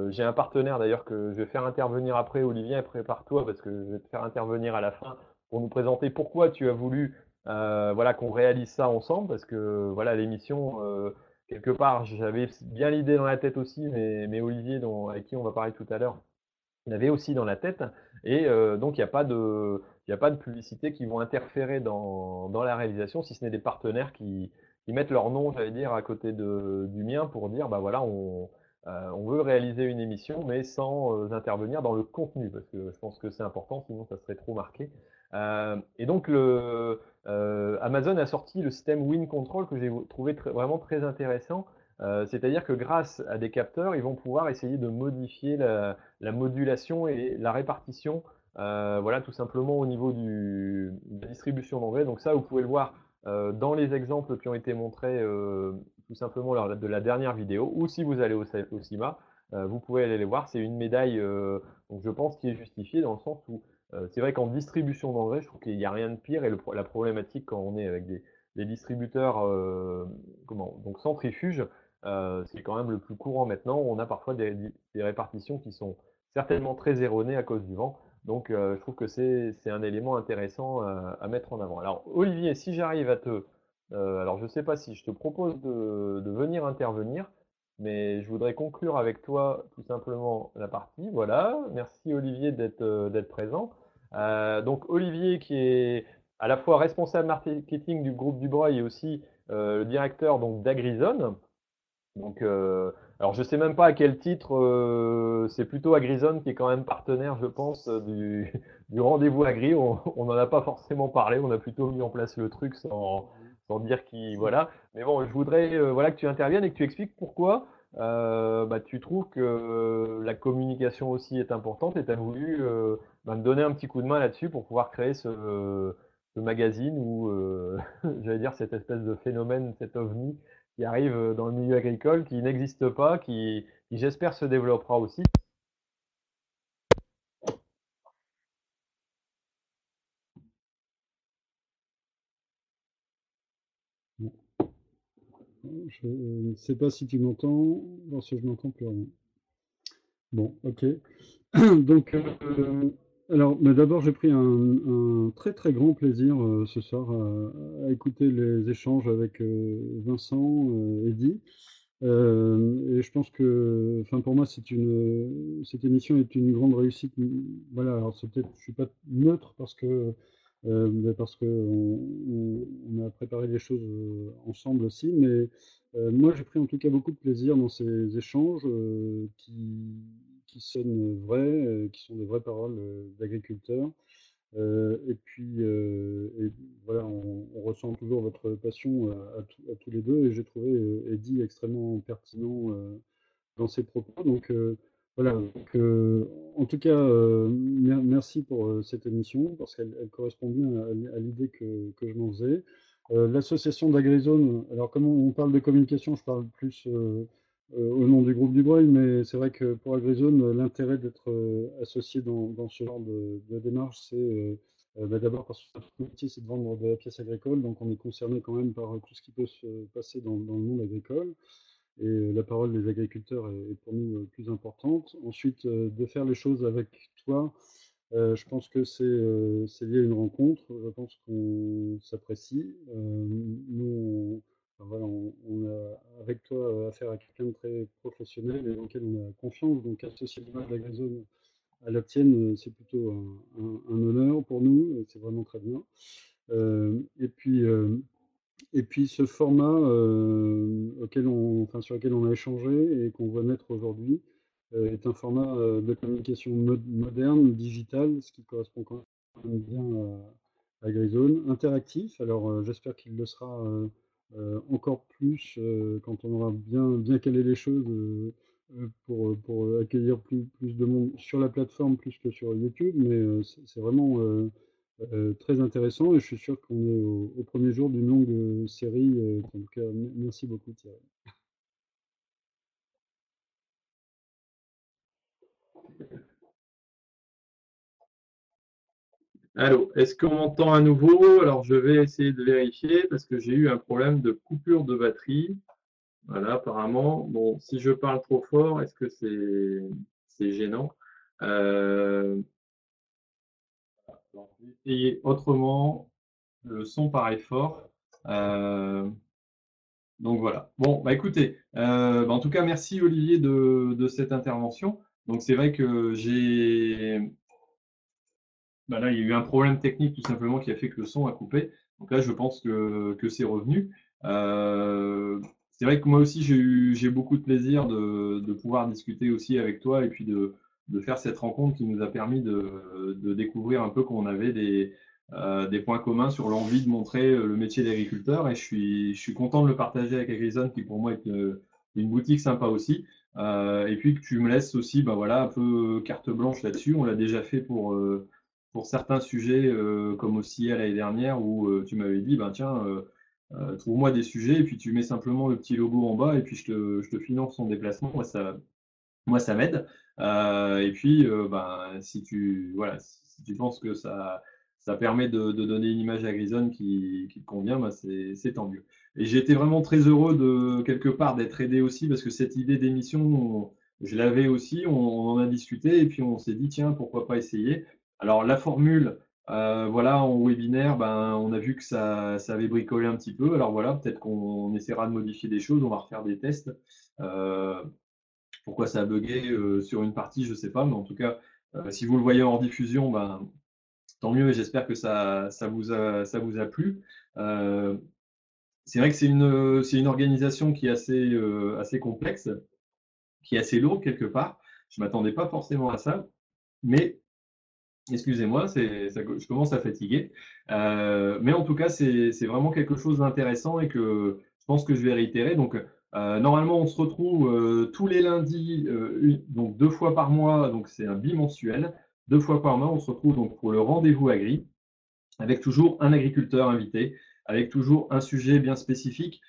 [0.08, 3.92] J'ai un partenaire d'ailleurs que je vais faire intervenir après, Olivier, prépare-toi parce que je
[3.92, 5.18] vais te faire intervenir à la fin
[5.50, 10.14] pour nous présenter pourquoi tu as voulu voilà qu'on réalise ça ensemble parce que voilà
[10.16, 10.80] l'émission
[11.48, 15.42] quelque part, j'avais bien l'idée dans la tête aussi, mais, Olivier, dont, avec qui on
[15.42, 16.20] va parler tout à l'heure,
[16.86, 17.82] il avait aussi dans la tête.
[18.24, 21.80] Et euh, donc, il n'y a, pas de, a pas de publicité qui vont interférer
[21.80, 24.52] dans, dans la réalisation, si ce n'est des partenaires qui,
[24.84, 28.02] qui mettent leur nom, j'allais dire, à côté de, du mien pour dire, bah voilà,
[28.02, 28.50] on,
[28.86, 32.90] euh, on veut réaliser une émission, mais sans euh, intervenir dans le contenu, parce que
[32.90, 34.90] je pense que c'est important, sinon ça serait trop marqué.
[35.32, 36.28] Euh, et donc,
[37.26, 41.66] Amazon a sorti le système Win Control que j'ai trouvé vraiment très intéressant.
[42.26, 47.36] C'est-à-dire que grâce à des capteurs, ils vont pouvoir essayer de modifier la, modulation et
[47.38, 48.22] la répartition,
[48.56, 52.04] voilà, tout simplement au niveau de la distribution d'engrais.
[52.04, 52.94] Donc ça, vous pouvez le voir
[53.24, 55.22] dans les exemples qui ont été montrés
[56.06, 58.44] tout simplement lors de la dernière vidéo, ou si vous allez au,
[58.80, 59.18] CIMA,
[59.52, 60.48] vous pouvez aller les voir.
[60.48, 61.18] C'est une médaille,
[61.88, 63.62] donc je pense, qui est justifiée dans le sens où
[63.94, 66.50] euh, c'est vrai qu'en distribution d'engrais, je trouve qu'il n'y a rien de pire et
[66.50, 68.22] la problématique quand on est avec des,
[68.56, 70.06] distributeurs euh,
[70.48, 71.66] donc centrifuges,
[72.04, 73.78] euh, c'est quand même le plus courant maintenant.
[73.78, 74.56] On a parfois des,
[74.94, 75.96] répartitions qui sont
[76.34, 78.00] certainement très erronées à cause du vent.
[78.24, 81.78] Donc je trouve que c'est un élément intéressant à mettre en avant.
[81.78, 83.44] Alors Olivier, si j'arrive à te...
[83.92, 87.30] alors je ne sais pas si je te propose de, venir intervenir,
[87.78, 91.10] mais je voudrais conclure avec toi tout simplement la partie.
[91.12, 93.72] Voilà, merci Olivier d'être présent.
[94.14, 96.06] Euh, donc Olivier qui est
[96.38, 101.36] à la fois responsable marketing du groupe Dubreuil et aussi euh, le directeur d'Agrizone.
[102.16, 106.54] Donc euh, alors je sais même pas à quel titre, c'est plutôt Agrizone qui est
[106.54, 108.52] quand même partenaire, je pense, du,
[108.96, 109.74] rendez-vous Agri.
[109.74, 113.30] On n'en a pas forcément parlé, on a plutôt mis en place le truc sans,
[113.68, 114.70] sans dire qui voilà.
[114.94, 117.66] Mais bon, je voudrais voilà que tu interviennes et que tu expliques pourquoi
[117.98, 122.96] euh, bah, tu trouves que la communication aussi est importante et tu as voulu euh,
[123.24, 125.94] bah, me donner un petit coup de main là-dessus pour pouvoir créer ce,
[126.36, 127.78] magazine ou, euh,
[128.22, 130.36] j'allais dire, cette espèce de phénomène, cet ovni
[130.76, 135.22] qui arrive dans le milieu agricole, qui n'existe pas, qui, j'espère se développera aussi.
[145.88, 147.82] Je ne sais pas si tu m'entends.
[148.10, 149.06] Non, si je m'entends plus rien.
[150.32, 150.84] Bon, ok.
[151.84, 152.90] Donc, euh,
[153.30, 158.30] alors, mais d'abord, j'ai pris un, très très grand plaisir euh, ce soir à, écouter
[158.30, 160.70] les échanges avec euh, Vincent,
[161.06, 161.40] Eddy.
[162.02, 162.06] et
[163.02, 167.14] je pense que, enfin, pour moi, c'est une, cette émission est une grande réussite.
[167.72, 170.12] Voilà, alors c'est peut-être, je suis pas neutre parce que,
[171.16, 171.46] parce que
[173.06, 173.82] a préparé les choses
[174.46, 175.48] ensemble aussi, mais
[175.94, 178.66] moi, j'ai pris en tout cas beaucoup de plaisir dans ces échanges
[179.38, 179.52] qui,
[180.54, 182.78] qui sonnent vrais, qui sont des vraies paroles
[183.18, 183.90] d'agriculteurs.
[184.56, 186.52] Euh, et puis, euh,
[186.84, 190.26] voilà, on, ressent toujours votre passion à, tous les deux.
[190.26, 192.76] Et j'ai trouvé euh, Eddie extrêmement pertinent
[193.56, 194.22] dans ses propos.
[194.22, 194.52] Donc,
[195.16, 195.40] voilà.
[196.56, 197.08] en tout cas,
[197.48, 200.76] merci pour cette émission parce qu'elle correspond bien
[201.14, 202.62] à, l'idée que, je m'en faisais.
[203.10, 207.24] L'association d'AgriZone, alors comme on, parle de communication, je parle plus euh,
[207.72, 211.68] au nom du groupe du Breuil, mais c'est vrai que pour AgriZone, l'intérêt d'être euh,
[211.80, 216.40] associé dans, ce genre de, démarche, c'est euh, bah, d'abord parce que notre métier, c'est
[216.40, 219.22] de vendre de la pièce agricole, donc on est concerné quand même par tout ce
[219.22, 221.34] qui peut se passer dans, le monde agricole.
[222.00, 225.14] Et la parole des agriculteurs est, pour nous plus importante.
[225.24, 226.88] Ensuite, de faire les choses avec
[227.24, 227.52] toi,
[228.12, 230.64] je pense que c'est lié à une rencontre.
[230.68, 232.74] Je pense qu'on s'apprécie.
[232.92, 234.42] nous,
[234.78, 239.28] voilà, on, a avec toi affaire à quelqu'un de très professionnel et dans lequel on
[239.28, 239.82] a confiance.
[239.82, 241.24] Donc associer l'image de la zone
[241.86, 245.04] à la tienne, c'est plutôt un, honneur pour nous.
[245.08, 245.82] C'est vraiment très bien.
[246.50, 248.02] Euh, et puis euh,
[248.72, 253.28] et puis ce format euh, auquel on, enfin, sur lequel on a échangé et qu'on
[253.28, 254.20] voit naître aujourd'hui
[254.72, 259.04] est un format de communication moderne, digital, ce qui correspond quand
[259.44, 259.84] même bien
[260.82, 262.20] à, à interactif.
[262.20, 263.86] Alors j'espère qu'il le sera euh,
[264.70, 270.76] encore plus euh, quand on aura bien, calé les choses euh, pour, accueillir plus, plus
[270.76, 272.94] de monde sur la plateforme plus que sur YouTube.
[272.96, 274.18] Mais c'est vraiment
[275.38, 279.42] très intéressant et je suis sûr qu'on est au, premier jour d'une longue série.
[279.42, 279.82] en tout cas,
[280.16, 280.98] merci beaucoup Thierry.
[289.56, 291.40] Allô, est-ce qu'on m'entend à nouveau?
[291.40, 294.96] Alors, je vais essayer de vérifier parce que j'ai eu un problème de coupure de
[294.96, 295.56] batterie.
[296.26, 297.20] Voilà, apparemment.
[297.28, 300.92] Bon, si je parle trop fort, est-ce que c'est gênant?
[301.42, 302.40] Euh...
[304.32, 306.10] je vais essayer autrement.
[306.64, 307.88] Le son paraît fort.
[308.26, 309.08] Euh,
[310.18, 310.72] donc voilà.
[310.78, 314.98] Bon, bah écoutez, euh, bah, en tout cas, merci Olivier de cette intervention.
[315.28, 317.30] Donc c'est vrai que j'ai
[318.88, 321.00] bah là, il y a eu un problème technique tout simplement qui a fait que
[321.00, 321.70] le son a coupé.
[322.00, 323.90] Donc là, je pense que, que c'est revenu.
[324.24, 325.40] Euh,
[325.72, 329.80] c'est vrai que moi aussi, j'ai beaucoup de plaisir de, de, pouvoir discuter aussi avec
[329.80, 330.54] toi et puis de,
[330.88, 334.52] de, faire cette rencontre qui nous a permis de, de découvrir un peu qu'on avait
[334.52, 334.92] des,
[335.32, 338.48] euh, des points communs sur l'envie de montrer le métier d'agriculteur.
[338.48, 341.24] Et je suis, je suis content de le partager avec Agrizone, qui pour moi est
[341.26, 343.04] une, boutique sympa aussi.
[343.36, 346.94] Euh, et puis que tu me laisses aussi bah voilà, un peu carte blanche là-dessus.
[346.94, 348.28] On l'a déjà fait pour, euh,
[348.74, 352.84] pour certains sujets, euh, comme aussi l'année dernière, où euh, tu m'avais dit, ben tiens,
[353.52, 356.42] euh, trouve-moi des sujets, et puis tu mets simplement le petit logo en bas, et
[356.42, 356.64] puis je
[357.08, 358.10] te, finance son déplacement.
[358.12, 358.58] Moi, ça,
[359.28, 359.86] moi, ça m'aide.
[360.18, 364.42] et puis, ben, si tu, voilà, si tu penses que ça,
[364.80, 368.84] ça permet de, donner une image à Grison qui, te convient, ben c'est tant mieux.
[369.14, 372.56] Et j'ai été vraiment très heureux de quelque part d'être aidé aussi parce que cette
[372.56, 376.90] idée d'émission, je l'avais aussi, on, en a discuté et puis on s'est dit tiens
[376.90, 377.86] pourquoi pas essayer.
[378.18, 379.18] Alors la formule,
[379.50, 383.34] euh, voilà, en webinaire, ben, on a vu que ça, ça, avait bricolé un petit
[383.34, 383.54] peu.
[383.54, 386.70] Alors voilà, peut-être qu'on essaiera de modifier des choses, on va refaire des tests.
[387.20, 387.82] Euh,
[388.64, 391.14] pourquoi ça a bugué euh, sur une partie, je ne sais pas, mais en tout
[391.14, 391.38] cas,
[391.90, 393.50] si vous le voyez en diffusion, ben,
[394.20, 397.02] tant mieux et j'espère que ça, vous a, plu.
[398.84, 401.36] c'est vrai que c'est une, une organisation qui est assez,
[401.78, 402.48] assez complexe,
[403.42, 404.58] qui est assez lourde quelque part.
[404.88, 406.26] Je ne m'attendais pas forcément à ça,
[406.84, 407.18] mais
[408.12, 410.30] Excusez-moi, je commence à fatiguer.
[410.70, 414.94] Euh, mais en tout cas, c'est vraiment quelque chose d'intéressant et que je pense que
[414.94, 415.54] je vais réitérer.
[415.56, 415.76] Donc,
[416.14, 418.86] euh, normalement, on se retrouve euh, tous les lundis,
[419.48, 421.94] donc deux fois par mois, donc c'est un bimensuel.
[422.28, 424.66] Deux fois par mois, on se retrouve donc pour le rendez-vous agri,
[425.38, 427.16] avec toujours un agriculteur invité,
[427.46, 429.40] avec toujours un sujet bien spécifique.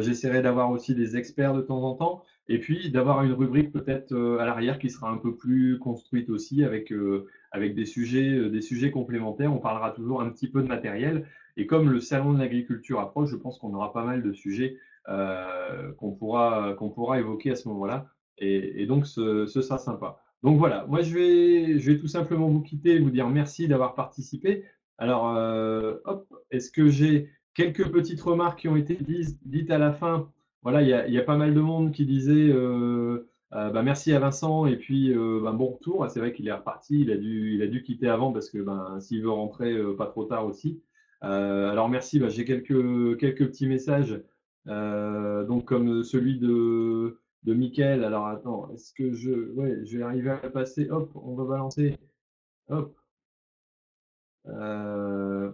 [0.00, 2.24] J'essaierai d'avoir aussi des experts de temps en temps.
[2.48, 6.28] Et puis d'avoir une rubrique peut-être euh, à l'arrière qui sera un peu plus construite
[6.28, 9.52] aussi avec, euh, avec des, sujets, euh, des sujets complémentaires.
[9.52, 11.26] On parlera toujours un petit peu de matériel.
[11.56, 14.76] Et comme le salon de l'agriculture approche, je pense qu'on aura pas mal de sujets
[15.98, 18.08] qu'on pourra, qu'on pourra évoquer à ce moment-là.
[18.38, 20.18] Et, donc ce, sera sympa.
[20.42, 23.68] Donc voilà, moi je vais, je vais tout simplement vous quitter et vous dire merci
[23.68, 24.64] d'avoir participé.
[24.98, 25.26] Alors,
[26.06, 28.98] hop, est-ce que j'ai quelques petites remarques qui ont été
[29.44, 30.32] dites à la fin
[30.64, 32.52] voilà, il y a, pas mal de monde qui disait
[33.52, 36.06] bah, merci à Vincent et puis bah, bon retour.
[36.10, 37.16] C'est vrai qu'il est reparti, il a
[37.66, 40.82] dû, quitter avant parce que ben, s'il veut rentrer pas trop tard aussi.
[41.20, 44.20] alors merci, bah, j'ai quelques, petits messages,
[44.66, 48.04] donc comme celui de, de Mickaël.
[48.04, 51.98] Alors attends, est-ce que je, ouais, je vais arriver à passer Hop, on va balancer.
[52.68, 52.96] Hop.
[54.46, 55.52] Euh,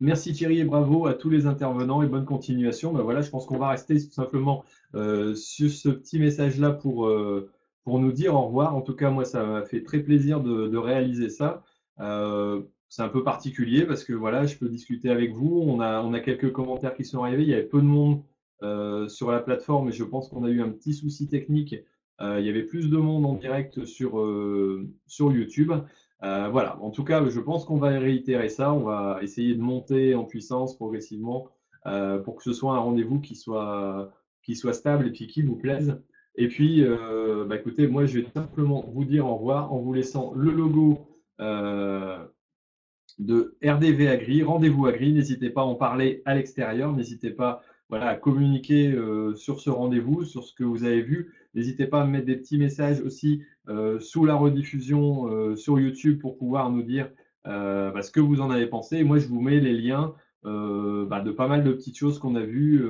[0.00, 2.92] merci Thierry et bravo à tous les intervenants et bonne continuation.
[2.92, 4.64] Ben voilà, je pense qu'on va rester tout simplement
[4.94, 7.50] euh, sur ce petit message-là pour, euh,
[7.84, 8.76] pour nous dire au revoir.
[8.76, 11.62] En tout cas, moi, ça m'a fait très plaisir de, réaliser ça.
[11.98, 15.62] c'est un peu particulier parce que voilà, je peux discuter avec vous.
[15.66, 17.42] On a, on a quelques commentaires qui sont arrivés.
[17.42, 18.22] Il y avait peu de monde
[19.08, 21.74] sur la plateforme et je pense qu'on a eu un petit souci technique.
[22.20, 24.24] il y avait plus de monde en direct sur,
[25.06, 25.72] sur YouTube.
[26.24, 28.72] Euh, voilà, en tout cas, je pense qu'on va réitérer ça.
[28.72, 31.48] On va essayer de monter en puissance progressivement
[31.86, 34.12] euh, pour que ce soit un rendez-vous qui soit,
[34.72, 36.02] stable et puis qui vous plaise.
[36.34, 39.92] Et puis, euh, bah, écoutez, moi, je vais simplement vous dire au revoir en vous
[39.92, 41.06] laissant le logo
[43.18, 44.42] de RDV Agri.
[44.42, 45.12] Rendez-vous Agri.
[45.12, 46.92] N'hésitez pas à en parler à l'extérieur.
[46.92, 48.96] N'hésitez pas à communiquer
[49.34, 51.32] sur ce rendez-vous, sur ce que vous avez vu.
[51.54, 56.20] N'hésitez pas à mettre des petits messages aussi euh, sous la rediffusion euh, sur YouTube
[56.20, 57.10] pour pouvoir nous dire
[57.46, 59.02] euh, bah, ce que vous en avez pensé.
[59.04, 60.14] moi, je vous mets les liens
[60.44, 62.82] bah, de pas mal de petites choses qu'on a vues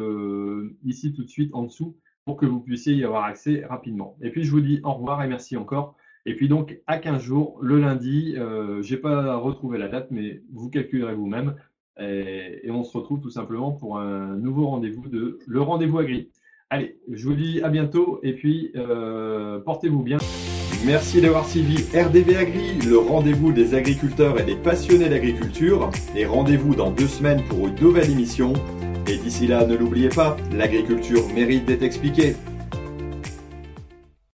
[0.84, 4.16] ici tout de suite en dessous pour que vous puissiez y avoir accès rapidement.
[4.20, 5.96] Et puis, je vous dis au revoir et merci encore.
[6.24, 10.42] Et puis donc, à 15 jours, le lundi, je n'ai pas retrouvé la date, mais
[10.52, 11.56] vous calculerez vous-même.
[11.98, 16.30] Et, on se retrouve tout simplement pour un nouveau rendez-vous de Le Rendez-vous Agri.
[16.70, 20.18] Allez, je vous dis à bientôt et puis euh, portez-vous bien.
[20.84, 25.90] Merci d'avoir suivi RDV Agri, le rendez-vous des agriculteurs et des passionnés d'agriculture.
[26.14, 28.52] Et rendez-vous dans deux semaines pour une nouvelle émission.
[29.06, 32.36] Et d'ici là, ne l'oubliez pas, l'agriculture mérite d'être expliquée.